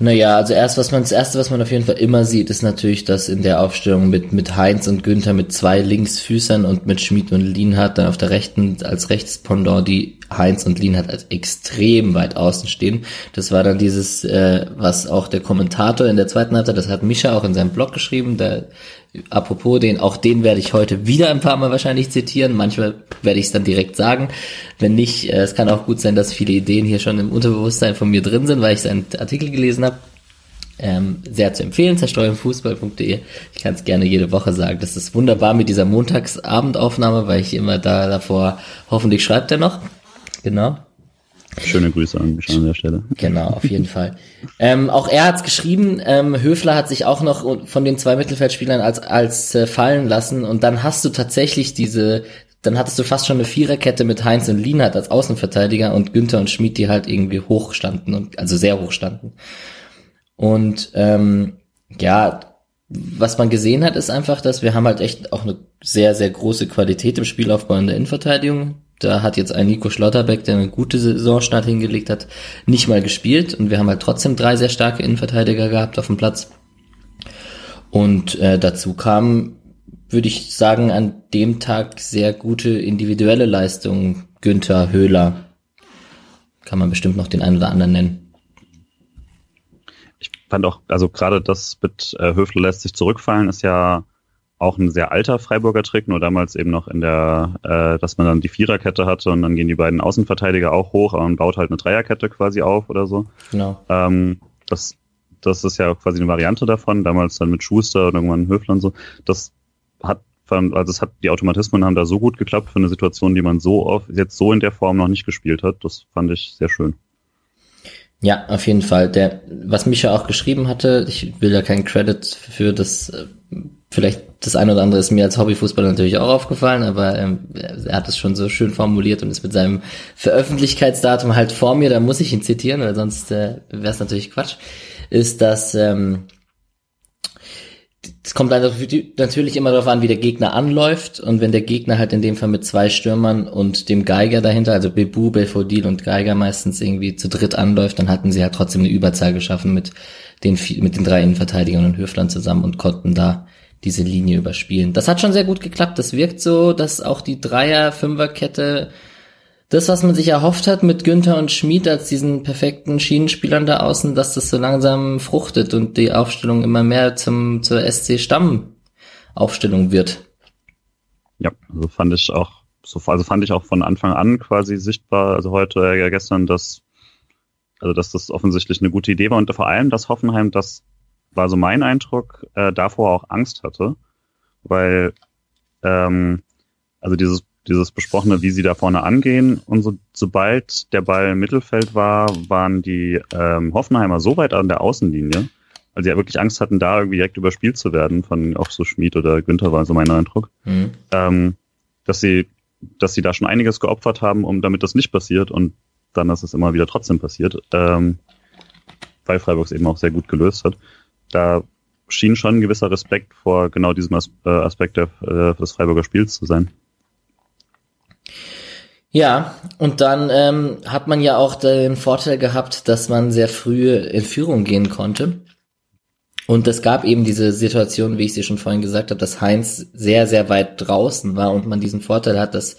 Naja, 0.00 0.36
also 0.36 0.54
erst 0.54 0.78
was 0.78 0.92
man, 0.92 1.02
das 1.02 1.10
erste, 1.10 1.40
was 1.40 1.50
man 1.50 1.60
auf 1.60 1.72
jeden 1.72 1.84
Fall 1.84 1.96
immer 1.96 2.24
sieht, 2.24 2.50
ist 2.50 2.62
natürlich, 2.62 3.04
dass 3.04 3.28
in 3.28 3.42
der 3.42 3.60
Aufstellung 3.60 4.10
mit, 4.10 4.32
mit 4.32 4.56
Heinz 4.56 4.86
und 4.86 5.02
Günther 5.02 5.32
mit 5.32 5.52
zwei 5.52 5.80
Linksfüßern 5.80 6.64
und 6.64 6.86
mit 6.86 7.00
Schmid 7.00 7.32
und 7.32 7.40
Lienhardt 7.40 7.98
dann 7.98 8.06
auf 8.06 8.16
der 8.16 8.30
rechten, 8.30 8.76
als 8.84 9.10
Rechtspendant 9.10 9.88
die 9.88 10.20
Heinz 10.30 10.64
und 10.66 10.78
Lienhardt 10.78 11.10
als 11.10 11.26
extrem 11.30 12.14
weit 12.14 12.36
außen 12.36 12.68
stehen. 12.68 13.06
Das 13.32 13.50
war 13.50 13.64
dann 13.64 13.78
dieses, 13.78 14.24
äh, 14.24 14.66
was 14.76 15.08
auch 15.08 15.26
der 15.26 15.40
Kommentator 15.40 16.06
in 16.06 16.16
der 16.16 16.28
zweiten 16.28 16.54
Halbzeit, 16.54 16.76
das 16.76 16.88
hat 16.88 17.02
Micha 17.02 17.36
auch 17.36 17.42
in 17.42 17.54
seinem 17.54 17.70
Blog 17.70 17.92
geschrieben, 17.92 18.36
der 18.36 18.66
Apropos 19.30 19.80
den, 19.80 19.98
auch 19.98 20.16
den 20.16 20.44
werde 20.44 20.60
ich 20.60 20.74
heute 20.74 21.06
wieder 21.06 21.30
ein 21.30 21.40
paar 21.40 21.56
Mal 21.56 21.70
wahrscheinlich 21.70 22.10
zitieren. 22.10 22.54
Manchmal 22.54 22.94
werde 23.22 23.40
ich 23.40 23.46
es 23.46 23.52
dann 23.52 23.64
direkt 23.64 23.96
sagen. 23.96 24.28
Wenn 24.78 24.94
nicht, 24.94 25.32
äh, 25.32 25.38
es 25.38 25.54
kann 25.54 25.68
auch 25.68 25.86
gut 25.86 26.00
sein, 26.00 26.14
dass 26.14 26.32
viele 26.32 26.52
Ideen 26.52 26.84
hier 26.84 26.98
schon 26.98 27.18
im 27.18 27.32
Unterbewusstsein 27.32 27.94
von 27.94 28.10
mir 28.10 28.22
drin 28.22 28.46
sind, 28.46 28.60
weil 28.60 28.74
ich 28.74 28.82
seinen 28.82 29.06
Artikel 29.18 29.50
gelesen 29.50 29.84
habe. 29.84 29.98
Ähm, 30.80 31.22
sehr 31.28 31.54
zu 31.54 31.64
empfehlen, 31.64 31.98
zerstreuenfußball.de. 31.98 33.18
Ich 33.52 33.62
kann 33.62 33.74
es 33.74 33.82
gerne 33.82 34.04
jede 34.04 34.30
Woche 34.30 34.52
sagen. 34.52 34.78
Das 34.80 34.96
ist 34.96 35.12
wunderbar 35.14 35.52
mit 35.52 35.68
dieser 35.68 35.84
Montagsabendaufnahme, 35.84 37.26
weil 37.26 37.40
ich 37.40 37.54
immer 37.54 37.78
da 37.78 38.06
davor, 38.08 38.60
hoffentlich 38.88 39.24
schreibt 39.24 39.50
er 39.50 39.58
noch. 39.58 39.80
Genau. 40.44 40.78
Schöne 41.60 41.90
Grüße 41.90 42.20
an 42.20 42.36
mich 42.36 42.48
an 42.50 42.66
der 42.66 42.74
Stelle. 42.74 43.02
Genau, 43.16 43.48
auf 43.48 43.64
jeden 43.64 43.86
Fall. 43.86 44.16
Ähm, 44.58 44.90
auch 44.90 45.08
er 45.08 45.24
hat's 45.24 45.42
geschrieben. 45.42 46.00
Ähm, 46.04 46.40
Höfler 46.40 46.76
hat 46.76 46.88
sich 46.88 47.04
auch 47.04 47.22
noch 47.22 47.66
von 47.66 47.84
den 47.84 47.98
zwei 47.98 48.16
Mittelfeldspielern 48.16 48.80
als 48.80 48.98
als 49.00 49.54
äh, 49.54 49.66
fallen 49.66 50.08
lassen 50.08 50.44
und 50.44 50.62
dann 50.62 50.82
hast 50.82 51.04
du 51.04 51.08
tatsächlich 51.08 51.74
diese, 51.74 52.24
dann 52.62 52.78
hattest 52.78 52.98
du 52.98 53.02
fast 53.02 53.26
schon 53.26 53.38
eine 53.38 53.44
Viererkette 53.44 54.04
mit 54.04 54.24
Heinz 54.24 54.48
und 54.48 54.58
Lienhardt 54.58 54.96
als 54.96 55.10
Außenverteidiger 55.10 55.94
und 55.94 56.12
Günther 56.12 56.38
und 56.38 56.50
Schmid, 56.50 56.78
die 56.78 56.88
halt 56.88 57.08
irgendwie 57.08 57.40
hoch 57.40 57.72
standen 57.72 58.14
und 58.14 58.38
also 58.38 58.56
sehr 58.56 58.80
hoch 58.80 58.92
standen. 58.92 59.32
Und 60.36 60.90
ähm, 60.94 61.58
ja, 61.98 62.40
was 62.88 63.36
man 63.38 63.50
gesehen 63.50 63.84
hat, 63.84 63.96
ist 63.96 64.10
einfach, 64.10 64.40
dass 64.40 64.62
wir 64.62 64.74
haben 64.74 64.86
halt 64.86 65.00
echt 65.00 65.32
auch 65.32 65.42
eine 65.42 65.58
sehr, 65.82 66.14
sehr 66.14 66.30
große 66.30 66.68
Qualität 66.68 67.18
im 67.18 67.24
Spielaufbau 67.24 67.76
in 67.76 67.86
der 67.86 67.96
Innenverteidigung. 67.96 68.76
Da 69.00 69.22
hat 69.22 69.36
jetzt 69.36 69.52
ein 69.52 69.66
Nico 69.66 69.90
Schlotterbeck, 69.90 70.44
der 70.44 70.56
eine 70.56 70.68
gute 70.68 70.98
Saisonstart 70.98 71.64
hingelegt 71.64 72.10
hat, 72.10 72.26
nicht 72.66 72.88
mal 72.88 73.00
gespielt. 73.00 73.54
Und 73.54 73.70
wir 73.70 73.78
haben 73.78 73.88
halt 73.88 74.00
trotzdem 74.00 74.36
drei 74.36 74.56
sehr 74.56 74.68
starke 74.68 75.02
Innenverteidiger 75.02 75.68
gehabt 75.68 75.98
auf 75.98 76.06
dem 76.06 76.16
Platz. 76.16 76.50
Und 77.90 78.38
äh, 78.38 78.58
dazu 78.58 78.94
kam, 78.94 79.56
würde 80.08 80.28
ich 80.28 80.54
sagen, 80.54 80.90
an 80.90 81.22
dem 81.32 81.60
Tag 81.60 82.00
sehr 82.00 82.32
gute 82.32 82.70
individuelle 82.70 83.46
Leistungen. 83.46 84.28
Günther, 84.40 84.90
Höhler, 84.92 85.48
kann 86.64 86.78
man 86.78 86.90
bestimmt 86.90 87.16
noch 87.16 87.28
den 87.28 87.42
einen 87.42 87.56
oder 87.56 87.70
anderen 87.70 87.92
nennen. 87.92 88.34
Ich 90.18 90.30
fand 90.48 90.64
auch, 90.66 90.80
also 90.88 91.08
gerade 91.08 91.40
das 91.40 91.78
mit 91.82 92.14
äh, 92.18 92.34
Höfler 92.34 92.62
lässt 92.62 92.82
sich 92.82 92.94
zurückfallen, 92.94 93.48
ist 93.48 93.62
ja 93.62 94.04
auch 94.58 94.78
ein 94.78 94.90
sehr 94.90 95.12
alter 95.12 95.38
Freiburger 95.38 95.82
Trick, 95.82 96.08
nur 96.08 96.20
damals 96.20 96.56
eben 96.56 96.70
noch 96.70 96.88
in 96.88 97.00
der, 97.00 97.54
äh, 97.62 97.98
dass 97.98 98.18
man 98.18 98.26
dann 98.26 98.40
die 98.40 98.48
Viererkette 98.48 99.06
hatte 99.06 99.30
und 99.30 99.42
dann 99.42 99.54
gehen 99.54 99.68
die 99.68 99.76
beiden 99.76 100.00
Außenverteidiger 100.00 100.72
auch 100.72 100.92
hoch, 100.92 101.12
man 101.12 101.36
baut 101.36 101.56
halt 101.56 101.70
eine 101.70 101.76
Dreierkette 101.76 102.28
quasi 102.28 102.62
auf 102.62 102.90
oder 102.90 103.06
so. 103.06 103.26
Genau. 103.52 103.80
Ähm, 103.88 104.40
das, 104.66 104.96
das 105.40 105.64
ist 105.64 105.78
ja 105.78 105.94
quasi 105.94 106.18
eine 106.18 106.28
Variante 106.28 106.66
davon, 106.66 107.04
damals 107.04 107.38
dann 107.38 107.50
mit 107.50 107.62
Schuster 107.62 108.08
und 108.08 108.14
irgendwann 108.14 108.48
Höfler 108.48 108.74
und 108.74 108.80
so. 108.80 108.92
Das 109.24 109.52
hat 110.02 110.22
also 110.50 110.90
es 110.90 111.02
hat 111.02 111.12
die 111.22 111.28
Automatismen 111.28 111.84
haben 111.84 111.94
da 111.94 112.06
so 112.06 112.18
gut 112.18 112.38
geklappt 112.38 112.70
für 112.70 112.78
eine 112.78 112.88
Situation, 112.88 113.34
die 113.34 113.42
man 113.42 113.60
so 113.60 113.84
oft 113.86 114.08
jetzt 114.08 114.34
so 114.34 114.52
in 114.54 114.60
der 114.60 114.72
Form 114.72 114.96
noch 114.96 115.08
nicht 115.08 115.26
gespielt 115.26 115.62
hat. 115.62 115.84
Das 115.84 116.06
fand 116.14 116.30
ich 116.30 116.54
sehr 116.56 116.70
schön. 116.70 116.94
Ja, 118.20 118.46
auf 118.48 118.66
jeden 118.66 118.82
Fall. 118.82 119.08
Der, 119.08 119.42
was 119.48 119.86
Micha 119.86 120.14
auch 120.14 120.26
geschrieben 120.26 120.66
hatte, 120.66 121.06
ich 121.08 121.40
will 121.40 121.52
ja 121.52 121.62
keinen 121.62 121.84
Credit 121.84 122.24
für 122.26 122.72
das 122.72 123.10
äh, 123.10 123.26
vielleicht 123.90 124.22
das 124.40 124.54
eine 124.54 124.72
oder 124.72 124.82
andere 124.82 125.00
ist 125.00 125.10
mir 125.10 125.24
als 125.24 125.38
Hobbyfußballer 125.38 125.88
natürlich 125.88 126.18
auch 126.18 126.28
aufgefallen, 126.28 126.82
aber 126.84 127.18
ähm, 127.18 127.40
er 127.54 127.96
hat 127.96 128.08
es 128.08 128.16
schon 128.16 128.36
so 128.36 128.48
schön 128.48 128.70
formuliert 128.70 129.22
und 129.22 129.30
ist 129.30 129.42
mit 129.42 129.52
seinem 129.52 129.82
Veröffentlichkeitsdatum 130.14 131.34
halt 131.34 131.50
vor 131.50 131.74
mir, 131.74 131.90
da 131.90 131.98
muss 131.98 132.20
ich 132.20 132.32
ihn 132.32 132.42
zitieren, 132.42 132.80
weil 132.80 132.94
sonst 132.94 133.32
äh, 133.32 133.56
wäre 133.70 133.92
es 133.92 133.98
natürlich 133.98 134.30
Quatsch, 134.30 134.56
ist, 135.10 135.40
dass 135.40 135.74
ähm, 135.74 136.24
es 138.24 138.34
kommt 138.34 138.52
natürlich 138.52 139.56
immer 139.56 139.72
darauf 139.72 139.88
an, 139.88 140.02
wie 140.02 140.06
der 140.06 140.18
Gegner 140.18 140.54
anläuft 140.54 141.18
und 141.18 141.40
wenn 141.40 141.50
der 141.50 141.62
Gegner 141.62 141.98
halt 141.98 142.12
in 142.12 142.22
dem 142.22 142.36
Fall 142.36 142.48
mit 142.48 142.64
zwei 142.64 142.90
Stürmern 142.90 143.48
und 143.48 143.88
dem 143.88 144.04
Geiger 144.04 144.40
dahinter, 144.40 144.72
also 144.72 144.90
Bebu, 144.90 145.30
Belfodil 145.30 145.84
und 145.86 146.04
Geiger 146.04 146.34
meistens 146.34 146.80
irgendwie 146.80 147.16
zu 147.16 147.28
dritt 147.28 147.56
anläuft, 147.56 147.98
dann 147.98 148.08
hatten 148.08 148.30
sie 148.30 148.42
halt 148.42 148.54
trotzdem 148.54 148.82
eine 148.82 148.90
Überzahl 148.90 149.32
geschaffen 149.32 149.74
mit 149.74 149.90
den, 150.44 150.58
mit 150.80 150.96
den 150.96 151.04
drei 151.04 151.22
Innenverteidigern 151.22 151.84
und 151.84 151.96
Höflern 151.96 152.30
zusammen 152.30 152.62
und 152.62 152.78
konnten 152.78 153.14
da 153.14 153.48
diese 153.84 154.02
Linie 154.02 154.38
überspielen. 154.38 154.92
Das 154.92 155.08
hat 155.08 155.20
schon 155.20 155.32
sehr 155.32 155.44
gut 155.44 155.60
geklappt. 155.60 155.98
Das 155.98 156.12
wirkt 156.12 156.40
so, 156.40 156.72
dass 156.72 157.00
auch 157.00 157.20
die 157.20 157.40
Dreier-Fünfer-Kette 157.40 158.90
das, 159.68 159.88
was 159.88 160.02
man 160.02 160.14
sich 160.14 160.28
erhofft 160.28 160.66
hat 160.66 160.82
mit 160.82 161.04
Günther 161.04 161.36
und 161.36 161.52
Schmid 161.52 161.86
als 161.86 162.08
diesen 162.08 162.42
perfekten 162.42 162.98
Schienenspielern 163.00 163.66
da 163.66 163.80
außen, 163.80 164.14
dass 164.14 164.32
das 164.34 164.48
so 164.48 164.56
langsam 164.58 165.20
fruchtet 165.20 165.74
und 165.74 165.98
die 165.98 166.12
Aufstellung 166.12 166.64
immer 166.64 166.82
mehr 166.82 167.16
zum, 167.16 167.62
zur 167.62 167.82
SC-Stamm-Aufstellung 167.82 169.92
wird. 169.92 170.24
Ja, 171.38 171.50
also 171.74 171.88
fand 171.88 172.14
ich 172.14 172.30
auch, 172.30 172.62
so, 172.82 172.98
also 173.06 173.24
fand 173.24 173.44
ich 173.44 173.52
auch 173.52 173.64
von 173.64 173.82
Anfang 173.82 174.14
an 174.14 174.38
quasi 174.38 174.78
sichtbar, 174.78 175.34
also 175.34 175.50
heute, 175.50 175.80
äh, 175.80 176.10
gestern, 176.10 176.46
dass, 176.46 176.80
also 177.80 177.92
dass 177.92 178.10
das 178.10 178.30
offensichtlich 178.30 178.80
eine 178.80 178.90
gute 178.90 179.12
Idee 179.12 179.30
war 179.30 179.36
und 179.36 179.54
vor 179.54 179.66
allem, 179.66 179.90
dass 179.90 180.08
Hoffenheim 180.08 180.50
das 180.50 180.82
war 181.30 181.50
so 181.50 181.56
mein 181.56 181.82
Eindruck, 181.82 182.46
äh, 182.54 182.72
davor 182.72 183.12
auch 183.12 183.24
Angst 183.28 183.62
hatte, 183.62 183.96
weil 184.62 185.12
ähm, 185.82 186.42
also 187.00 187.16
dieses 187.16 187.42
dieses 187.68 187.90
besprochene, 187.90 188.42
wie 188.42 188.50
sie 188.50 188.62
da 188.62 188.74
vorne 188.74 189.02
angehen 189.02 189.60
und 189.66 189.82
so, 189.82 189.98
sobald 190.12 190.92
der 190.92 191.02
Ball 191.02 191.30
im 191.30 191.38
Mittelfeld 191.38 191.94
war, 191.94 192.28
waren 192.48 192.82
die 192.82 193.20
ähm, 193.32 193.74
Hoffenheimer 193.74 194.20
so 194.20 194.36
weit 194.36 194.54
an 194.54 194.68
der 194.68 194.80
Außenlinie, 194.80 195.48
weil 195.94 196.02
sie 196.02 196.10
ja 196.10 196.16
wirklich 196.16 196.40
Angst 196.40 196.60
hatten, 196.60 196.78
da 196.78 196.98
irgendwie 196.98 197.16
direkt 197.16 197.36
überspielt 197.36 197.76
zu 197.76 197.92
werden 197.92 198.22
von 198.22 198.56
auch 198.56 198.70
so 198.70 198.84
Schmid 198.84 199.16
oder 199.16 199.42
Günther 199.42 199.72
war 199.72 199.84
so 199.84 199.94
mein 199.94 200.10
Eindruck, 200.10 200.50
mhm. 200.64 200.92
ähm, 201.12 201.56
dass 202.04 202.20
sie 202.20 202.48
dass 202.80 203.12
sie 203.12 203.22
da 203.22 203.34
schon 203.34 203.48
einiges 203.48 203.80
geopfert 203.80 204.22
haben, 204.22 204.44
um 204.44 204.62
damit 204.62 204.84
das 204.84 204.94
nicht 204.94 205.10
passiert 205.10 205.50
und 205.50 205.74
dann, 206.12 206.28
dass 206.28 206.44
es 206.44 206.54
immer 206.54 206.74
wieder 206.74 206.86
trotzdem 206.86 207.18
passiert, 207.18 207.58
ähm, 207.72 208.20
weil 209.24 209.40
Freiburg 209.40 209.66
es 209.66 209.72
eben 209.72 209.86
auch 209.88 209.96
sehr 209.96 210.12
gut 210.12 210.28
gelöst 210.28 210.64
hat 210.64 210.76
da 211.30 211.62
schien 212.08 212.36
schon 212.36 212.56
ein 212.56 212.60
gewisser 212.60 212.90
Respekt 212.90 213.34
vor 213.34 213.70
genau 213.70 213.92
diesem 213.92 214.18
äh, 214.44 214.48
Aspekt 214.48 214.98
äh, 214.98 215.06
des 215.54 215.72
Freiburger 215.72 216.04
Spiels 216.04 216.34
zu 216.34 216.46
sein. 216.46 216.70
Ja, 219.10 219.54
und 219.78 220.00
dann 220.00 220.28
ähm, 220.30 220.78
hat 220.84 221.08
man 221.08 221.20
ja 221.20 221.38
auch 221.38 221.54
den 221.54 221.96
Vorteil 221.96 222.38
gehabt, 222.38 222.88
dass 222.88 223.08
man 223.08 223.32
sehr 223.32 223.48
früh 223.48 223.94
in 223.94 224.22
Führung 224.22 224.64
gehen 224.64 224.90
konnte. 224.90 225.40
Und 226.46 226.66
es 226.66 226.82
gab 226.82 227.04
eben 227.04 227.24
diese 227.24 227.52
Situation, 227.52 228.18
wie 228.18 228.24
ich 228.24 228.34
sie 228.34 228.42
schon 228.42 228.58
vorhin 228.58 228.80
gesagt 228.80 229.10
habe, 229.10 229.20
dass 229.20 229.40
Heinz 229.40 229.86
sehr, 229.92 230.26
sehr 230.26 230.48
weit 230.48 230.74
draußen 230.76 231.36
war 231.36 231.52
und 231.52 231.66
man 231.66 231.80
diesen 231.80 232.00
Vorteil 232.00 232.38
hat, 232.38 232.54
dass 232.54 232.76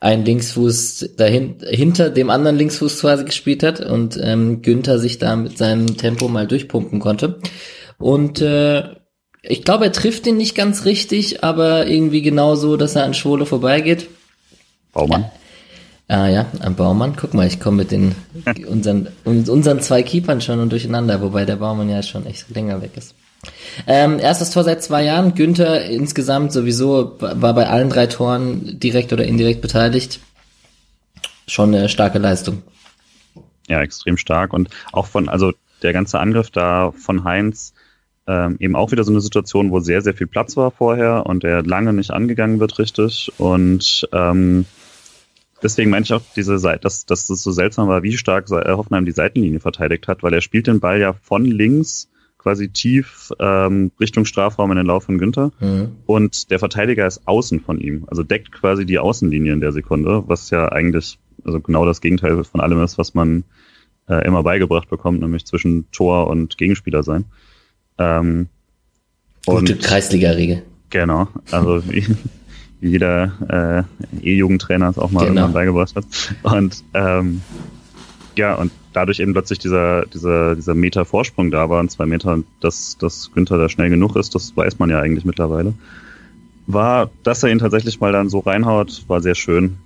ein 0.00 0.24
Linksfuß 0.24 1.14
dahin, 1.16 1.56
hinter 1.68 2.10
dem 2.10 2.30
anderen 2.30 2.56
Linksfuß 2.56 3.00
quasi 3.00 3.24
gespielt 3.24 3.64
hat 3.64 3.80
und 3.80 4.18
ähm, 4.22 4.62
Günther 4.62 4.98
sich 4.98 5.18
da 5.18 5.34
mit 5.34 5.58
seinem 5.58 5.96
Tempo 5.96 6.28
mal 6.28 6.46
durchpumpen 6.46 7.00
konnte. 7.00 7.40
Und 7.98 8.40
äh, 8.40 8.84
ich 9.42 9.64
glaube, 9.64 9.86
er 9.86 9.92
trifft 9.92 10.26
ihn 10.26 10.36
nicht 10.36 10.54
ganz 10.54 10.84
richtig, 10.84 11.42
aber 11.42 11.88
irgendwie 11.88 12.22
genau 12.22 12.54
so, 12.54 12.76
dass 12.76 12.94
er 12.94 13.04
an 13.04 13.14
Schwole 13.14 13.46
vorbeigeht. 13.46 14.08
Baumann. 14.92 15.30
Ah 16.10 16.26
ja, 16.26 16.46
am 16.60 16.74
Baumann. 16.74 17.16
Guck 17.16 17.34
mal, 17.34 17.46
ich 17.46 17.60
komme 17.60 17.78
mit 17.78 17.90
den 17.90 18.14
unseren, 18.66 19.08
unseren 19.24 19.80
zwei 19.80 20.02
Keepern 20.02 20.40
schon 20.40 20.58
und 20.58 20.72
durcheinander, 20.72 21.20
wobei 21.20 21.44
der 21.44 21.56
Baumann 21.56 21.90
ja 21.90 22.02
schon 22.02 22.24
echt 22.24 22.48
länger 22.48 22.80
weg 22.80 22.92
ist. 22.96 23.14
Ähm, 23.86 24.18
erstes 24.18 24.50
Tor 24.50 24.64
seit 24.64 24.82
zwei 24.82 25.04
Jahren. 25.04 25.34
Günther 25.34 25.84
insgesamt 25.84 26.52
sowieso 26.52 27.16
war 27.20 27.54
bei 27.54 27.68
allen 27.68 27.90
drei 27.90 28.06
Toren 28.06 28.80
direkt 28.80 29.12
oder 29.12 29.24
indirekt 29.24 29.60
beteiligt. 29.60 30.20
Schon 31.46 31.74
eine 31.74 31.90
starke 31.90 32.18
Leistung. 32.18 32.62
Ja, 33.68 33.82
extrem 33.82 34.16
stark. 34.16 34.54
Und 34.54 34.70
auch 34.92 35.06
von, 35.06 35.28
also 35.28 35.52
der 35.82 35.92
ganze 35.92 36.18
Angriff 36.18 36.50
da 36.50 36.90
von 36.92 37.24
Heinz, 37.24 37.74
ähm, 38.26 38.56
eben 38.60 38.76
auch 38.76 38.92
wieder 38.92 39.04
so 39.04 39.12
eine 39.12 39.20
Situation, 39.20 39.70
wo 39.70 39.80
sehr, 39.80 40.00
sehr 40.00 40.14
viel 40.14 40.26
Platz 40.26 40.56
war 40.56 40.70
vorher 40.70 41.26
und 41.26 41.42
der 41.42 41.62
lange 41.62 41.92
nicht 41.92 42.10
angegangen 42.10 42.60
wird 42.60 42.78
richtig. 42.78 43.30
Und 43.38 44.08
ähm, 44.12 44.64
deswegen 45.62 45.90
meine 45.90 46.04
ich 46.04 46.12
auch 46.12 46.22
diese 46.36 46.58
Seite, 46.58 46.80
dass, 46.80 47.06
dass 47.06 47.26
das 47.26 47.42
so 47.42 47.52
seltsam 47.52 47.88
war, 47.88 48.02
wie 48.02 48.16
stark 48.16 48.50
äh, 48.50 48.70
Hoffenheim 48.72 49.04
die 49.04 49.12
Seitenlinie 49.12 49.60
verteidigt 49.60 50.08
hat, 50.08 50.22
weil 50.22 50.34
er 50.34 50.40
spielt 50.40 50.66
den 50.66 50.80
Ball 50.80 51.00
ja 51.00 51.12
von 51.12 51.44
links 51.44 52.08
quasi 52.38 52.68
tief 52.68 53.32
ähm, 53.40 53.90
Richtung 54.00 54.24
Strafraum 54.24 54.70
in 54.70 54.76
den 54.76 54.86
Lauf 54.86 55.04
von 55.04 55.18
Günther 55.18 55.50
mhm. 55.60 55.96
und 56.06 56.50
der 56.50 56.58
Verteidiger 56.58 57.06
ist 57.06 57.26
außen 57.26 57.60
von 57.60 57.80
ihm, 57.80 58.04
also 58.06 58.22
deckt 58.22 58.52
quasi 58.52 58.86
die 58.86 58.98
Außenlinie 58.98 59.52
in 59.52 59.60
der 59.60 59.72
Sekunde, 59.72 60.24
was 60.26 60.50
ja 60.50 60.68
eigentlich 60.68 61.18
also 61.44 61.60
genau 61.60 61.84
das 61.84 62.00
Gegenteil 62.00 62.42
von 62.44 62.60
allem 62.60 62.82
ist, 62.82 62.98
was 62.98 63.14
man 63.14 63.44
äh, 64.08 64.26
immer 64.26 64.42
beigebracht 64.42 64.88
bekommt, 64.88 65.20
nämlich 65.20 65.46
zwischen 65.46 65.90
Tor 65.90 66.28
und 66.28 66.58
Gegenspieler 66.58 67.02
sein. 67.02 67.26
Ähm, 67.98 68.48
Gute 69.46 69.76
Kreisliga-Regel. 69.76 70.62
Genau, 70.90 71.28
also 71.50 71.82
wie, 72.80 72.90
jeder 72.90 73.86
äh, 74.22 74.26
E-Jugendtrainer 74.26 74.88
es 74.88 74.98
auch 74.98 75.10
mal 75.10 75.20
genau. 75.20 75.42
irgendwann 75.42 75.52
beigebracht 75.52 75.96
hat. 75.96 76.04
Und 76.42 76.84
ähm, 76.94 77.42
ja, 78.36 78.54
und 78.54 78.70
dadurch 78.92 79.20
eben 79.20 79.32
plötzlich 79.32 79.58
dieser, 79.58 80.06
dieser, 80.06 80.54
dieser 80.54 80.74
Meter 80.74 81.04
Vorsprung 81.04 81.50
da 81.50 81.68
war, 81.68 81.80
und 81.80 81.90
zwei 81.90 82.06
Meter, 82.06 82.32
und 82.32 82.46
dass, 82.60 82.96
dass 82.98 83.30
Günther 83.32 83.58
da 83.58 83.68
schnell 83.68 83.90
genug 83.90 84.16
ist, 84.16 84.34
das 84.34 84.56
weiß 84.56 84.78
man 84.78 84.90
ja 84.90 85.00
eigentlich 85.00 85.24
mittlerweile. 85.24 85.74
War, 86.66 87.10
dass 87.22 87.42
er 87.42 87.50
ihn 87.50 87.58
tatsächlich 87.58 87.98
mal 88.00 88.12
dann 88.12 88.28
so 88.28 88.40
reinhaut, 88.40 89.04
war 89.08 89.22
sehr 89.22 89.34
schön. 89.34 89.78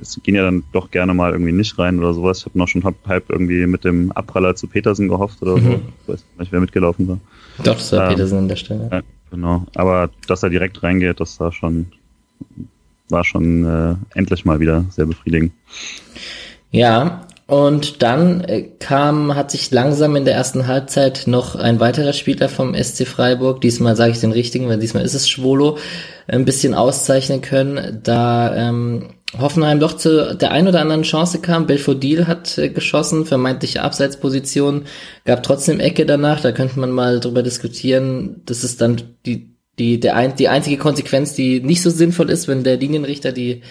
Es 0.00 0.20
ging 0.22 0.34
ja 0.34 0.42
dann 0.42 0.64
doch 0.72 0.90
gerne 0.90 1.14
mal 1.14 1.32
irgendwie 1.32 1.52
nicht 1.52 1.78
rein 1.78 1.98
oder 1.98 2.12
sowas. 2.14 2.38
Ich 2.38 2.46
habe 2.46 2.58
noch 2.58 2.68
schon 2.68 2.82
halb 2.84 3.30
irgendwie 3.30 3.66
mit 3.66 3.84
dem 3.84 4.12
Abpraller 4.12 4.54
zu 4.56 4.66
Petersen 4.66 5.08
gehofft 5.08 5.42
oder 5.42 5.54
so. 5.54 5.68
Mhm. 5.68 5.82
Ich 6.02 6.08
weiß 6.08 6.24
nicht, 6.38 6.52
wer 6.52 6.60
mitgelaufen 6.60 7.08
war. 7.08 7.18
Doch, 7.58 7.76
das 7.76 7.92
war 7.92 8.04
ähm, 8.04 8.08
Petersen 8.10 8.38
an 8.38 8.48
der 8.48 8.56
Stelle. 8.56 8.88
Ja, 8.90 9.00
genau. 9.30 9.66
Aber 9.74 10.10
dass 10.26 10.42
er 10.42 10.50
direkt 10.50 10.82
reingeht, 10.82 11.20
das 11.20 11.38
war 11.40 11.52
schon, 11.52 11.86
war 13.08 13.24
schon 13.24 13.64
äh, 13.64 14.18
endlich 14.18 14.44
mal 14.44 14.60
wieder 14.60 14.84
sehr 14.90 15.06
befriedigend. 15.06 15.52
Ja, 16.70 17.26
und 17.50 18.02
dann 18.02 18.42
äh, 18.44 18.62
kam, 18.78 19.34
hat 19.34 19.50
sich 19.50 19.72
langsam 19.72 20.14
in 20.14 20.24
der 20.24 20.34
ersten 20.34 20.68
Halbzeit 20.68 21.24
noch 21.26 21.56
ein 21.56 21.80
weiterer 21.80 22.12
Spieler 22.12 22.48
vom 22.48 22.74
SC 22.74 23.08
Freiburg, 23.08 23.60
diesmal 23.60 23.96
sage 23.96 24.12
ich 24.12 24.20
den 24.20 24.30
richtigen, 24.30 24.68
weil 24.68 24.78
diesmal 24.78 25.04
ist 25.04 25.14
es 25.14 25.28
Schwolo, 25.28 25.76
ein 26.28 26.44
bisschen 26.44 26.74
auszeichnen 26.74 27.40
können, 27.40 27.98
da 28.04 28.54
ähm, 28.54 29.08
Hoffenheim 29.36 29.80
doch 29.80 29.94
zu 29.94 30.36
der 30.36 30.52
ein 30.52 30.68
oder 30.68 30.80
anderen 30.80 31.02
Chance 31.02 31.40
kam. 31.40 31.66
Belfodil 31.66 32.28
hat 32.28 32.56
äh, 32.56 32.68
geschossen, 32.68 33.26
vermeintliche 33.26 33.82
Abseitsposition, 33.82 34.84
gab 35.24 35.42
trotzdem 35.42 35.80
Ecke 35.80 36.06
danach, 36.06 36.40
da 36.40 36.52
könnte 36.52 36.78
man 36.78 36.92
mal 36.92 37.18
drüber 37.18 37.42
diskutieren. 37.42 38.42
Das 38.46 38.62
ist 38.62 38.80
dann 38.80 39.02
die, 39.26 39.49
die, 39.80 39.98
der 39.98 40.14
ein, 40.14 40.36
die 40.36 40.48
einzige 40.48 40.76
Konsequenz, 40.76 41.34
die 41.34 41.60
nicht 41.60 41.82
so 41.82 41.90
sinnvoll 41.90 42.30
ist, 42.30 42.46
wenn 42.46 42.62
der 42.62 42.76
Linienrichter 42.76 43.32
die 43.32 43.62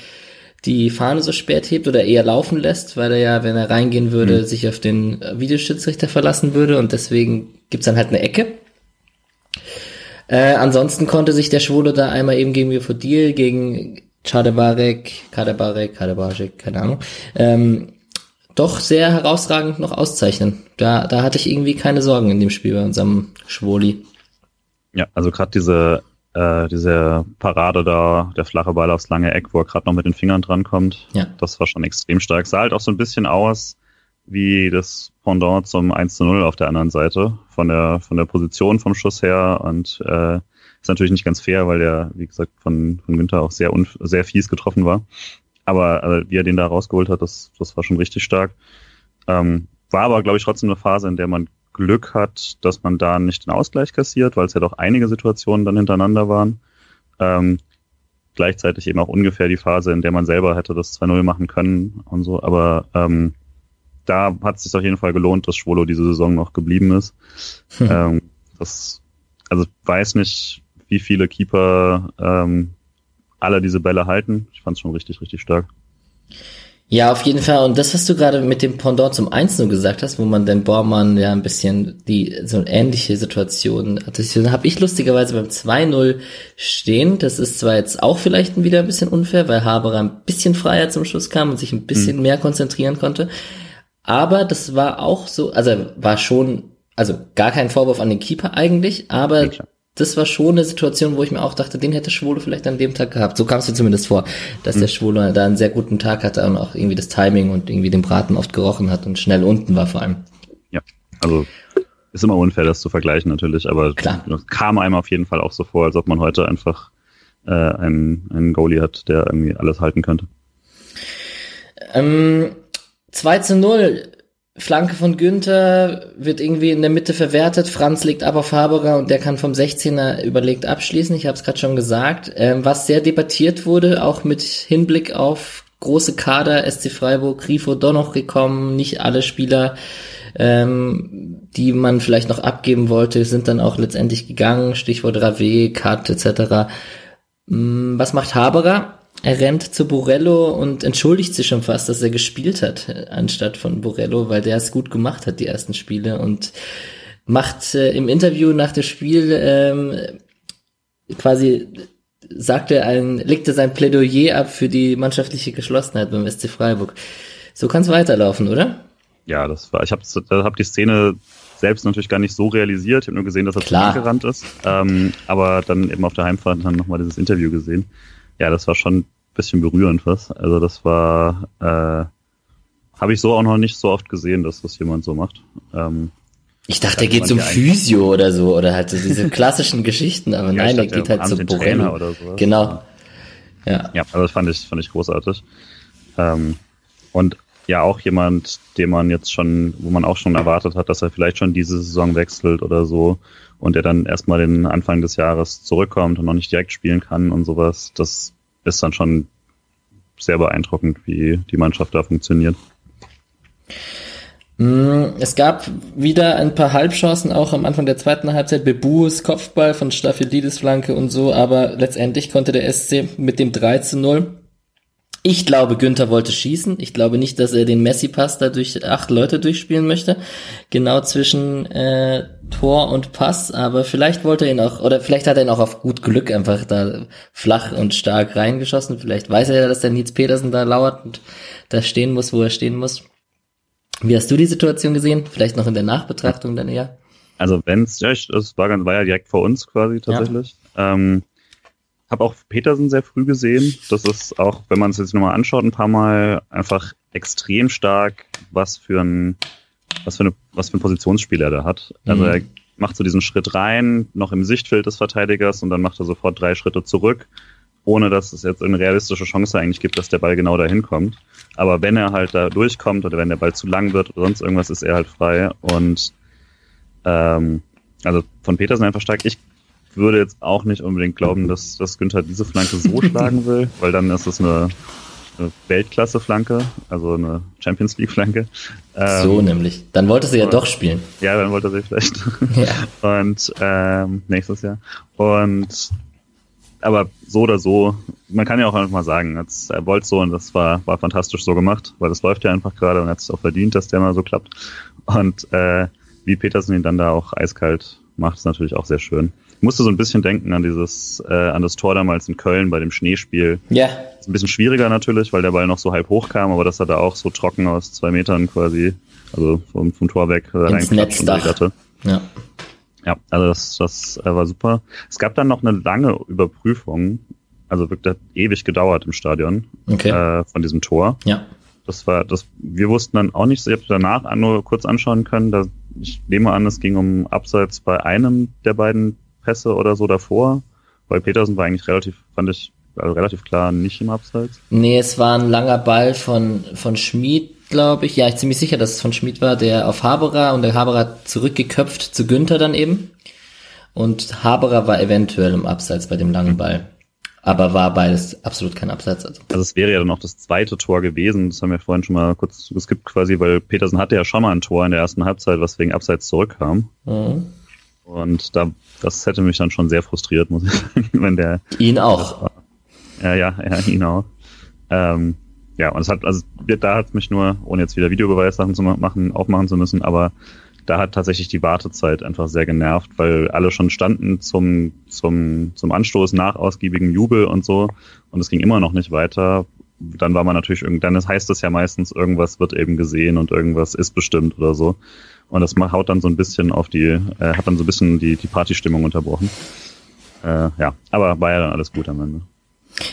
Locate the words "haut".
395.75-396.09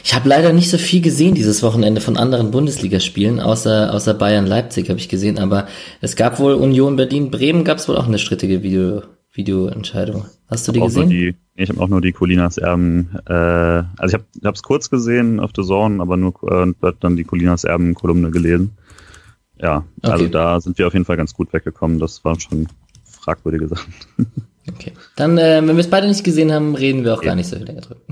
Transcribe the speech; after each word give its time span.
Ich 0.03 0.15
habe 0.15 0.29
leider 0.29 0.53
nicht 0.53 0.71
so 0.71 0.79
viel 0.79 1.01
gesehen 1.01 1.35
dieses 1.35 1.63
Wochenende 1.63 2.01
von 2.01 2.17
anderen 2.17 2.51
Bundesligaspielen, 2.51 3.41
außer, 3.41 3.93
außer 3.93 4.15
Bayern 4.15 4.47
Leipzig 4.47 4.89
habe 4.89 4.99
ich 4.99 5.09
gesehen, 5.09 5.39
aber 5.39 5.67
es 6.01 6.17
gab 6.17 6.39
wohl 6.39 6.55
Union 6.55 6.97
Berlin 6.97 7.31
Bremen, 7.31 7.65
gab 7.65 7.79
es 7.79 7.89
wohl 7.89 7.97
auch 7.97 8.07
eine 8.07 8.19
strittige 8.19 8.63
Video, 8.63 9.03
Videoentscheidung. 9.33 10.27
Hast 10.49 10.67
du 10.67 10.73
die 10.73 10.81
gesehen? 10.81 11.11
Die, 11.11 11.35
ich 11.55 11.69
habe 11.69 11.81
auch 11.81 11.89
nur 11.89 12.01
die 12.01 12.13
Colinas 12.13 12.59
Erben, 12.59 13.11
äh, 13.27 13.33
also 13.33 14.17
ich 14.17 14.45
habe 14.45 14.55
es 14.55 14.63
kurz 14.63 14.91
gesehen 14.91 15.41
auf 15.41 15.51
The 15.55 15.63
Zone, 15.63 16.01
aber 16.01 16.17
nur 16.17 16.35
äh, 16.51 16.93
dann 17.01 17.17
die 17.17 17.25
Colinas 17.25 17.65
Erben 17.65 17.95
Kolumne 17.95 18.31
gelesen. 18.31 18.77
Ja, 19.61 19.75
also 19.75 19.85
okay. 20.03 20.13
also 20.13 20.27
da 20.29 20.61
sind 20.61 20.79
wir 20.79 20.87
auf 20.87 20.93
jeden 20.93 21.05
Fall 21.05 21.17
ganz 21.17 21.35
gut 21.35 21.53
weggekommen. 21.53 21.99
Das 21.99 22.25
waren 22.25 22.39
schon 22.41 22.69
fragwürdige 23.05 23.69
Sachen. 23.69 23.95
Okay. 24.69 24.93
Dann, 25.15 25.39
äh, 25.39 25.63
wenn 25.65 25.77
wir 25.77 25.79
es 25.79 25.91
beide 25.91 26.09
nicht 26.09 26.25
gesehen 26.25 26.53
haben, 26.53 26.75
reden 26.75 27.05
wir 27.05 27.15
auch 27.15 27.23
ja. 27.23 27.29
gar 27.29 27.37
nicht 27.37 27.49
so 27.49 27.55
viel 27.55 27.67
länger 27.67 27.83
drüber. 27.83 28.01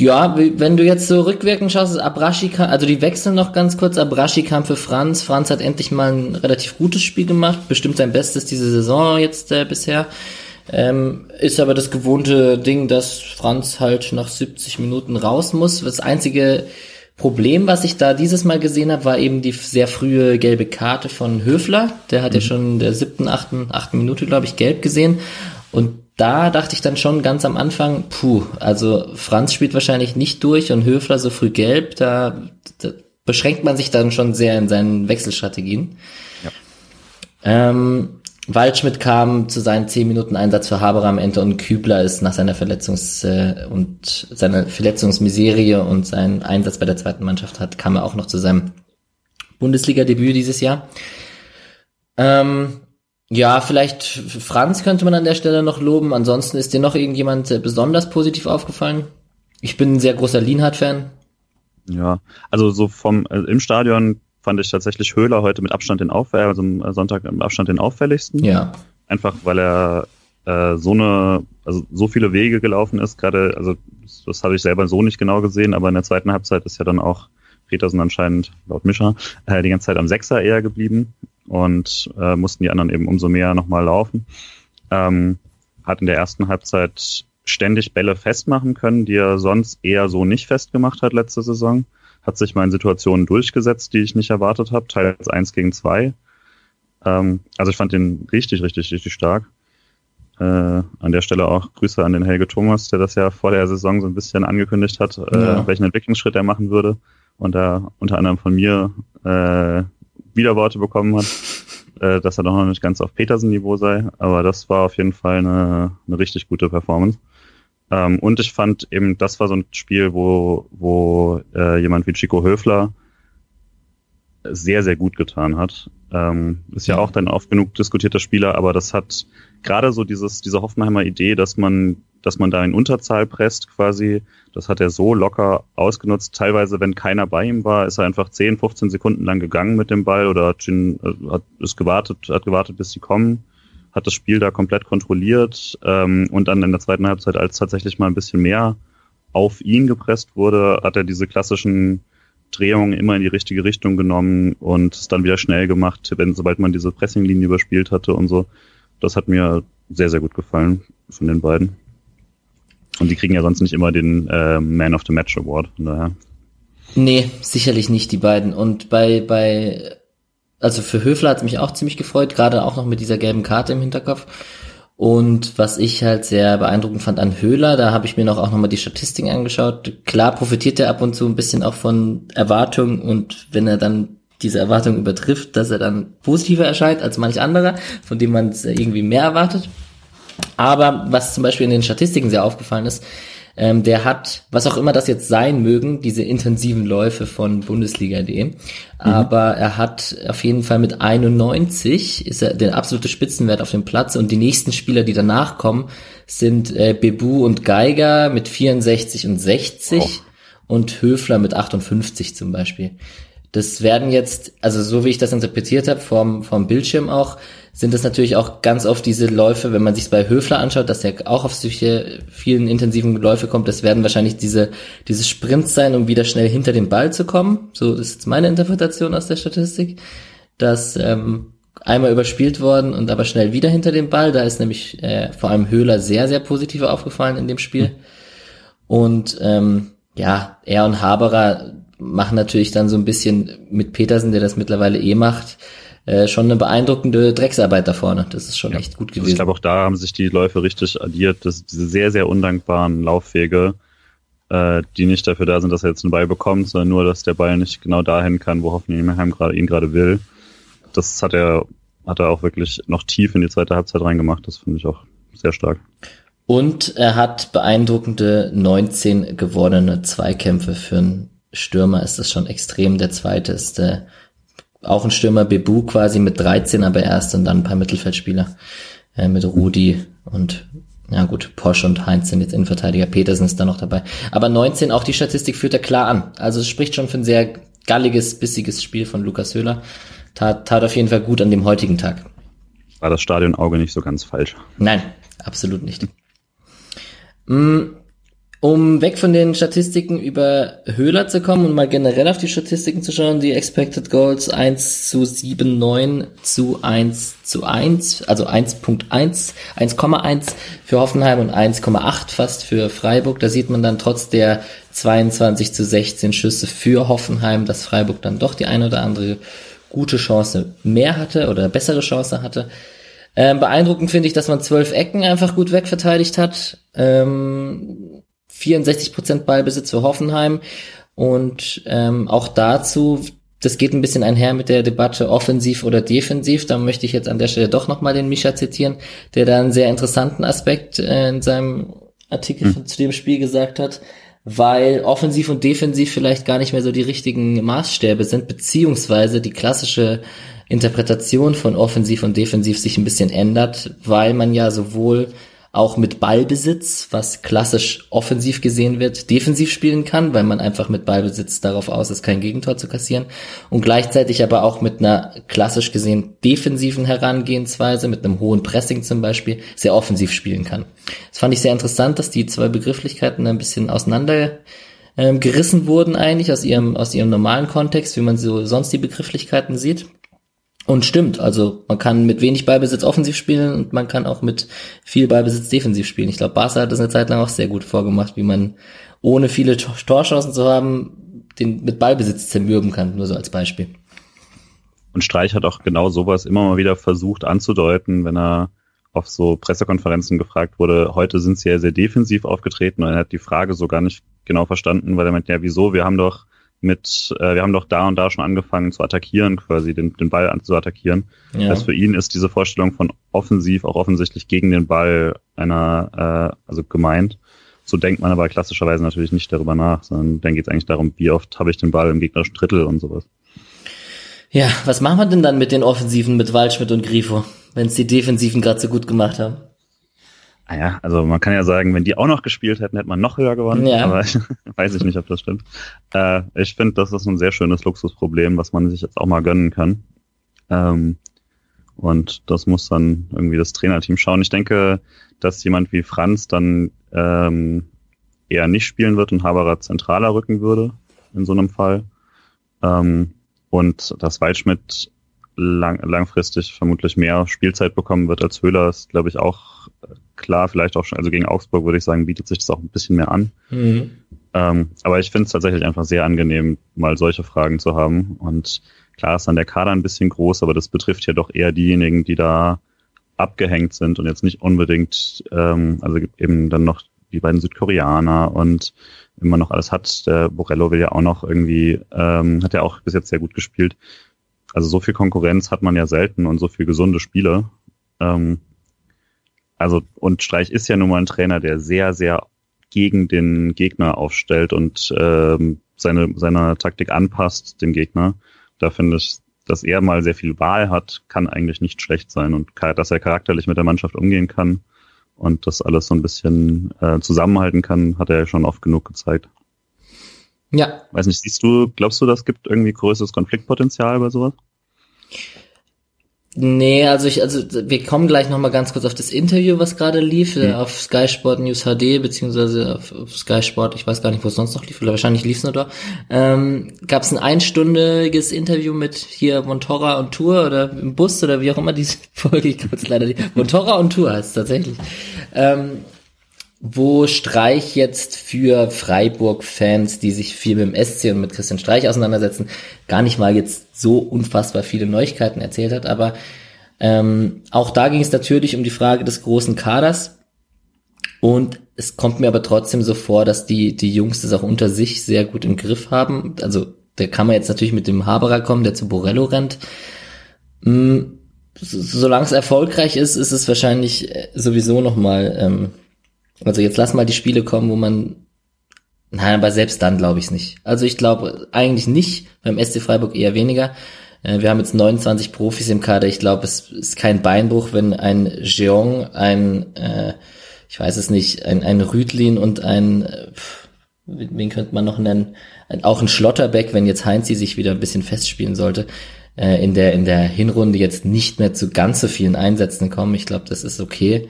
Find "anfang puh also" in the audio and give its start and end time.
27.58-29.10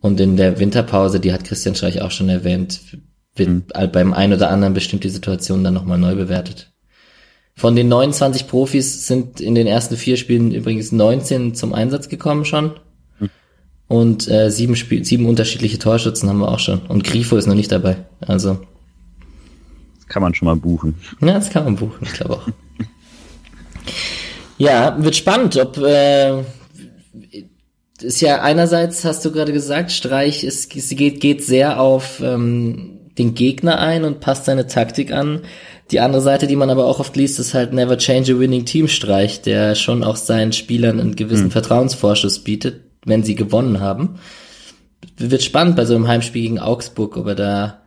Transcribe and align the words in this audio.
Und 0.00 0.18
in 0.18 0.36
der 0.36 0.58
Winterpause, 0.58 1.20
die 1.20 1.32
hat 1.32 1.44
Christian 1.44 1.74
Streich 1.74 2.00
auch 2.00 2.10
schon 2.10 2.28
erwähnt, 2.28 2.80
wird 3.34 3.48
mhm. 3.48 3.64
beim 3.92 4.12
einen 4.12 4.34
oder 4.34 4.50
anderen 4.50 4.74
bestimmt 4.74 5.04
die 5.04 5.10
Situation 5.10 5.62
dann 5.62 5.74
nochmal 5.74 5.98
neu 5.98 6.14
bewertet. 6.14 6.72
Von 7.54 7.76
den 7.76 7.88
29 7.88 8.48
Profis 8.48 9.06
sind 9.06 9.40
in 9.40 9.54
den 9.54 9.66
ersten 9.66 9.96
vier 9.96 10.16
Spielen 10.16 10.52
übrigens 10.52 10.92
19 10.92 11.54
zum 11.54 11.74
Einsatz 11.74 12.08
gekommen 12.08 12.46
schon. 12.46 12.72
Mhm. 13.18 13.30
Und 13.86 14.28
äh, 14.28 14.50
sieben, 14.50 14.76
Spiel 14.76 15.04
sieben 15.04 15.26
unterschiedliche 15.26 15.78
Torschützen 15.78 16.28
haben 16.28 16.38
wir 16.38 16.48
auch 16.48 16.58
schon. 16.58 16.80
Und 16.86 17.04
Grifo 17.04 17.36
ist 17.36 17.46
noch 17.46 17.54
nicht 17.54 17.70
dabei. 17.70 17.98
Also. 18.20 18.66
Das 19.96 20.06
kann 20.08 20.22
man 20.22 20.34
schon 20.34 20.46
mal 20.46 20.56
buchen. 20.56 20.94
Ja, 21.20 21.34
das 21.34 21.50
kann 21.50 21.64
man 21.64 21.76
buchen, 21.76 21.98
ich 22.00 22.14
glaube 22.14 22.36
auch. 22.36 22.48
ja, 24.58 24.96
wird 24.98 25.16
spannend, 25.16 25.58
ob 25.58 25.76
äh, 25.76 26.42
ist 28.02 28.20
ja 28.20 28.42
einerseits, 28.42 29.04
hast 29.04 29.24
du 29.24 29.32
gerade 29.32 29.52
gesagt, 29.52 29.92
Streich 29.92 30.44
ist, 30.44 30.70
geht, 30.70 31.20
geht 31.20 31.44
sehr 31.44 31.80
auf 31.80 32.20
ähm, 32.20 33.00
den 33.18 33.34
Gegner 33.34 33.78
ein 33.78 34.04
und 34.04 34.20
passt 34.20 34.46
seine 34.46 34.66
Taktik 34.66 35.12
an. 35.12 35.42
Die 35.90 36.00
andere 36.00 36.22
Seite, 36.22 36.46
die 36.46 36.56
man 36.56 36.70
aber 36.70 36.86
auch 36.86 37.00
oft 37.00 37.16
liest, 37.16 37.38
ist 37.40 37.54
halt 37.54 37.72
Never 37.72 37.98
Change 37.98 38.34
a 38.34 38.38
Winning 38.38 38.64
Team 38.64 38.88
Streich, 38.88 39.42
der 39.42 39.74
schon 39.74 40.04
auch 40.04 40.16
seinen 40.16 40.52
Spielern 40.52 41.00
einen 41.00 41.16
gewissen 41.16 41.46
mhm. 41.46 41.50
Vertrauensvorschuss 41.50 42.40
bietet, 42.40 42.82
wenn 43.04 43.24
sie 43.24 43.34
gewonnen 43.34 43.80
haben. 43.80 44.20
Wird 45.16 45.42
spannend 45.42 45.76
bei 45.76 45.84
so 45.84 45.94
einem 45.94 46.08
Heimspiel 46.08 46.42
gegen 46.42 46.58
Augsburg, 46.60 47.16
ob 47.16 47.26
er 47.26 47.34
da 47.34 47.80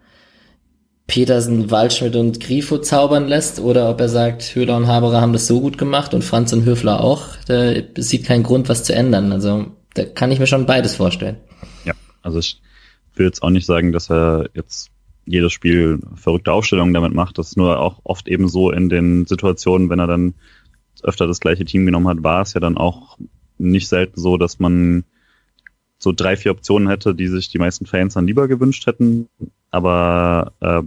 Petersen, 1.08 1.70
Waldschmidt 1.70 2.16
und 2.16 2.40
Grifo 2.40 2.78
zaubern 2.78 3.28
lässt 3.28 3.60
oder 3.60 3.90
ob 3.90 4.00
er 4.02 4.10
sagt, 4.10 4.56
Höhler 4.56 4.78
und 4.78 4.88
Haberer 4.88 5.22
haben 5.22 5.34
das 5.34 5.48
so 5.48 5.60
gut 5.62 5.78
gemacht 5.78 6.14
und 6.14 6.24
Franz 6.24 6.54
und 6.54 6.66
Höfler 6.66 7.04
auch. 7.04 7.24
Da 7.48 7.74
sieht 7.98 8.26
keinen 8.26 8.44
Grund, 8.44 8.70
was 8.70 8.84
zu 8.84 8.94
ändern. 8.94 9.32
Also 9.32 9.68
da 9.94 10.06
kann 10.06 10.32
ich 10.32 10.40
mir 10.40 10.48
schon 10.48 10.66
beides 10.66 10.96
vorstellen. 10.96 11.38
Ja, 11.86 11.94
Also 12.22 12.40
ich 12.40 12.62
will 13.16 13.26
jetzt 13.26 13.44
auch 13.44 13.50
nicht 13.50 13.66
sagen, 13.66 13.92
dass 13.92 14.10
er 14.10 14.50
jetzt 14.54 14.90
jedes 15.26 15.54
Spiel 15.54 16.00
verrückte 16.16 16.52
Aufstellungen 16.52 16.94
damit 16.94 17.14
macht. 17.14 17.38
Das 17.38 17.50
ist 17.50 17.58
nur 17.58 17.80
auch 17.80 18.02
oft 18.04 18.28
eben 18.28 18.48
so 18.48 18.72
in 18.72 18.90
den 18.90 19.26
Situationen, 19.26 19.90
wenn 19.90 20.00
er 20.00 20.08
dann 20.08 20.34
öfter 21.02 21.28
das 21.28 21.40
gleiche 21.40 21.66
Team 21.66 21.86
genommen 21.86 22.08
hat, 22.08 22.24
war 22.24 22.42
es 22.42 22.54
ja 22.54 22.60
dann 22.60 22.78
auch 22.78 23.18
nicht 23.58 23.88
selten 23.88 24.20
so, 24.20 24.38
dass 24.38 24.60
man 24.60 25.04
so 25.98 26.12
drei, 26.12 26.36
vier 26.36 26.52
Optionen 26.52 26.90
hätte, 26.90 27.16
die 27.16 27.28
sich 27.28 27.50
die 27.50 27.60
meisten 27.60 27.86
Fans 27.86 28.14
dann 28.14 28.28
lieber 28.28 28.48
gewünscht 28.48 28.86
hätten. 28.88 29.30
Aber 29.72 30.54
äh, 30.60 30.82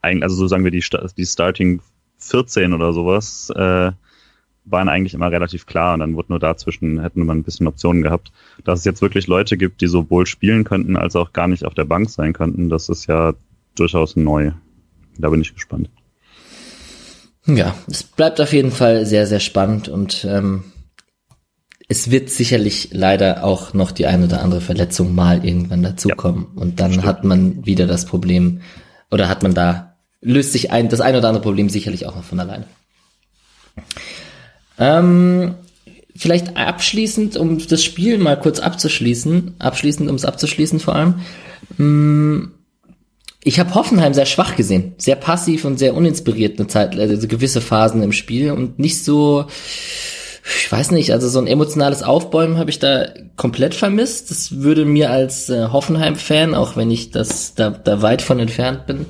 eigentlich, 0.00 0.22
also 0.22 0.36
so 0.36 0.46
sagen 0.46 0.64
wir 0.64 0.70
die, 0.70 0.84
die 1.16 1.26
Starting 1.26 1.80
14 2.18 2.72
oder 2.72 2.92
sowas, 2.92 3.50
äh, 3.54 3.92
waren 4.64 4.88
eigentlich 4.88 5.14
immer 5.14 5.30
relativ 5.30 5.66
klar 5.66 5.94
und 5.94 6.00
dann 6.00 6.14
wurde 6.14 6.32
nur 6.32 6.40
dazwischen, 6.40 7.00
hätten 7.00 7.24
wir 7.24 7.32
ein 7.32 7.42
bisschen 7.42 7.66
Optionen 7.66 8.02
gehabt. 8.02 8.32
Dass 8.64 8.80
es 8.80 8.84
jetzt 8.84 9.02
wirklich 9.02 9.26
Leute 9.26 9.56
gibt, 9.56 9.80
die 9.80 9.86
sowohl 9.86 10.26
spielen 10.26 10.64
könnten, 10.64 10.96
als 10.96 11.16
auch 11.16 11.32
gar 11.32 11.48
nicht 11.48 11.64
auf 11.64 11.74
der 11.74 11.84
Bank 11.84 12.10
sein 12.10 12.32
könnten, 12.32 12.68
das 12.68 12.88
ist 12.88 13.06
ja 13.06 13.34
durchaus 13.74 14.16
neu. 14.16 14.52
Da 15.18 15.30
bin 15.30 15.40
ich 15.40 15.54
gespannt. 15.54 15.90
Ja, 17.46 17.74
es 17.88 18.02
bleibt 18.02 18.40
auf 18.40 18.52
jeden 18.52 18.72
Fall 18.72 19.04
sehr, 19.04 19.26
sehr 19.26 19.40
spannend 19.40 19.88
und 19.88 20.24
ähm, 20.24 20.64
es 21.88 22.10
wird 22.10 22.30
sicherlich 22.30 22.88
leider 22.92 23.44
auch 23.44 23.74
noch 23.74 23.92
die 23.92 24.06
ein 24.06 24.24
oder 24.24 24.42
andere 24.42 24.62
Verletzung 24.62 25.14
mal 25.14 25.44
irgendwann 25.44 25.82
dazukommen. 25.82 26.46
Ja, 26.54 26.62
und 26.62 26.80
dann 26.80 26.92
stimmt. 26.92 27.06
hat 27.06 27.24
man 27.24 27.66
wieder 27.66 27.86
das 27.86 28.06
Problem, 28.06 28.62
oder 29.10 29.28
hat 29.28 29.42
man 29.42 29.52
da, 29.52 29.96
löst 30.22 30.52
sich 30.52 30.72
ein, 30.72 30.88
das 30.88 31.02
ein 31.02 31.14
oder 31.14 31.28
andere 31.28 31.42
Problem 31.42 31.68
sicherlich 31.68 32.06
auch 32.06 32.16
noch 32.16 32.24
von 32.24 32.40
alleine. 32.40 32.64
Ähm, 34.78 35.54
vielleicht 36.16 36.56
abschließend, 36.56 37.36
um 37.36 37.58
das 37.66 37.84
Spiel 37.84 38.18
mal 38.18 38.38
kurz 38.38 38.60
abzuschließen, 38.60 39.54
abschließend, 39.58 40.08
um 40.08 40.16
es 40.16 40.24
abzuschließen 40.24 40.80
vor 40.80 40.94
allem. 40.94 41.14
Mh, 41.76 41.86
mm, 41.86 42.50
ich 43.46 43.60
habe 43.60 43.74
Hoffenheim 43.74 44.14
sehr 44.14 44.24
schwach 44.24 44.56
gesehen, 44.56 44.94
sehr 44.96 45.16
passiv 45.16 45.66
und 45.66 45.78
sehr 45.78 45.94
uninspiriert 45.94 46.58
eine 46.58 46.66
Zeit, 46.66 46.98
also 46.98 47.28
gewisse 47.28 47.60
Phasen 47.60 48.02
im 48.02 48.12
Spiel 48.12 48.50
und 48.50 48.78
nicht 48.78 49.04
so, 49.04 49.44
ich 50.44 50.72
weiß 50.72 50.92
nicht, 50.92 51.12
also 51.12 51.28
so 51.28 51.40
ein 51.40 51.46
emotionales 51.46 52.02
Aufbäumen 52.02 52.56
habe 52.56 52.70
ich 52.70 52.78
da 52.78 53.06
komplett 53.36 53.74
vermisst. 53.74 54.30
Das 54.30 54.62
würde 54.62 54.86
mir 54.86 55.10
als 55.10 55.50
äh, 55.50 55.68
Hoffenheim-Fan, 55.68 56.54
auch 56.54 56.76
wenn 56.76 56.90
ich 56.90 57.10
das 57.10 57.54
da, 57.54 57.68
da 57.68 58.00
weit 58.00 58.22
von 58.22 58.40
entfernt 58.40 58.86
bin, 58.86 59.06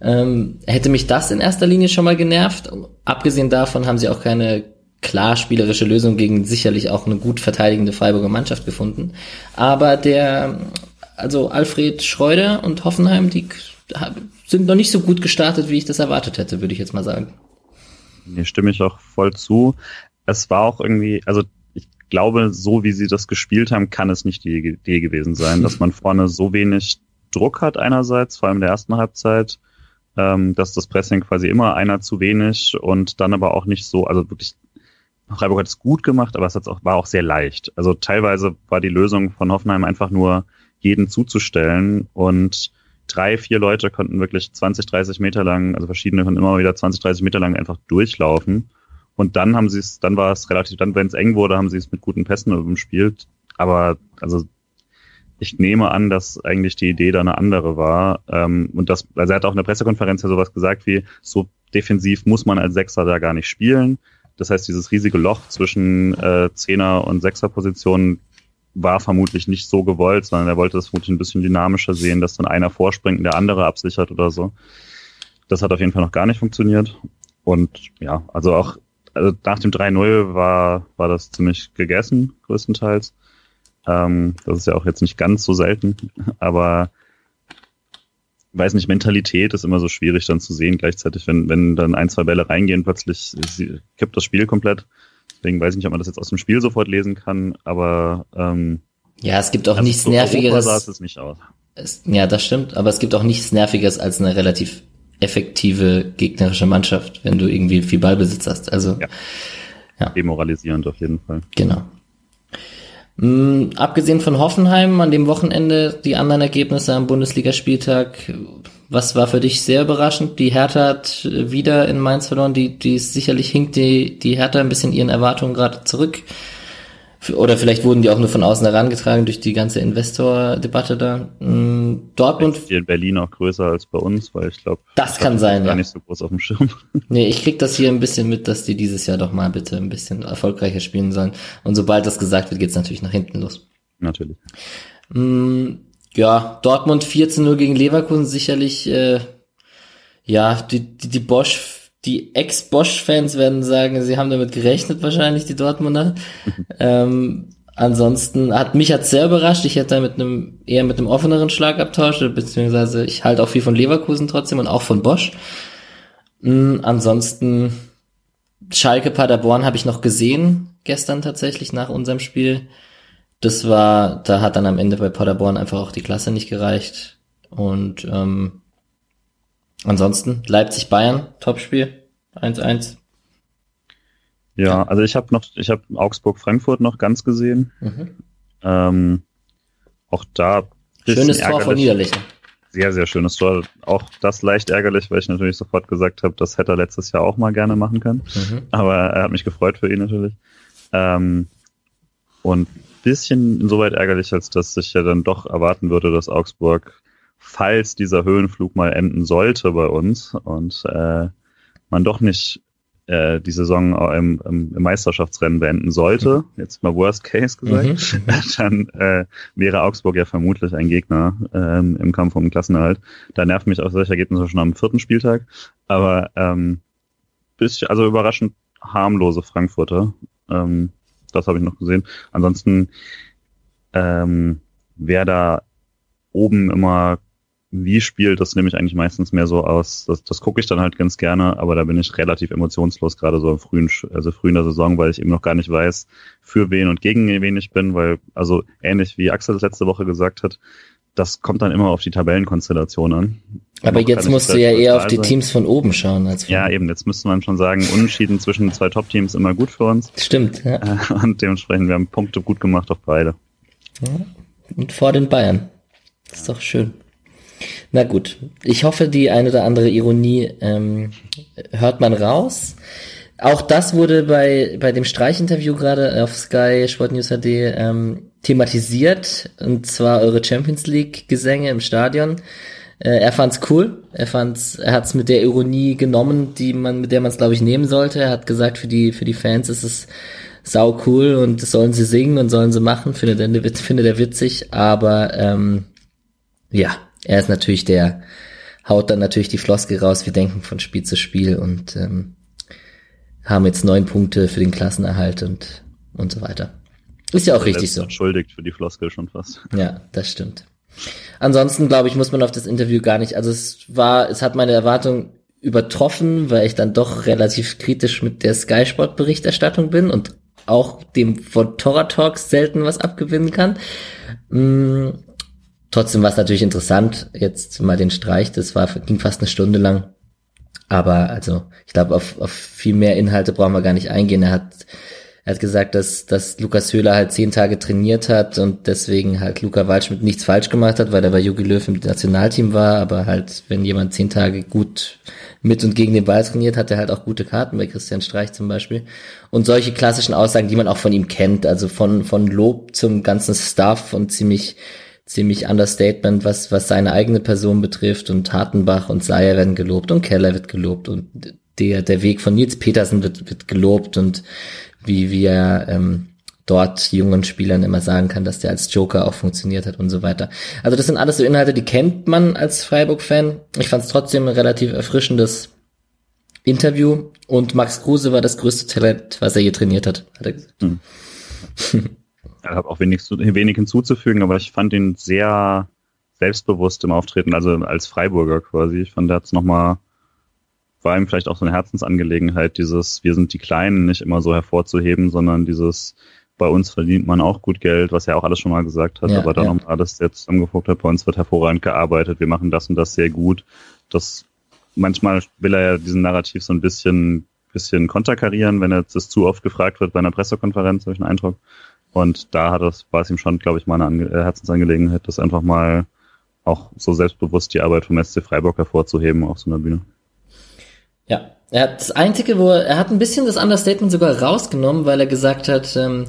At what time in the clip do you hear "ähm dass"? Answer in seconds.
30.16-30.72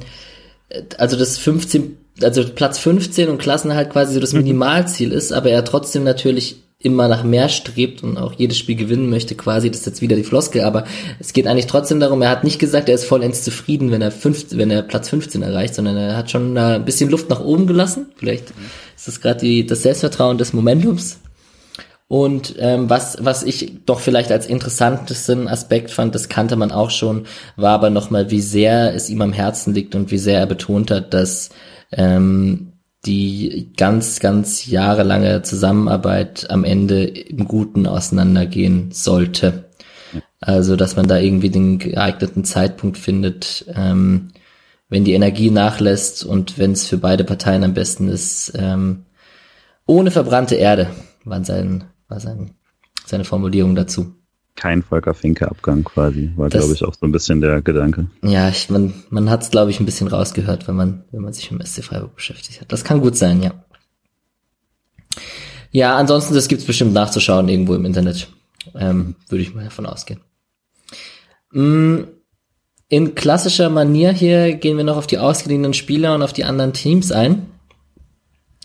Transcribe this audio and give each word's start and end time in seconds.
also 0.98 1.16
das 1.16 1.38
15, 1.38 1.96
also 2.20 2.46
Platz 2.50 2.78
15 2.78 3.30
und 3.30 3.38
Klassen 3.38 3.74
halt 3.74 3.88
quasi 3.88 4.12
so 4.12 4.20
das. 4.20 4.32
Minimalziel 4.34 5.10
ist, 5.10 5.32
aber 5.32 5.48
er 5.48 5.64
trotzdem 5.64 6.04
natürlich 6.04 6.64
immer 6.80 7.08
nach 7.08 7.24
mehr 7.24 7.48
strebt 7.48 8.04
und 8.04 8.16
auch 8.18 8.32
jedes 8.34 8.56
Spiel 8.56 8.76
gewinnen 8.76 9.10
möchte, 9.10 9.34
quasi, 9.34 9.68
das 9.68 9.80
ist 9.80 9.86
jetzt 9.86 10.00
wieder 10.00 10.14
die 10.14 10.22
Floskel, 10.22 10.62
aber 10.62 10.84
es 11.18 11.32
geht 11.32 11.48
eigentlich 11.48 11.66
trotzdem 11.66 11.98
darum, 11.98 12.22
er 12.22 12.30
hat 12.30 12.44
nicht 12.44 12.60
gesagt, 12.60 12.88
er 12.88 12.94
ist 12.94 13.04
vollends 13.04 13.42
zufrieden, 13.42 13.90
wenn 13.90 14.00
er, 14.00 14.12
fünf, 14.12 14.46
wenn 14.52 14.70
er 14.70 14.82
Platz 14.82 15.08
15 15.08 15.42
erreicht, 15.42 15.74
sondern 15.74 15.96
er 15.96 16.16
hat 16.16 16.30
schon 16.30 16.56
ein 16.56 16.84
bisschen 16.84 17.10
Luft 17.10 17.30
nach 17.30 17.40
oben 17.40 17.66
gelassen. 17.66 18.06
Vielleicht 18.16 18.52
ist 18.96 19.08
das 19.08 19.20
gerade 19.20 19.64
das 19.64 19.82
Selbstvertrauen 19.82 20.38
des 20.38 20.52
Momentums. 20.52 21.18
Und 22.06 22.54
ähm, 22.58 22.88
was, 22.88 23.18
was 23.20 23.42
ich 23.42 23.84
doch 23.84 24.00
vielleicht 24.00 24.30
als 24.32 24.46
interessantesten 24.46 25.46
Aspekt 25.46 25.90
fand, 25.90 26.14
das 26.14 26.30
kannte 26.30 26.56
man 26.56 26.70
auch 26.70 26.90
schon, 26.90 27.26
war 27.56 27.72
aber 27.74 27.90
nochmal, 27.90 28.30
wie 28.30 28.40
sehr 28.40 28.94
es 28.94 29.10
ihm 29.10 29.20
am 29.20 29.34
Herzen 29.34 29.74
liegt 29.74 29.94
und 29.94 30.10
wie 30.10 30.16
sehr 30.16 30.38
er 30.38 30.46
betont 30.46 30.90
hat, 30.90 31.12
dass 31.12 31.50
ähm, 31.92 32.67
die 33.06 33.72
ganz, 33.76 34.20
ganz 34.20 34.66
jahrelange 34.66 35.42
Zusammenarbeit 35.42 36.50
am 36.50 36.64
Ende 36.64 37.04
im 37.04 37.46
Guten 37.46 37.86
auseinandergehen 37.86 38.90
sollte. 38.90 39.70
Also, 40.40 40.76
dass 40.76 40.96
man 40.96 41.08
da 41.08 41.18
irgendwie 41.18 41.50
den 41.50 41.78
geeigneten 41.78 42.44
Zeitpunkt 42.44 42.98
findet, 42.98 43.66
ähm, 43.74 44.28
wenn 44.88 45.04
die 45.04 45.12
Energie 45.12 45.50
nachlässt 45.50 46.24
und 46.24 46.58
wenn 46.58 46.72
es 46.72 46.86
für 46.86 46.98
beide 46.98 47.24
Parteien 47.24 47.64
am 47.64 47.74
besten 47.74 48.08
ist, 48.08 48.52
ähm, 48.54 49.04
ohne 49.86 50.10
verbrannte 50.10 50.54
Erde, 50.54 50.90
war, 51.24 51.44
sein, 51.44 51.84
war 52.08 52.20
sein, 52.20 52.54
seine 53.04 53.24
Formulierung 53.24 53.74
dazu 53.74 54.14
kein 54.58 54.82
Volker 54.82 55.14
Finke-Abgang 55.14 55.84
quasi, 55.84 56.32
war, 56.34 56.48
glaube 56.48 56.74
ich, 56.74 56.84
auch 56.84 56.92
so 56.92 57.06
ein 57.06 57.12
bisschen 57.12 57.40
der 57.40 57.62
Gedanke. 57.62 58.08
Ja, 58.22 58.48
ich, 58.48 58.68
man, 58.68 58.92
man 59.08 59.30
hat 59.30 59.42
es, 59.42 59.50
glaube 59.50 59.70
ich, 59.70 59.78
ein 59.78 59.86
bisschen 59.86 60.08
rausgehört, 60.08 60.66
wenn 60.66 60.74
man, 60.74 61.04
wenn 61.12 61.22
man 61.22 61.32
sich 61.32 61.50
mit 61.52 61.62
dem 61.62 61.66
SC 61.66 61.84
Freiburg 61.84 62.16
beschäftigt 62.16 62.60
hat. 62.60 62.72
Das 62.72 62.82
kann 62.82 63.00
gut 63.00 63.16
sein, 63.16 63.40
ja. 63.40 63.52
Ja, 65.70 65.96
ansonsten, 65.96 66.34
das 66.34 66.48
gibt's 66.48 66.64
bestimmt 66.64 66.92
nachzuschauen 66.92 67.48
irgendwo 67.48 67.74
im 67.74 67.84
Internet. 67.84 68.28
Ähm, 68.74 69.14
Würde 69.28 69.42
ich 69.42 69.54
mal 69.54 69.62
davon 69.62 69.86
ausgehen. 69.86 70.20
Mm, 71.52 71.98
in 72.88 73.14
klassischer 73.14 73.70
Manier 73.70 74.12
hier 74.12 74.54
gehen 74.54 74.76
wir 74.76 74.84
noch 74.84 74.96
auf 74.96 75.06
die 75.06 75.18
ausgeliehenen 75.18 75.72
Spieler 75.72 76.16
und 76.16 76.22
auf 76.22 76.32
die 76.32 76.44
anderen 76.44 76.72
Teams 76.72 77.12
ein. 77.12 77.46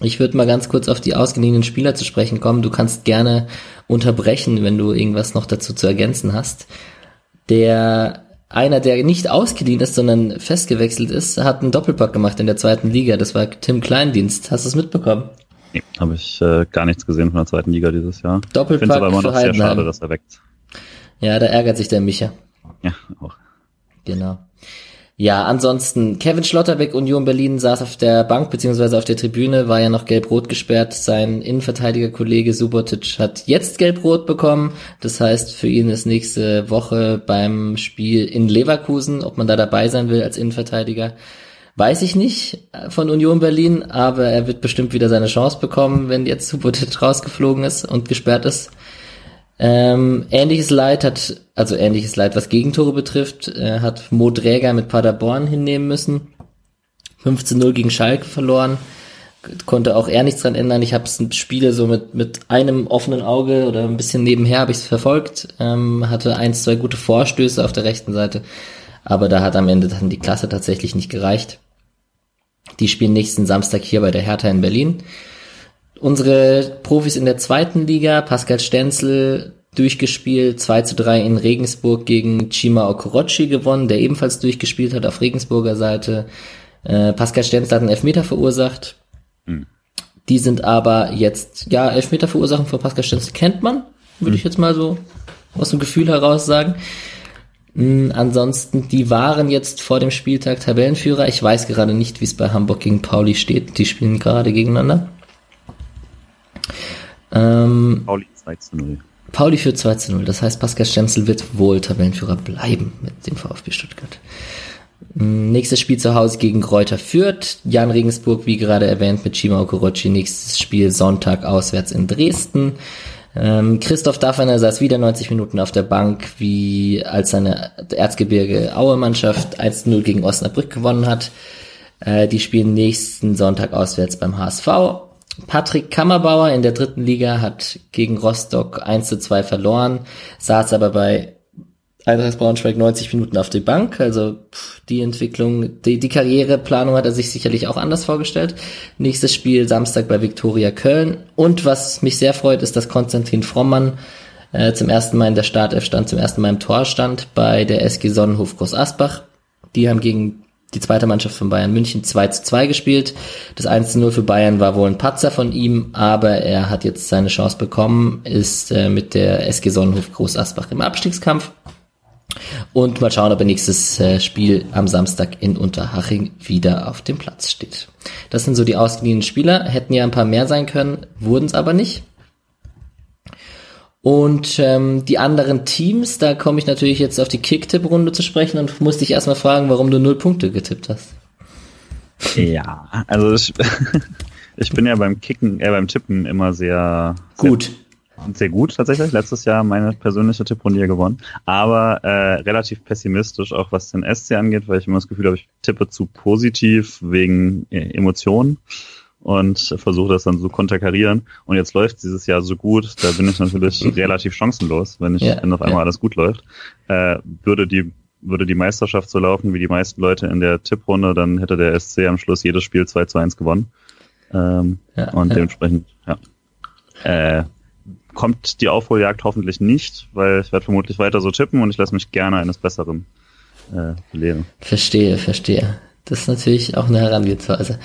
Ich 0.01 0.19
würde 0.19 0.35
mal 0.35 0.47
ganz 0.47 0.69
kurz 0.69 0.89
auf 0.89 0.99
die 0.99 1.15
ausgeliehenen 1.15 1.63
Spieler 1.63 1.93
zu 1.93 2.03
sprechen 2.03 2.39
kommen. 2.39 2.63
Du 2.63 2.71
kannst 2.71 3.05
gerne 3.05 3.47
unterbrechen, 3.87 4.63
wenn 4.63 4.77
du 4.77 4.91
irgendwas 4.91 5.33
noch 5.33 5.45
dazu 5.45 5.73
zu 5.73 5.87
ergänzen 5.87 6.33
hast. 6.33 6.67
Der 7.49 8.23
einer, 8.49 8.79
der 8.79 9.03
nicht 9.03 9.29
ausgeliehen 9.29 9.79
ist, 9.79 9.95
sondern 9.95 10.39
festgewechselt 10.39 11.09
ist, 11.09 11.37
hat 11.43 11.61
einen 11.61 11.71
Doppelpack 11.71 12.13
gemacht 12.13 12.39
in 12.39 12.45
der 12.45 12.55
zweiten 12.55 12.91
Liga. 12.91 13.17
Das 13.17 13.33
war 13.33 13.49
Tim 13.49 13.81
Kleindienst. 13.81 14.51
Hast 14.51 14.65
du 14.65 14.69
es 14.69 14.75
mitbekommen? 14.75 15.29
Nee, 15.73 15.81
habe 15.99 16.13
ich 16.13 16.39
äh, 16.41 16.65
gar 16.69 16.85
nichts 16.85 17.05
gesehen 17.05 17.31
von 17.31 17.37
der 17.37 17.45
zweiten 17.47 17.71
Liga 17.71 17.91
dieses 17.91 18.21
Jahr. 18.21 18.41
Doppelpack 18.53 18.75
ich 18.75 18.79
finde 18.79 18.93
es 18.93 18.97
aber 18.97 19.07
immer 19.07 19.21
noch 19.23 19.35
sehr 19.35 19.53
schade, 19.55 19.83
dass 19.83 19.99
er 19.99 20.09
weckt. 20.09 20.39
Ja, 21.19 21.39
da 21.39 21.47
ärgert 21.47 21.77
sich 21.77 21.87
der 21.87 22.01
Micha. 22.01 22.31
Ja, 22.83 22.93
auch. 23.19 23.35
Genau. 24.05 24.37
Ja, 25.23 25.45
ansonsten, 25.45 26.19
Kevin 26.19 26.43
Schlotterbeck, 26.43 26.93
Union 26.93 27.23
Berlin, 27.23 27.57
saß 27.57 27.81
auf 27.81 27.95
der 27.95 28.25
Bank 28.25 28.49
beziehungsweise 28.51 28.97
auf 28.97 29.05
der 29.05 29.15
Tribüne, 29.15 29.69
war 29.69 29.79
ja 29.79 29.87
noch 29.87 30.03
gelb-rot 30.03 30.49
gesperrt. 30.49 30.93
Sein 30.93 31.41
Innenverteidiger-Kollege 31.41 32.53
Subotic 32.53 33.19
hat 33.19 33.43
jetzt 33.45 33.77
gelb-rot 33.77 34.25
bekommen. 34.25 34.73
Das 34.99 35.21
heißt, 35.21 35.55
für 35.55 35.69
ihn 35.69 35.89
ist 35.89 36.05
nächste 36.05 36.69
Woche 36.69 37.21
beim 37.25 37.77
Spiel 37.77 38.25
in 38.25 38.49
Leverkusen, 38.49 39.23
ob 39.23 39.37
man 39.37 39.47
da 39.47 39.55
dabei 39.55 39.87
sein 39.87 40.09
will 40.09 40.21
als 40.21 40.35
Innenverteidiger, 40.35 41.13
weiß 41.77 42.01
ich 42.01 42.17
nicht 42.17 42.67
von 42.89 43.09
Union 43.09 43.39
Berlin, 43.39 43.81
aber 43.83 44.25
er 44.25 44.45
wird 44.45 44.59
bestimmt 44.59 44.91
wieder 44.91 45.07
seine 45.07 45.27
Chance 45.27 45.57
bekommen, 45.61 46.09
wenn 46.09 46.25
jetzt 46.25 46.49
Subotic 46.49 47.01
rausgeflogen 47.01 47.63
ist 47.63 47.89
und 47.89 48.09
gesperrt 48.09 48.43
ist. 48.43 48.71
Ähm, 49.59 50.25
ähnliches 50.31 50.69
Leid 50.69 51.03
hat, 51.03 51.41
also 51.55 51.75
ähnliches 51.75 52.15
Leid, 52.15 52.35
was 52.35 52.49
Gegentore 52.49 52.93
betrifft, 52.93 53.47
äh, 53.49 53.79
hat 53.79 54.11
Mo 54.11 54.29
Dräger 54.31 54.73
mit 54.73 54.87
Paderborn 54.87 55.47
hinnehmen 55.47 55.87
müssen. 55.87 56.33
15-0 57.23 57.71
gegen 57.73 57.91
Schalke 57.91 58.25
verloren. 58.25 58.77
Konnte 59.65 59.95
auch 59.95 60.07
er 60.07 60.23
nichts 60.23 60.41
dran 60.41 60.55
ändern. 60.55 60.81
Ich 60.81 60.93
habe 60.93 61.09
Spiele 61.31 61.73
so 61.73 61.85
mit, 61.85 62.13
mit 62.13 62.39
einem 62.47 62.87
offenen 62.87 63.21
Auge 63.21 63.65
oder 63.65 63.83
ein 63.83 63.97
bisschen 63.97 64.23
nebenher 64.23 64.59
habe 64.59 64.71
ich 64.71 64.77
es 64.77 64.87
verfolgt. 64.87 65.49
Ähm, 65.59 66.09
hatte 66.09 66.37
eins, 66.37 66.63
zwei 66.63 66.75
gute 66.75 66.97
Vorstöße 66.97 67.63
auf 67.63 67.73
der 67.73 67.83
rechten 67.83 68.13
Seite. 68.13 68.41
Aber 69.03 69.27
da 69.27 69.41
hat 69.41 69.55
am 69.57 69.67
Ende 69.67 69.89
dann 69.89 70.09
die 70.09 70.19
Klasse 70.19 70.47
tatsächlich 70.47 70.95
nicht 70.95 71.09
gereicht. 71.09 71.59
Die 72.79 72.87
spielen 72.87 73.13
nächsten 73.13 73.45
Samstag 73.45 73.83
hier 73.83 73.99
bei 73.99 74.11
der 74.11 74.21
Hertha 74.21 74.47
in 74.47 74.61
Berlin. 74.61 75.03
Unsere 76.03 76.79
Profis 76.83 77.15
in 77.15 77.23
der 77.23 77.37
zweiten 77.37 77.87
Liga, 77.87 78.19
Pascal 78.19 78.59
Stenzel 78.59 79.53
durchgespielt, 79.73 80.59
2 80.59 80.81
zu 80.81 80.95
3 80.95 81.21
in 81.21 81.37
Regensburg 81.37 82.05
gegen 82.05 82.49
Chima 82.49 82.89
Okorochi 82.89 83.47
gewonnen, 83.47 83.87
der 83.87 84.01
ebenfalls 84.01 84.39
durchgespielt 84.39 84.93
hat 84.93 85.05
auf 85.05 85.21
Regensburger 85.21 85.77
Seite. 85.77 86.25
Äh, 86.83 87.13
Pascal 87.13 87.45
Stenzel 87.45 87.73
hat 87.73 87.81
einen 87.83 87.89
Elfmeter 87.89 88.25
verursacht. 88.25 88.97
Mhm. 89.45 89.65
Die 90.27 90.39
sind 90.39 90.65
aber 90.65 91.13
jetzt, 91.13 91.71
ja, 91.71 91.89
Elfmeter 91.89 92.27
verursachen 92.27 92.65
von 92.65 92.81
Pascal 92.81 93.05
Stenzel 93.05 93.31
kennt 93.31 93.63
man, 93.63 93.83
würde 94.19 94.31
mhm. 94.31 94.35
ich 94.35 94.43
jetzt 94.43 94.59
mal 94.59 94.75
so 94.75 94.97
aus 95.57 95.69
dem 95.69 95.79
Gefühl 95.79 96.09
heraus 96.09 96.45
sagen. 96.45 96.75
Mhm, 97.75 98.11
ansonsten, 98.13 98.89
die 98.89 99.09
waren 99.09 99.47
jetzt 99.47 99.81
vor 99.81 100.01
dem 100.01 100.11
Spieltag 100.11 100.59
Tabellenführer. 100.59 101.29
Ich 101.29 101.41
weiß 101.41 101.65
gerade 101.67 101.93
nicht, 101.93 102.19
wie 102.19 102.25
es 102.25 102.33
bei 102.35 102.49
Hamburg 102.49 102.81
gegen 102.81 103.01
Pauli 103.01 103.35
steht. 103.35 103.77
Die 103.77 103.85
spielen 103.85 104.19
gerade 104.19 104.51
gegeneinander. 104.51 105.07
Ähm, 107.31 108.03
Pauli 108.05 108.27
2 108.35 108.55
zu 108.57 108.75
0. 108.75 108.97
Pauli 109.31 109.57
für 109.57 109.73
2 109.73 109.95
zu 109.95 110.11
0. 110.13 110.25
Das 110.25 110.41
heißt, 110.41 110.59
Pascal 110.59 110.85
Stenzel 110.85 111.27
wird 111.27 111.57
wohl 111.57 111.81
Tabellenführer 111.81 112.35
bleiben 112.35 112.93
mit 113.01 113.25
dem 113.25 113.35
VfB 113.35 113.71
Stuttgart. 113.71 114.19
Mm, 115.15 115.51
nächstes 115.51 115.79
Spiel 115.79 115.97
zu 115.97 116.15
Hause 116.15 116.37
gegen 116.37 116.61
Kräuter 116.61 116.97
Fürth. 116.97 117.57
Jan 117.63 117.91
Regensburg, 117.91 118.45
wie 118.45 118.57
gerade 118.57 118.85
erwähnt, 118.85 119.25
mit 119.25 119.35
Shima 119.35 119.59
Okorochi. 119.59 120.09
Nächstes 120.09 120.59
Spiel 120.59 120.91
Sonntag 120.91 121.43
auswärts 121.43 121.91
in 121.91 122.07
Dresden. 122.07 122.73
Ähm, 123.35 123.79
Christoph 123.79 124.19
Daffner 124.19 124.59
saß 124.59 124.79
wieder 124.79 124.99
90 124.99 125.31
Minuten 125.31 125.59
auf 125.59 125.71
der 125.71 125.81
Bank, 125.81 126.25
wie 126.37 127.03
als 127.03 127.31
seine 127.31 127.71
Erzgebirge 127.91 128.77
Aue 128.77 128.95
Mannschaft 128.95 129.59
1-0 129.59 130.01
gegen 130.03 130.23
Osnabrück 130.23 130.69
gewonnen 130.69 131.07
hat. 131.07 131.31
Äh, 131.99 132.27
die 132.27 132.39
spielen 132.39 132.75
nächsten 132.75 133.35
Sonntag 133.35 133.73
auswärts 133.73 134.17
beim 134.17 134.37
HSV. 134.37 134.67
Patrick 135.47 135.89
Kammerbauer 135.89 136.49
in 136.49 136.61
der 136.61 136.73
dritten 136.73 137.03
Liga 137.03 137.41
hat 137.41 137.79
gegen 137.91 138.17
Rostock 138.17 138.81
1 138.83 139.07
zu 139.07 139.17
2 139.17 139.43
verloren, 139.43 140.01
saß 140.37 140.73
aber 140.73 140.91
bei 140.91 141.33
Eintracht 142.05 142.37
Braunschweig 142.37 142.75
90 142.75 143.13
Minuten 143.13 143.37
auf 143.37 143.49
der 143.49 143.61
Bank. 143.61 144.01
Also 144.01 144.35
die 144.89 145.01
Entwicklung, 145.01 145.81
die, 145.83 145.99
die 145.99 146.09
Karriereplanung 146.09 146.95
hat 146.95 147.05
er 147.05 147.13
sich 147.13 147.31
sicherlich 147.31 147.67
auch 147.67 147.77
anders 147.77 148.03
vorgestellt. 148.03 148.55
Nächstes 148.97 149.33
Spiel 149.33 149.67
Samstag 149.69 150.09
bei 150.09 150.21
Viktoria 150.21 150.71
Köln. 150.71 151.23
Und 151.35 151.63
was 151.63 152.01
mich 152.01 152.17
sehr 152.17 152.33
freut, 152.33 152.61
ist, 152.61 152.75
dass 152.75 152.89
Konstantin 152.89 153.41
Frommann 153.41 153.93
äh, 154.51 154.73
zum 154.73 154.89
ersten 154.89 155.17
Mal 155.17 155.27
in 155.27 155.35
der 155.35 155.43
Startelf 155.43 155.85
stand, 155.85 156.09
zum 156.09 156.19
ersten 156.19 156.41
Mal 156.41 156.49
im 156.49 156.59
Tor 156.59 156.83
stand 156.83 157.33
bei 157.35 157.63
der 157.63 157.83
SG 157.83 158.09
Sonnenhof 158.09 158.57
Groß 158.57 158.73
Asbach. 158.73 159.23
Die 159.75 159.89
haben 159.89 160.01
gegen 160.01 160.42
die 160.73 160.79
zweite 160.79 161.07
Mannschaft 161.07 161.35
von 161.35 161.49
Bayern 161.49 161.73
München 161.73 162.03
2 162.03 162.27
zu 162.27 162.43
2 162.43 162.67
gespielt. 162.67 163.13
Das 163.55 163.65
1 163.65 163.93
zu 163.93 163.99
0 163.99 164.11
für 164.11 164.23
Bayern 164.23 164.59
war 164.59 164.75
wohl 164.75 164.89
ein 164.89 164.97
Patzer 164.97 165.31
von 165.31 165.51
ihm, 165.51 165.89
aber 165.93 166.29
er 166.29 166.69
hat 166.69 166.83
jetzt 166.83 167.09
seine 167.09 167.27
Chance 167.27 167.57
bekommen, 167.57 168.21
ist 168.23 168.71
äh, 168.71 168.89
mit 168.89 169.13
der 169.13 169.47
SG 169.47 169.69
Sonnenhof 169.69 170.11
Groß 170.13 170.37
Asbach 170.37 170.71
im 170.71 170.81
Abstiegskampf. 170.81 171.51
Und 172.73 173.01
mal 173.01 173.11
schauen, 173.11 173.31
ob 173.31 173.39
er 173.39 173.45
nächstes 173.45 173.99
äh, 173.99 174.19
Spiel 174.19 174.65
am 174.71 174.87
Samstag 174.87 175.41
in 175.41 175.57
Unterhaching 175.57 176.31
wieder 176.39 176.89
auf 176.89 177.01
dem 177.01 177.17
Platz 177.17 177.51
steht. 177.51 177.87
Das 178.29 178.43
sind 178.45 178.55
so 178.55 178.63
die 178.63 178.75
ausgeliehenen 178.75 179.21
Spieler. 179.21 179.65
Hätten 179.65 179.93
ja 179.93 180.03
ein 180.03 180.11
paar 180.11 180.25
mehr 180.25 180.47
sein 180.47 180.65
können, 180.65 181.05
wurden 181.19 181.45
es 181.45 181.53
aber 181.53 181.73
nicht. 181.73 182.03
Und 184.03 184.59
ähm, 184.59 185.05
die 185.05 185.17
anderen 185.17 185.63
Teams, 185.63 186.17
da 186.17 186.35
komme 186.35 186.59
ich 186.59 186.67
natürlich 186.67 186.99
jetzt 186.99 187.21
auf 187.21 187.29
die 187.29 187.37
Kick-Tipp-Runde 187.37 188.11
zu 188.11 188.21
sprechen 188.21 188.57
und 188.57 188.81
musste 188.81 188.99
dich 188.99 189.11
erstmal 189.11 189.37
fragen, 189.37 189.69
warum 189.69 189.89
du 189.91 189.97
null 189.97 190.17
Punkte 190.17 190.51
getippt 190.51 190.89
hast. 190.89 191.15
Ja, 192.35 193.05
also 193.07 193.33
ich, 193.33 193.53
ich 194.57 194.71
bin 194.73 194.85
ja 194.85 194.95
beim 194.97 195.21
Kicken, 195.21 195.61
äh, 195.61 195.69
beim 195.69 195.87
Tippen 195.87 196.25
immer 196.25 196.51
sehr 196.51 197.15
gut. 197.37 197.71
Sehr, 198.17 198.33
sehr 198.33 198.49
gut 198.49 198.75
tatsächlich. 198.75 199.13
Letztes 199.13 199.45
Jahr 199.45 199.63
meine 199.63 199.93
persönliche 199.93 200.43
Tipprunde 200.43 200.85
gewonnen. 200.85 201.19
Aber 201.45 202.03
äh, 202.03 202.41
relativ 202.41 202.83
pessimistisch, 202.83 203.53
auch 203.53 203.71
was 203.71 203.91
den 203.91 204.03
SC 204.03 204.33
angeht, 204.33 204.67
weil 204.67 204.79
ich 204.79 204.87
immer 204.87 204.97
das 204.97 205.07
Gefühl 205.07 205.27
habe, 205.27 205.37
ich 205.37 205.47
tippe 205.61 205.87
zu 205.87 206.07
positiv 206.07 206.99
wegen 207.01 207.67
äh, 207.69 207.95
Emotionen 207.95 208.57
und 209.23 209.75
versuche 209.77 210.13
das 210.13 210.23
dann 210.23 210.37
so 210.37 210.49
konterkarieren. 210.49 211.23
Und 211.45 211.55
jetzt 211.55 211.73
läuft 211.73 212.03
dieses 212.03 212.25
Jahr 212.27 212.41
so 212.41 212.55
gut, 212.55 212.95
da 213.01 213.11
bin 213.11 213.27
ich 213.29 213.39
natürlich 213.39 213.83
relativ 213.95 214.33
chancenlos, 214.33 214.99
wenn 214.99 215.15
ich, 215.15 215.21
ja, 215.21 215.41
wenn 215.41 215.53
auf 215.53 215.61
einmal 215.61 215.79
ja. 215.79 215.83
alles 215.83 215.99
gut 215.99 216.15
läuft. 216.15 216.43
Äh, 216.87 217.19
würde 217.43 217.65
die 217.65 217.91
würde 218.25 218.45
die 218.45 218.55
Meisterschaft 218.55 219.09
so 219.09 219.19
laufen 219.19 219.53
wie 219.53 219.59
die 219.59 219.67
meisten 219.67 219.99
Leute 219.99 220.27
in 220.27 220.39
der 220.39 220.63
Tipprunde, 220.63 221.13
dann 221.13 221.39
hätte 221.39 221.57
der 221.57 221.77
SC 221.77 222.07
am 222.07 222.17
Schluss 222.17 222.43
jedes 222.43 222.63
Spiel 222.63 222.87
2 222.87 223.05
zu 223.05 223.17
1 223.17 223.35
gewonnen. 223.35 223.67
Ähm, 224.33 224.79
ja, 224.95 225.11
und 225.11 225.35
dementsprechend, 225.35 225.87
ja. 226.07 226.17
Äh, 227.03 227.43
kommt 228.13 228.61
die 228.61 228.69
Aufholjagd 228.69 229.25
hoffentlich 229.25 229.59
nicht, 229.59 230.07
weil 230.13 230.39
ich 230.39 230.53
werde 230.53 230.63
vermutlich 230.63 230.99
weiter 230.99 231.19
so 231.19 231.31
tippen 231.31 231.61
und 231.61 231.69
ich 231.69 231.77
lasse 231.77 231.93
mich 231.93 232.11
gerne 232.11 232.37
eines 232.37 232.57
Besseren 232.57 233.05
äh, 233.73 233.95
belehren. 234.11 234.45
Verstehe, 234.61 235.17
verstehe. 235.17 235.79
Das 236.05 236.21
ist 236.21 236.27
natürlich 236.27 236.77
auch 236.77 236.87
eine 236.87 236.99
Herangehensweise. 236.99 237.79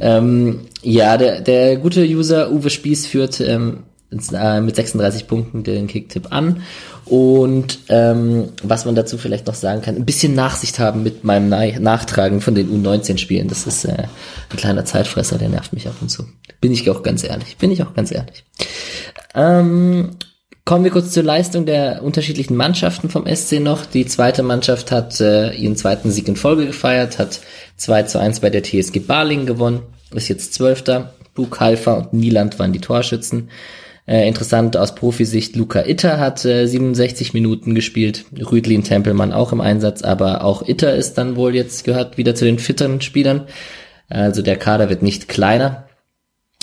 Ähm, 0.00 0.60
ja, 0.82 1.16
der, 1.16 1.40
der 1.40 1.76
gute 1.76 2.04
User 2.04 2.52
Uwe 2.52 2.70
Spieß 2.70 3.06
führt 3.06 3.40
ähm, 3.40 3.84
äh, 4.32 4.60
mit 4.60 4.76
36 4.76 5.26
Punkten 5.26 5.64
den 5.64 5.86
Kicktipp 5.88 6.28
an. 6.30 6.62
Und 7.04 7.80
ähm, 7.88 8.50
was 8.62 8.86
man 8.86 8.94
dazu 8.94 9.18
vielleicht 9.18 9.46
noch 9.46 9.54
sagen 9.54 9.82
kann, 9.82 9.96
ein 9.96 10.06
bisschen 10.06 10.34
Nachsicht 10.34 10.78
haben 10.78 11.02
mit 11.02 11.24
meinem 11.24 11.48
Na 11.48 11.66
Nachtragen 11.78 12.40
von 12.40 12.54
den 12.54 12.70
U19-Spielen. 12.70 13.48
Das 13.48 13.66
ist 13.66 13.84
äh, 13.84 14.04
ein 14.50 14.56
kleiner 14.56 14.84
Zeitfresser, 14.84 15.36
der 15.36 15.48
nervt 15.48 15.72
mich 15.72 15.86
ab 15.86 15.96
und 16.00 16.08
zu. 16.08 16.24
Bin 16.60 16.72
ich 16.72 16.88
auch 16.88 17.02
ganz 17.02 17.24
ehrlich. 17.24 17.56
Bin 17.58 17.70
ich 17.70 17.82
auch 17.82 17.94
ganz 17.94 18.10
ehrlich. 18.10 18.44
Ähm, 19.34 20.10
Kommen 20.66 20.84
wir 20.84 20.90
kurz 20.90 21.10
zur 21.10 21.24
Leistung 21.24 21.66
der 21.66 22.02
unterschiedlichen 22.02 22.56
Mannschaften 22.56 23.10
vom 23.10 23.26
SC 23.26 23.60
noch. 23.60 23.84
Die 23.84 24.06
zweite 24.06 24.42
Mannschaft 24.42 24.92
hat 24.92 25.20
äh, 25.20 25.52
ihren 25.52 25.76
zweiten 25.76 26.10
Sieg 26.10 26.26
in 26.26 26.36
Folge 26.36 26.64
gefeiert, 26.64 27.18
hat 27.18 27.40
2 27.76 28.04
zu 28.04 28.18
1 28.18 28.40
bei 28.40 28.48
der 28.48 28.62
TSG 28.62 29.00
Barling 29.00 29.44
gewonnen, 29.44 29.82
ist 30.14 30.28
jetzt 30.28 30.54
Zwölfter. 30.54 31.12
Buk 31.34 31.60
Halfer 31.60 31.98
und 31.98 32.14
Nieland 32.14 32.58
waren 32.58 32.72
die 32.72 32.80
Torschützen. 32.80 33.50
Äh, 34.06 34.26
interessant 34.26 34.78
aus 34.78 34.94
Profisicht, 34.94 35.54
Luca 35.54 35.84
Itter 35.84 36.18
hat 36.18 36.46
äh, 36.46 36.66
67 36.66 37.34
Minuten 37.34 37.74
gespielt, 37.74 38.24
Rüdlin 38.34 38.84
Tempelmann 38.84 39.34
auch 39.34 39.52
im 39.52 39.60
Einsatz, 39.60 40.00
aber 40.00 40.44
auch 40.44 40.66
Itter 40.66 40.94
ist 40.94 41.18
dann 41.18 41.36
wohl 41.36 41.54
jetzt 41.54 41.84
gehört 41.84 42.16
wieder 42.16 42.34
zu 42.34 42.46
den 42.46 42.58
fitteren 42.58 43.02
Spielern. 43.02 43.48
Also 44.08 44.40
der 44.40 44.56
Kader 44.56 44.88
wird 44.88 45.02
nicht 45.02 45.28
kleiner. 45.28 45.88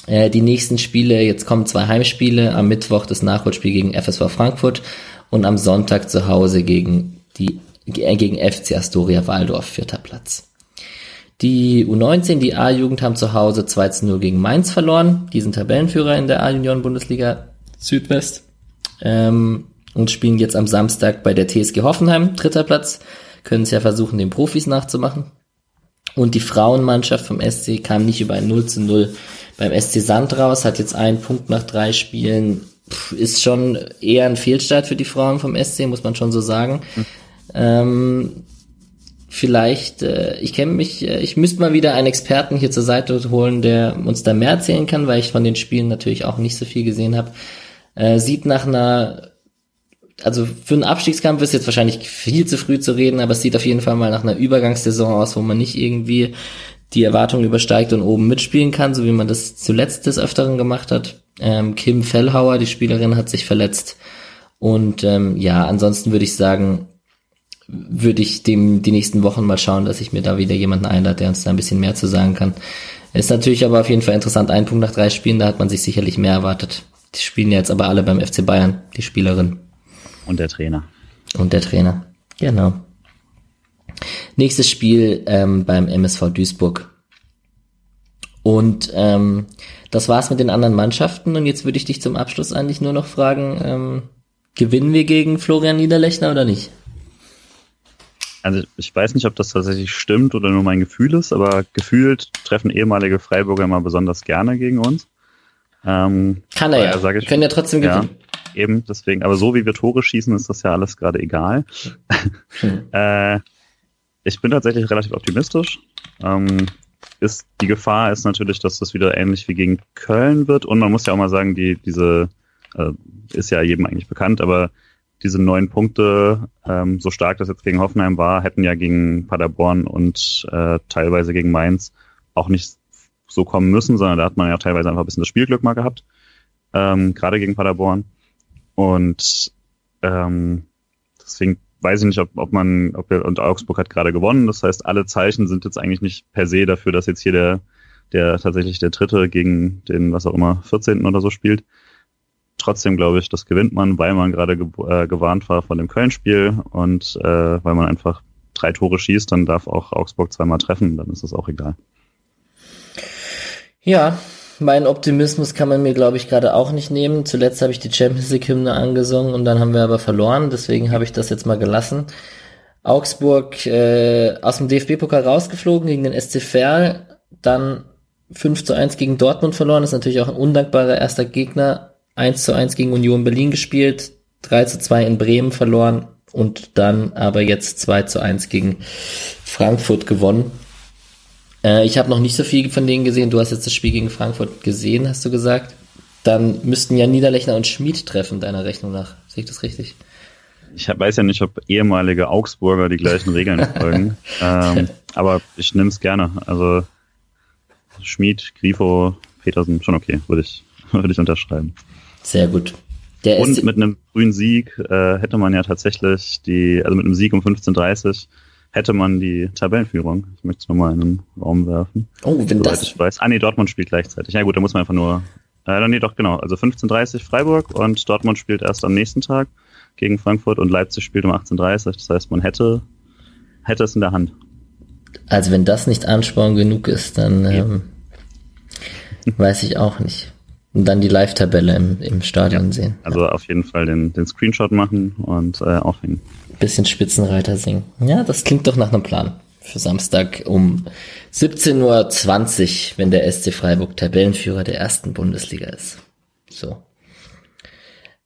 Äh, 0.07 0.29
die 0.29 0.41
nächsten 0.41 0.77
Spiele, 0.77 1.21
jetzt 1.21 1.45
kommen 1.45 1.65
zwei 1.65 1.87
Heimspiele, 1.87 2.53
am 2.53 2.67
Mittwoch 2.67 3.05
das 3.05 3.21
Nachholspiel 3.21 3.71
gegen 3.71 3.93
FSV 3.93 4.29
Frankfurt 4.29 4.81
und 5.29 5.45
am 5.45 5.57
Sonntag 5.57 6.09
zu 6.09 6.27
Hause 6.27 6.63
gegen 6.63 7.21
die 7.37 7.59
äh, 7.85 8.15
gegen 8.15 8.37
FC 8.37 8.73
Astoria 8.73 9.27
Waldorf, 9.27 9.65
vierter 9.65 9.97
Platz. 9.97 10.47
Die 11.41 11.85
U19, 11.85 12.37
die 12.37 12.53
A-Jugend 12.53 13.01
haben 13.01 13.15
zu 13.15 13.33
Hause 13.33 13.65
2 13.65 13.89
zu 13.89 14.05
0 14.05 14.19
gegen 14.19 14.39
Mainz 14.39 14.71
verloren. 14.71 15.27
Die 15.33 15.41
sind 15.41 15.55
Tabellenführer 15.55 16.15
in 16.15 16.27
der 16.27 16.43
A-Junioren 16.43 16.83
Bundesliga 16.83 17.47
Südwest. 17.79 18.43
Ähm, 19.01 19.65
und 19.93 20.11
spielen 20.11 20.37
jetzt 20.37 20.55
am 20.55 20.67
Samstag 20.67 21.23
bei 21.23 21.33
der 21.33 21.47
TSG 21.47 21.81
Hoffenheim, 21.81 22.35
dritter 22.35 22.63
Platz. 22.63 22.99
Können 23.43 23.63
es 23.63 23.71
ja 23.71 23.79
versuchen, 23.79 24.19
den 24.19 24.29
Profis 24.29 24.67
nachzumachen. 24.67 25.31
Und 26.15 26.35
die 26.35 26.39
Frauenmannschaft 26.39 27.25
vom 27.25 27.41
SC 27.41 27.83
kam 27.83 28.05
nicht 28.05 28.21
über 28.21 28.35
ein 28.35 28.47
0 28.47 28.67
zu 28.67 28.81
0 28.81 29.15
beim 29.61 29.79
SC 29.79 30.01
Sand 30.01 30.35
raus, 30.39 30.65
hat 30.65 30.79
jetzt 30.79 30.95
einen 30.95 31.21
Punkt 31.21 31.51
nach 31.51 31.61
drei 31.61 31.93
Spielen. 31.93 32.61
Ist 33.15 33.43
schon 33.43 33.77
eher 34.01 34.25
ein 34.25 34.35
Fehlstart 34.35 34.87
für 34.87 34.95
die 34.95 35.05
Frauen 35.05 35.37
vom 35.37 35.55
SC, 35.55 35.85
muss 35.85 36.03
man 36.03 36.15
schon 36.15 36.31
so 36.31 36.41
sagen. 36.41 36.81
Mhm. 36.95 37.05
Ähm, 37.53 38.31
vielleicht, 39.29 40.01
äh, 40.01 40.39
ich 40.39 40.53
kenne 40.53 40.71
mich, 40.71 41.07
äh, 41.07 41.19
ich 41.19 41.37
müsste 41.37 41.59
mal 41.59 41.73
wieder 41.73 41.93
einen 41.93 42.07
Experten 42.07 42.57
hier 42.57 42.71
zur 42.71 42.81
Seite 42.81 43.29
holen, 43.29 43.61
der 43.61 43.97
uns 44.03 44.23
da 44.23 44.33
mehr 44.33 44.49
erzählen 44.49 44.87
kann, 44.87 45.05
weil 45.05 45.19
ich 45.19 45.31
von 45.31 45.43
den 45.43 45.55
Spielen 45.55 45.89
natürlich 45.89 46.25
auch 46.25 46.39
nicht 46.39 46.57
so 46.57 46.65
viel 46.65 46.83
gesehen 46.83 47.15
habe. 47.15 47.31
Äh, 47.93 48.17
sieht 48.17 48.47
nach 48.47 48.65
einer 48.65 49.29
also 50.23 50.45
für 50.45 50.75
einen 50.75 50.83
Abstiegskampf 50.83 51.41
ist 51.41 51.53
jetzt 51.53 51.65
wahrscheinlich 51.65 52.07
viel 52.07 52.45
zu 52.45 52.57
früh 52.57 52.79
zu 52.79 52.91
reden, 52.91 53.19
aber 53.19 53.31
es 53.31 53.41
sieht 53.41 53.55
auf 53.55 53.65
jeden 53.65 53.81
Fall 53.81 53.95
mal 53.95 54.11
nach 54.11 54.23
einer 54.23 54.35
Übergangssaison 54.35 55.13
aus, 55.13 55.35
wo 55.35 55.41
man 55.41 55.57
nicht 55.57 55.75
irgendwie 55.75 56.35
die 56.93 57.03
Erwartungen 57.03 57.45
übersteigt 57.45 57.93
und 57.93 58.01
oben 58.01 58.27
mitspielen 58.27 58.71
kann, 58.71 58.93
so 58.93 59.05
wie 59.05 59.11
man 59.11 59.27
das 59.27 59.55
zuletzt 59.55 60.05
des 60.05 60.19
Öfteren 60.19 60.57
gemacht 60.57 60.91
hat. 60.91 61.21
Ähm, 61.39 61.75
Kim 61.75 62.03
Fellhauer, 62.03 62.57
die 62.57 62.67
Spielerin, 62.67 63.15
hat 63.15 63.29
sich 63.29 63.45
verletzt. 63.45 63.97
Und 64.59 65.03
ähm, 65.03 65.37
ja, 65.37 65.65
ansonsten 65.65 66.11
würde 66.11 66.25
ich 66.25 66.35
sagen, 66.35 66.87
würde 67.67 68.21
ich 68.21 68.43
dem 68.43 68.81
die 68.81 68.91
nächsten 68.91 69.23
Wochen 69.23 69.45
mal 69.45 69.57
schauen, 69.57 69.85
dass 69.85 70.01
ich 70.01 70.11
mir 70.11 70.21
da 70.21 70.37
wieder 70.37 70.53
jemanden 70.53 70.85
einlade, 70.85 71.15
der 71.15 71.29
uns 71.29 71.43
da 71.43 71.49
ein 71.49 71.55
bisschen 71.55 71.79
mehr 71.79 71.95
zu 71.95 72.07
sagen 72.07 72.33
kann. 72.33 72.53
Ist 73.13 73.29
natürlich 73.29 73.65
aber 73.65 73.81
auf 73.81 73.89
jeden 73.89 74.01
Fall 74.01 74.15
interessant, 74.15 74.51
ein 74.51 74.65
Punkt 74.65 74.81
nach 74.81 74.93
drei 74.93 75.09
Spielen, 75.09 75.39
da 75.39 75.47
hat 75.47 75.59
man 75.59 75.69
sich 75.69 75.81
sicherlich 75.81 76.17
mehr 76.17 76.33
erwartet. 76.33 76.83
Die 77.15 77.21
spielen 77.21 77.51
jetzt 77.51 77.71
aber 77.71 77.87
alle 77.87 78.03
beim 78.03 78.21
FC 78.21 78.45
Bayern, 78.45 78.81
die 78.95 79.01
Spielerin. 79.01 79.59
Und 80.25 80.39
der 80.39 80.47
Trainer. 80.47 80.83
Und 81.37 81.53
der 81.53 81.61
Trainer, 81.61 82.05
genau. 82.39 82.73
Nächstes 84.35 84.69
Spiel 84.69 85.23
ähm, 85.27 85.65
beim 85.65 85.87
MSV 85.87 86.29
Duisburg. 86.33 86.89
Und 88.43 88.91
ähm, 88.95 89.45
das 89.91 90.09
war's 90.09 90.29
mit 90.29 90.39
den 90.39 90.49
anderen 90.49 90.73
Mannschaften. 90.73 91.35
Und 91.35 91.45
jetzt 91.45 91.65
würde 91.65 91.77
ich 91.77 91.85
dich 91.85 92.01
zum 92.01 92.15
Abschluss 92.15 92.53
eigentlich 92.53 92.81
nur 92.81 92.93
noch 92.93 93.05
fragen, 93.05 93.61
ähm, 93.63 94.01
gewinnen 94.55 94.93
wir 94.93 95.03
gegen 95.03 95.37
Florian 95.37 95.77
Niederlechner 95.77 96.31
oder 96.31 96.45
nicht? 96.45 96.71
Also 98.43 98.63
ich 98.77 98.95
weiß 98.95 99.13
nicht, 99.13 99.25
ob 99.25 99.35
das 99.35 99.49
tatsächlich 99.49 99.91
stimmt 99.91 100.33
oder 100.33 100.49
nur 100.49 100.63
mein 100.63 100.79
Gefühl 100.79 101.13
ist, 101.13 101.31
aber 101.31 101.63
gefühlt 101.73 102.31
treffen 102.43 102.71
ehemalige 102.71 103.19
Freiburger 103.19 103.65
immer 103.65 103.81
besonders 103.81 104.21
gerne 104.23 104.57
gegen 104.57 104.79
uns. 104.79 105.07
Ähm, 105.85 106.43
Kann 106.55 106.73
er 106.73 106.83
ja. 106.85 106.97
Sag 106.97 107.15
ich, 107.15 107.27
Können 107.27 107.43
ja 107.43 107.49
trotzdem 107.49 107.81
gewinnen. 107.81 108.09
Ja, 108.53 108.61
eben, 108.61 108.83
deswegen. 108.85 109.21
Aber 109.23 109.35
so 109.35 109.53
wie 109.53 109.65
wir 109.65 109.73
Tore 109.73 110.01
schießen, 110.01 110.35
ist 110.35 110.49
das 110.49 110.63
ja 110.63 110.71
alles 110.71 110.97
gerade 110.97 111.19
egal. 111.19 111.65
Hm. 112.61 112.87
äh, 112.91 113.39
ich 114.23 114.41
bin 114.41 114.51
tatsächlich 114.51 114.89
relativ 114.89 115.13
optimistisch. 115.13 115.79
Ähm, 116.23 116.65
ist, 117.19 117.47
die 117.61 117.67
Gefahr 117.67 118.11
ist 118.11 118.25
natürlich, 118.25 118.59
dass 118.59 118.79
das 118.79 118.93
wieder 118.93 119.17
ähnlich 119.17 119.47
wie 119.47 119.53
gegen 119.53 119.79
Köln 119.95 120.47
wird. 120.47 120.65
Und 120.65 120.79
man 120.79 120.91
muss 120.91 121.05
ja 121.05 121.13
auch 121.13 121.17
mal 121.17 121.29
sagen, 121.29 121.55
die, 121.55 121.75
diese, 121.75 122.29
äh, 122.75 122.91
ist 123.33 123.49
ja 123.49 123.61
jedem 123.61 123.85
eigentlich 123.85 124.07
bekannt, 124.07 124.41
aber 124.41 124.71
diese 125.23 125.41
neun 125.41 125.69
Punkte, 125.69 126.49
ähm, 126.65 126.99
so 126.99 127.11
stark 127.11 127.37
das 127.37 127.47
jetzt 127.47 127.63
gegen 127.63 127.79
Hoffenheim 127.79 128.17
war, 128.17 128.41
hätten 128.41 128.63
ja 128.63 128.75
gegen 128.75 129.27
Paderborn 129.27 129.85
und 129.85 130.47
äh, 130.51 130.79
teilweise 130.89 131.33
gegen 131.33 131.51
Mainz 131.51 131.93
auch 132.33 132.49
nicht 132.49 132.77
so 133.27 133.45
kommen 133.45 133.69
müssen, 133.69 133.97
sondern 133.97 134.17
da 134.17 134.25
hat 134.25 134.37
man 134.37 134.49
ja 134.49 134.57
teilweise 134.57 134.89
einfach 134.89 135.03
ein 135.03 135.05
bisschen 135.05 135.21
das 135.21 135.27
Spielglück 135.27 135.63
mal 135.63 135.73
gehabt, 135.73 136.03
ähm, 136.73 137.13
gerade 137.13 137.39
gegen 137.39 137.55
Paderborn. 137.55 138.05
Und 138.75 139.51
ähm, 140.01 140.65
deswegen 141.21 141.59
weiß 141.81 142.01
ich 142.01 142.05
nicht, 142.07 142.19
ob, 142.19 142.29
ob 142.35 142.51
man, 142.51 142.95
ob 142.95 143.09
wir, 143.09 143.25
und 143.25 143.39
Augsburg 143.39 143.77
hat 143.77 143.89
gerade 143.89 144.13
gewonnen. 144.13 144.47
Das 144.47 144.63
heißt, 144.63 144.85
alle 144.85 145.05
Zeichen 145.05 145.47
sind 145.47 145.65
jetzt 145.65 145.77
eigentlich 145.77 146.01
nicht 146.01 146.31
per 146.31 146.47
se 146.47 146.65
dafür, 146.65 146.91
dass 146.91 147.05
jetzt 147.05 147.21
hier 147.21 147.31
der, 147.31 147.59
der 148.11 148.37
tatsächlich 148.37 148.79
der 148.79 148.91
Dritte 148.91 149.29
gegen 149.29 149.83
den, 149.85 150.13
was 150.13 150.25
auch 150.25 150.33
immer, 150.33 150.61
14. 150.63 151.05
oder 151.05 151.21
so 151.21 151.29
spielt. 151.29 151.63
Trotzdem 152.57 152.97
glaube 152.97 153.19
ich, 153.19 153.29
das 153.29 153.45
gewinnt 153.45 153.73
man, 153.73 153.97
weil 153.97 154.13
man 154.13 154.31
gerade 154.31 154.55
ge 154.55 154.67
äh, 154.87 155.07
gewarnt 155.07 155.49
war 155.49 155.63
von 155.63 155.77
dem 155.77 155.87
Köln-Spiel 155.87 156.61
und 156.69 157.17
äh, 157.23 157.63
weil 157.63 157.73
man 157.73 157.87
einfach 157.87 158.21
drei 158.53 158.71
Tore 158.71 158.99
schießt, 158.99 159.31
dann 159.31 159.45
darf 159.45 159.67
auch 159.67 159.91
Augsburg 159.91 160.31
zweimal 160.31 160.59
treffen, 160.59 160.97
dann 160.97 161.07
ist 161.07 161.23
das 161.23 161.33
auch 161.33 161.47
egal. 161.47 161.75
Ja, 163.81 164.19
meinen 164.61 164.87
Optimismus 164.87 165.53
kann 165.53 165.69
man 165.69 165.83
mir, 165.83 165.93
glaube 165.93 166.17
ich, 166.17 166.29
gerade 166.29 166.53
auch 166.53 166.71
nicht 166.71 166.91
nehmen. 166.91 167.25
Zuletzt 167.25 167.61
habe 167.61 167.71
ich 167.71 167.79
die 167.79 167.91
Champions 167.91 168.29
League-Hymne 168.29 168.73
angesungen 168.73 169.33
und 169.33 169.45
dann 169.45 169.59
haben 169.59 169.73
wir 169.73 169.83
aber 169.83 169.99
verloren. 169.99 170.49
Deswegen 170.49 170.91
habe 170.91 171.03
ich 171.03 171.11
das 171.11 171.29
jetzt 171.29 171.45
mal 171.45 171.57
gelassen. 171.57 172.05
Augsburg 172.83 173.65
äh, 173.65 174.35
aus 174.41 174.57
dem 174.57 174.67
DFB-Pokal 174.67 175.23
rausgeflogen 175.23 175.87
gegen 175.87 176.03
den 176.03 176.19
SC 176.19 176.41
Verl, 176.41 177.19
dann 177.41 177.85
5 178.31 178.63
zu 178.63 178.73
1 178.73 178.97
gegen 178.97 179.17
Dortmund 179.17 179.55
verloren. 179.55 179.83
Ist 179.83 179.91
natürlich 179.91 180.21
auch 180.21 180.29
ein 180.29 180.35
undankbarer 180.35 180.97
erster 180.97 181.25
Gegner. 181.25 181.95
1 182.15 182.43
zu 182.43 182.53
1 182.53 182.75
gegen 182.75 182.93
Union 182.93 183.23
Berlin 183.23 183.51
gespielt, 183.51 184.11
3 184.43 184.65
zu 184.65 184.79
2 184.79 185.05
in 185.05 185.17
Bremen 185.17 185.51
verloren 185.51 186.07
und 186.31 186.77
dann 186.77 187.13
aber 187.13 187.41
jetzt 187.41 187.79
2 187.79 188.03
zu 188.03 188.19
1 188.19 188.49
gegen 188.49 188.77
Frankfurt 189.43 190.07
gewonnen. 190.07 190.51
Äh, 191.63 191.85
ich 191.85 191.97
habe 191.97 192.09
noch 192.09 192.19
nicht 192.19 192.35
so 192.35 192.43
viel 192.43 192.69
von 192.69 192.87
denen 192.87 193.05
gesehen. 193.05 193.29
Du 193.29 193.39
hast 193.39 193.51
jetzt 193.51 193.65
das 193.65 193.73
Spiel 193.73 193.91
gegen 193.91 194.09
Frankfurt 194.09 194.63
gesehen, 194.63 195.07
hast 195.07 195.23
du 195.25 195.31
gesagt. 195.31 195.75
Dann 196.23 196.59
müssten 196.63 196.97
ja 196.97 197.07
Niederlechner 197.07 197.55
und 197.55 197.65
Schmid 197.65 198.05
treffen, 198.05 198.39
deiner 198.39 198.63
Rechnung 198.63 198.91
nach. 198.91 199.15
Sehe 199.27 199.43
ich 199.43 199.49
das 199.49 199.63
richtig? 199.63 199.95
Ich 200.75 200.87
weiß 200.87 201.17
ja 201.17 201.23
nicht, 201.23 201.41
ob 201.41 201.59
ehemalige 201.67 202.29
Augsburger 202.29 202.89
die 202.89 202.97
gleichen 202.97 203.31
Regeln 203.31 203.67
folgen. 203.79 204.17
ähm, 204.41 204.87
aber 205.15 205.41
ich 205.57 205.73
nehme 205.75 205.89
es 205.89 205.99
gerne. 205.99 206.31
Also 206.45 206.83
Schmid, 208.01 208.53
Grifo, 208.59 209.17
Petersen, 209.43 209.81
schon 209.83 209.95
okay, 209.95 210.21
würde 210.27 210.43
ich, 210.43 210.63
würde 210.91 211.11
ich 211.11 211.19
unterschreiben. 211.19 211.73
Sehr 212.23 212.47
gut. 212.47 212.73
Der 213.23 213.39
und 213.39 213.63
mit 213.63 213.75
einem 213.75 213.97
frühen 214.11 214.33
Sieg 214.33 214.77
äh, 214.89 215.19
hätte 215.19 215.37
man 215.37 215.53
ja 215.53 215.61
tatsächlich 215.61 216.41
die, 216.41 216.81
also 216.83 216.95
mit 216.95 217.05
einem 217.05 217.13
Sieg 217.13 217.33
um 217.33 217.41
15.30 217.41 218.27
hätte 218.71 218.93
man 218.93 219.19
die 219.19 219.49
Tabellenführung. 219.53 220.27
Ich 220.37 220.43
möchte 220.43 220.61
es 220.61 220.69
nochmal 220.69 220.93
in 220.93 221.01
den 221.01 221.19
Raum 221.39 221.67
werfen. 221.67 222.07
Oh, 222.23 222.37
wenn 222.37 222.63
das. 222.63 222.81
Ich 222.83 222.97
weiß. 222.97 223.19
Ah, 223.19 223.27
nee, 223.27 223.39
Dortmund 223.39 223.69
spielt 223.69 223.89
gleichzeitig. 223.89 224.33
Ja, 224.33 224.43
gut, 224.43 224.55
da 224.55 224.61
muss 224.61 224.73
man 224.73 224.81
einfach 224.81 224.93
nur. 224.93 225.21
Äh, 225.67 225.87
nee, 225.87 225.99
doch, 225.99 226.15
genau. 226.15 226.37
Also 226.37 226.55
15.30 226.55 227.23
Freiburg 227.23 227.75
und 227.77 228.07
Dortmund 228.09 228.37
spielt 228.37 228.61
erst 228.61 228.83
am 228.83 228.93
nächsten 228.93 229.21
Tag 229.21 229.47
gegen 229.95 230.17
Frankfurt 230.17 230.57
und 230.57 230.71
Leipzig 230.71 231.03
spielt 231.03 231.25
um 231.25 231.31
18.30 231.31 231.93
Das 231.93 232.09
heißt, 232.09 232.31
man 232.31 232.41
hätte, 232.41 232.81
hätte 233.63 233.83
es 233.83 233.93
in 233.93 234.01
der 234.01 234.11
Hand. 234.11 234.33
Also, 235.27 235.51
wenn 235.51 235.65
das 235.65 235.87
nicht 235.87 236.05
Ansporn 236.05 236.55
genug 236.55 236.87
ist, 236.87 237.17
dann 237.17 237.45
ähm, 237.45 237.81
weiß 239.37 239.63
ich 239.63 239.77
auch 239.77 239.99
nicht. 239.99 240.31
Und 240.73 240.85
dann 240.85 241.01
die 241.01 241.09
Live-Tabelle 241.09 241.75
im, 241.75 242.01
im 242.01 242.21
Stadion 242.21 242.67
ja, 242.67 242.71
sehen. 242.71 242.95
Also 243.03 243.27
auf 243.27 243.43
jeden 243.43 243.65
Fall 243.65 243.85
den, 243.85 244.13
den 244.13 244.25
Screenshot 244.25 244.71
machen 244.71 245.11
und 245.17 245.59
äh, 245.59 245.65
aufhängen 245.65 246.21
bisschen 246.61 246.85
Spitzenreiter 246.85 247.57
singen. 247.57 247.83
Ja, 247.99 248.23
das 248.23 248.45
klingt 248.45 248.67
doch 248.67 248.77
nach 248.77 248.93
einem 248.93 249.03
Plan. 249.03 249.41
Für 249.59 249.79
Samstag 249.79 250.43
um 250.45 250.85
17.20 251.33 251.81
Uhr, 251.81 252.97
wenn 252.97 253.11
der 253.11 253.29
SC 253.29 253.53
Freiburg 253.53 253.97
Tabellenführer 253.97 254.63
der 254.63 254.79
ersten 254.79 255.13
Bundesliga 255.13 255.67
ist. 255.67 255.97
So. 256.49 256.81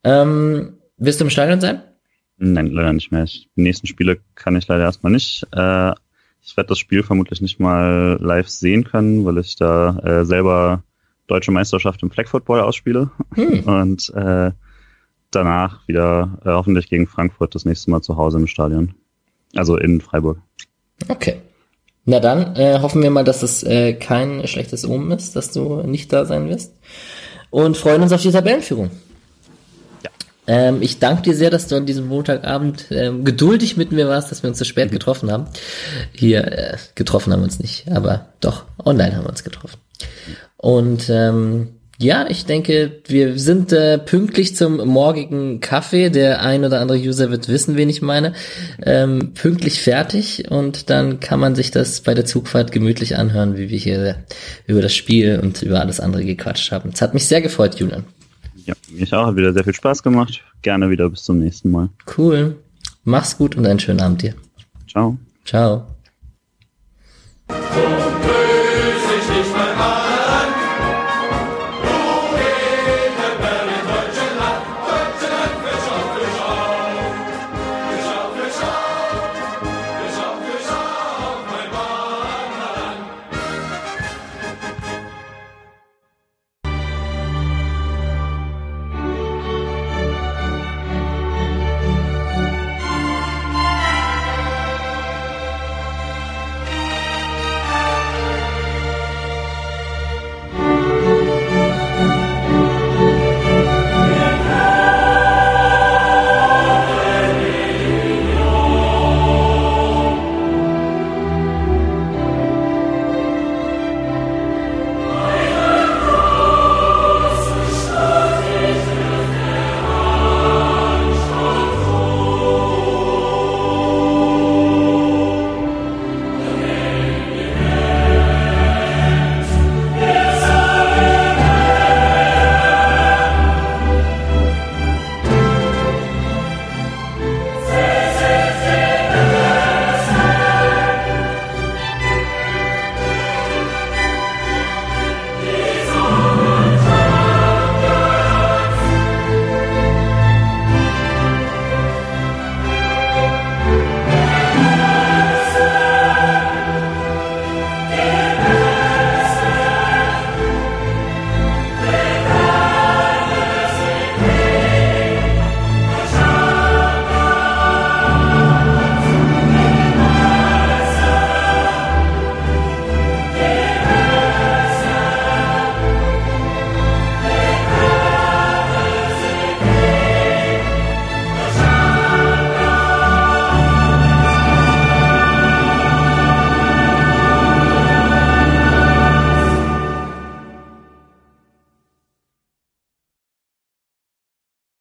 Ähm, 0.03 0.77
wirst 0.97 1.19
du 1.19 1.25
im 1.25 1.31
Stadion 1.31 1.59
sein? 1.59 1.81
Nein, 2.37 2.67
leider 2.67 2.93
nicht 2.93 3.11
mehr. 3.11 3.25
Die 3.25 3.47
nächsten 3.55 3.87
Spiele 3.87 4.19
kann 4.35 4.55
ich 4.55 4.67
leider 4.67 4.83
erstmal 4.83 5.11
nicht. 5.11 5.45
Äh, 5.51 5.93
ich 6.41 6.55
werde 6.55 6.69
das 6.69 6.79
Spiel 6.79 7.01
vermutlich 7.01 7.41
nicht 7.41 7.59
mal 7.59 8.17
live 8.21 8.47
sehen 8.47 8.83
können, 8.83 9.25
weil 9.25 9.39
ich 9.39 9.55
da 9.55 9.97
äh, 9.99 10.25
selber 10.25 10.83
deutsche 11.27 11.51
Meisterschaft 11.51 12.03
im 12.03 12.11
Flag 12.11 12.27
Football 12.27 12.61
ausspiele. 12.61 13.09
Hm. 13.33 13.59
Und 13.61 14.13
äh, 14.15 14.51
danach 15.35 15.87
wieder 15.87 16.39
äh, 16.43 16.49
hoffentlich 16.49 16.89
gegen 16.89 17.07
Frankfurt 17.07 17.55
das 17.55 17.65
nächste 17.65 17.91
Mal 17.91 18.01
zu 18.01 18.17
Hause 18.17 18.37
im 18.37 18.47
Stadion. 18.47 18.95
Also 19.55 19.77
in 19.77 20.01
Freiburg. 20.01 20.39
Okay. 21.07 21.41
Na 22.05 22.19
dann 22.19 22.55
äh, 22.55 22.79
hoffen 22.81 23.01
wir 23.01 23.09
mal, 23.09 23.23
dass 23.23 23.41
es 23.41 23.63
äh, 23.63 23.93
kein 23.93 24.47
schlechtes 24.47 24.87
Omen 24.87 25.11
ist, 25.11 25.35
dass 25.35 25.51
du 25.51 25.81
nicht 25.81 26.13
da 26.13 26.25
sein 26.25 26.49
wirst. 26.49 26.73
Und 27.49 27.77
freuen 27.77 28.01
uns 28.01 28.11
auf 28.11 28.21
die 28.21 28.31
Tabellenführung. 28.31 28.91
Ja. 30.03 30.09
Ähm, 30.45 30.81
ich 30.81 30.99
danke 30.99 31.23
dir 31.23 31.35
sehr, 31.35 31.49
dass 31.49 31.67
du 31.67 31.75
an 31.75 31.85
diesem 31.85 32.07
Montagabend 32.07 32.87
ähm, 32.91 33.23
geduldig 33.23 33.75
mit 33.77 33.91
mir 33.91 34.07
warst, 34.07 34.31
dass 34.31 34.43
wir 34.43 34.49
uns 34.49 34.59
so 34.59 34.65
spät 34.65 34.89
mhm. 34.89 34.93
getroffen 34.93 35.31
haben. 35.31 35.47
Hier 36.13 36.45
äh, 36.45 36.77
getroffen 36.93 37.33
haben 37.33 37.39
wir 37.39 37.45
uns 37.45 37.59
nicht, 37.59 37.89
aber 37.91 38.27
doch, 38.39 38.65
online 38.83 39.15
haben 39.15 39.23
wir 39.23 39.29
uns 39.29 39.43
getroffen. 39.43 39.79
Und 40.57 41.09
ähm, 41.09 41.69
ja, 41.97 42.25
ich 42.29 42.45
denke, 42.45 43.01
wir 43.07 43.39
sind 43.39 43.71
äh, 43.71 43.97
pünktlich 43.97 44.55
zum 44.55 44.77
morgigen 44.85 45.61
Kaffee. 45.61 46.09
Der 46.09 46.41
ein 46.41 46.65
oder 46.65 46.81
andere 46.81 46.97
User 46.97 47.31
wird 47.31 47.47
wissen, 47.47 47.77
wen 47.77 47.89
ich 47.89 48.01
meine. 48.01 48.33
Ähm, 48.83 49.33
pünktlich 49.33 49.81
fertig 49.81 50.51
und 50.51 50.89
dann 50.89 51.21
kann 51.21 51.39
man 51.39 51.55
sich 51.55 51.71
das 51.71 52.01
bei 52.01 52.13
der 52.13 52.25
Zugfahrt 52.25 52.73
gemütlich 52.73 53.17
anhören, 53.17 53.57
wie 53.57 53.69
wir 53.69 53.77
hier 53.77 54.23
über 54.67 54.81
das 54.81 54.93
Spiel 54.93 55.39
und 55.41 55.61
über 55.61 55.79
alles 55.79 56.01
andere 56.01 56.25
gequatscht 56.25 56.71
haben. 56.71 56.89
Es 56.93 57.01
hat 57.01 57.13
mich 57.13 57.27
sehr 57.27 57.41
gefreut, 57.41 57.75
Julian. 57.75 58.03
Ja, 58.65 58.73
mich 58.91 59.13
auch. 59.13 59.27
Hat 59.27 59.35
wieder 59.37 59.53
sehr 59.53 59.63
viel 59.63 59.75
Spaß 59.75 60.03
gemacht. 60.03 60.41
Gerne 60.63 60.89
wieder 60.89 61.09
bis 61.09 61.23
zum 61.23 61.39
nächsten 61.39 61.71
Mal. 61.71 61.89
Cool. 62.17 62.57
Mach's 63.05 63.37
gut 63.37 63.55
und 63.55 63.65
einen 63.65 63.79
schönen 63.79 64.01
Abend 64.01 64.21
dir. 64.21 64.33
Ciao. 64.89 65.17
Ciao. 65.45 65.85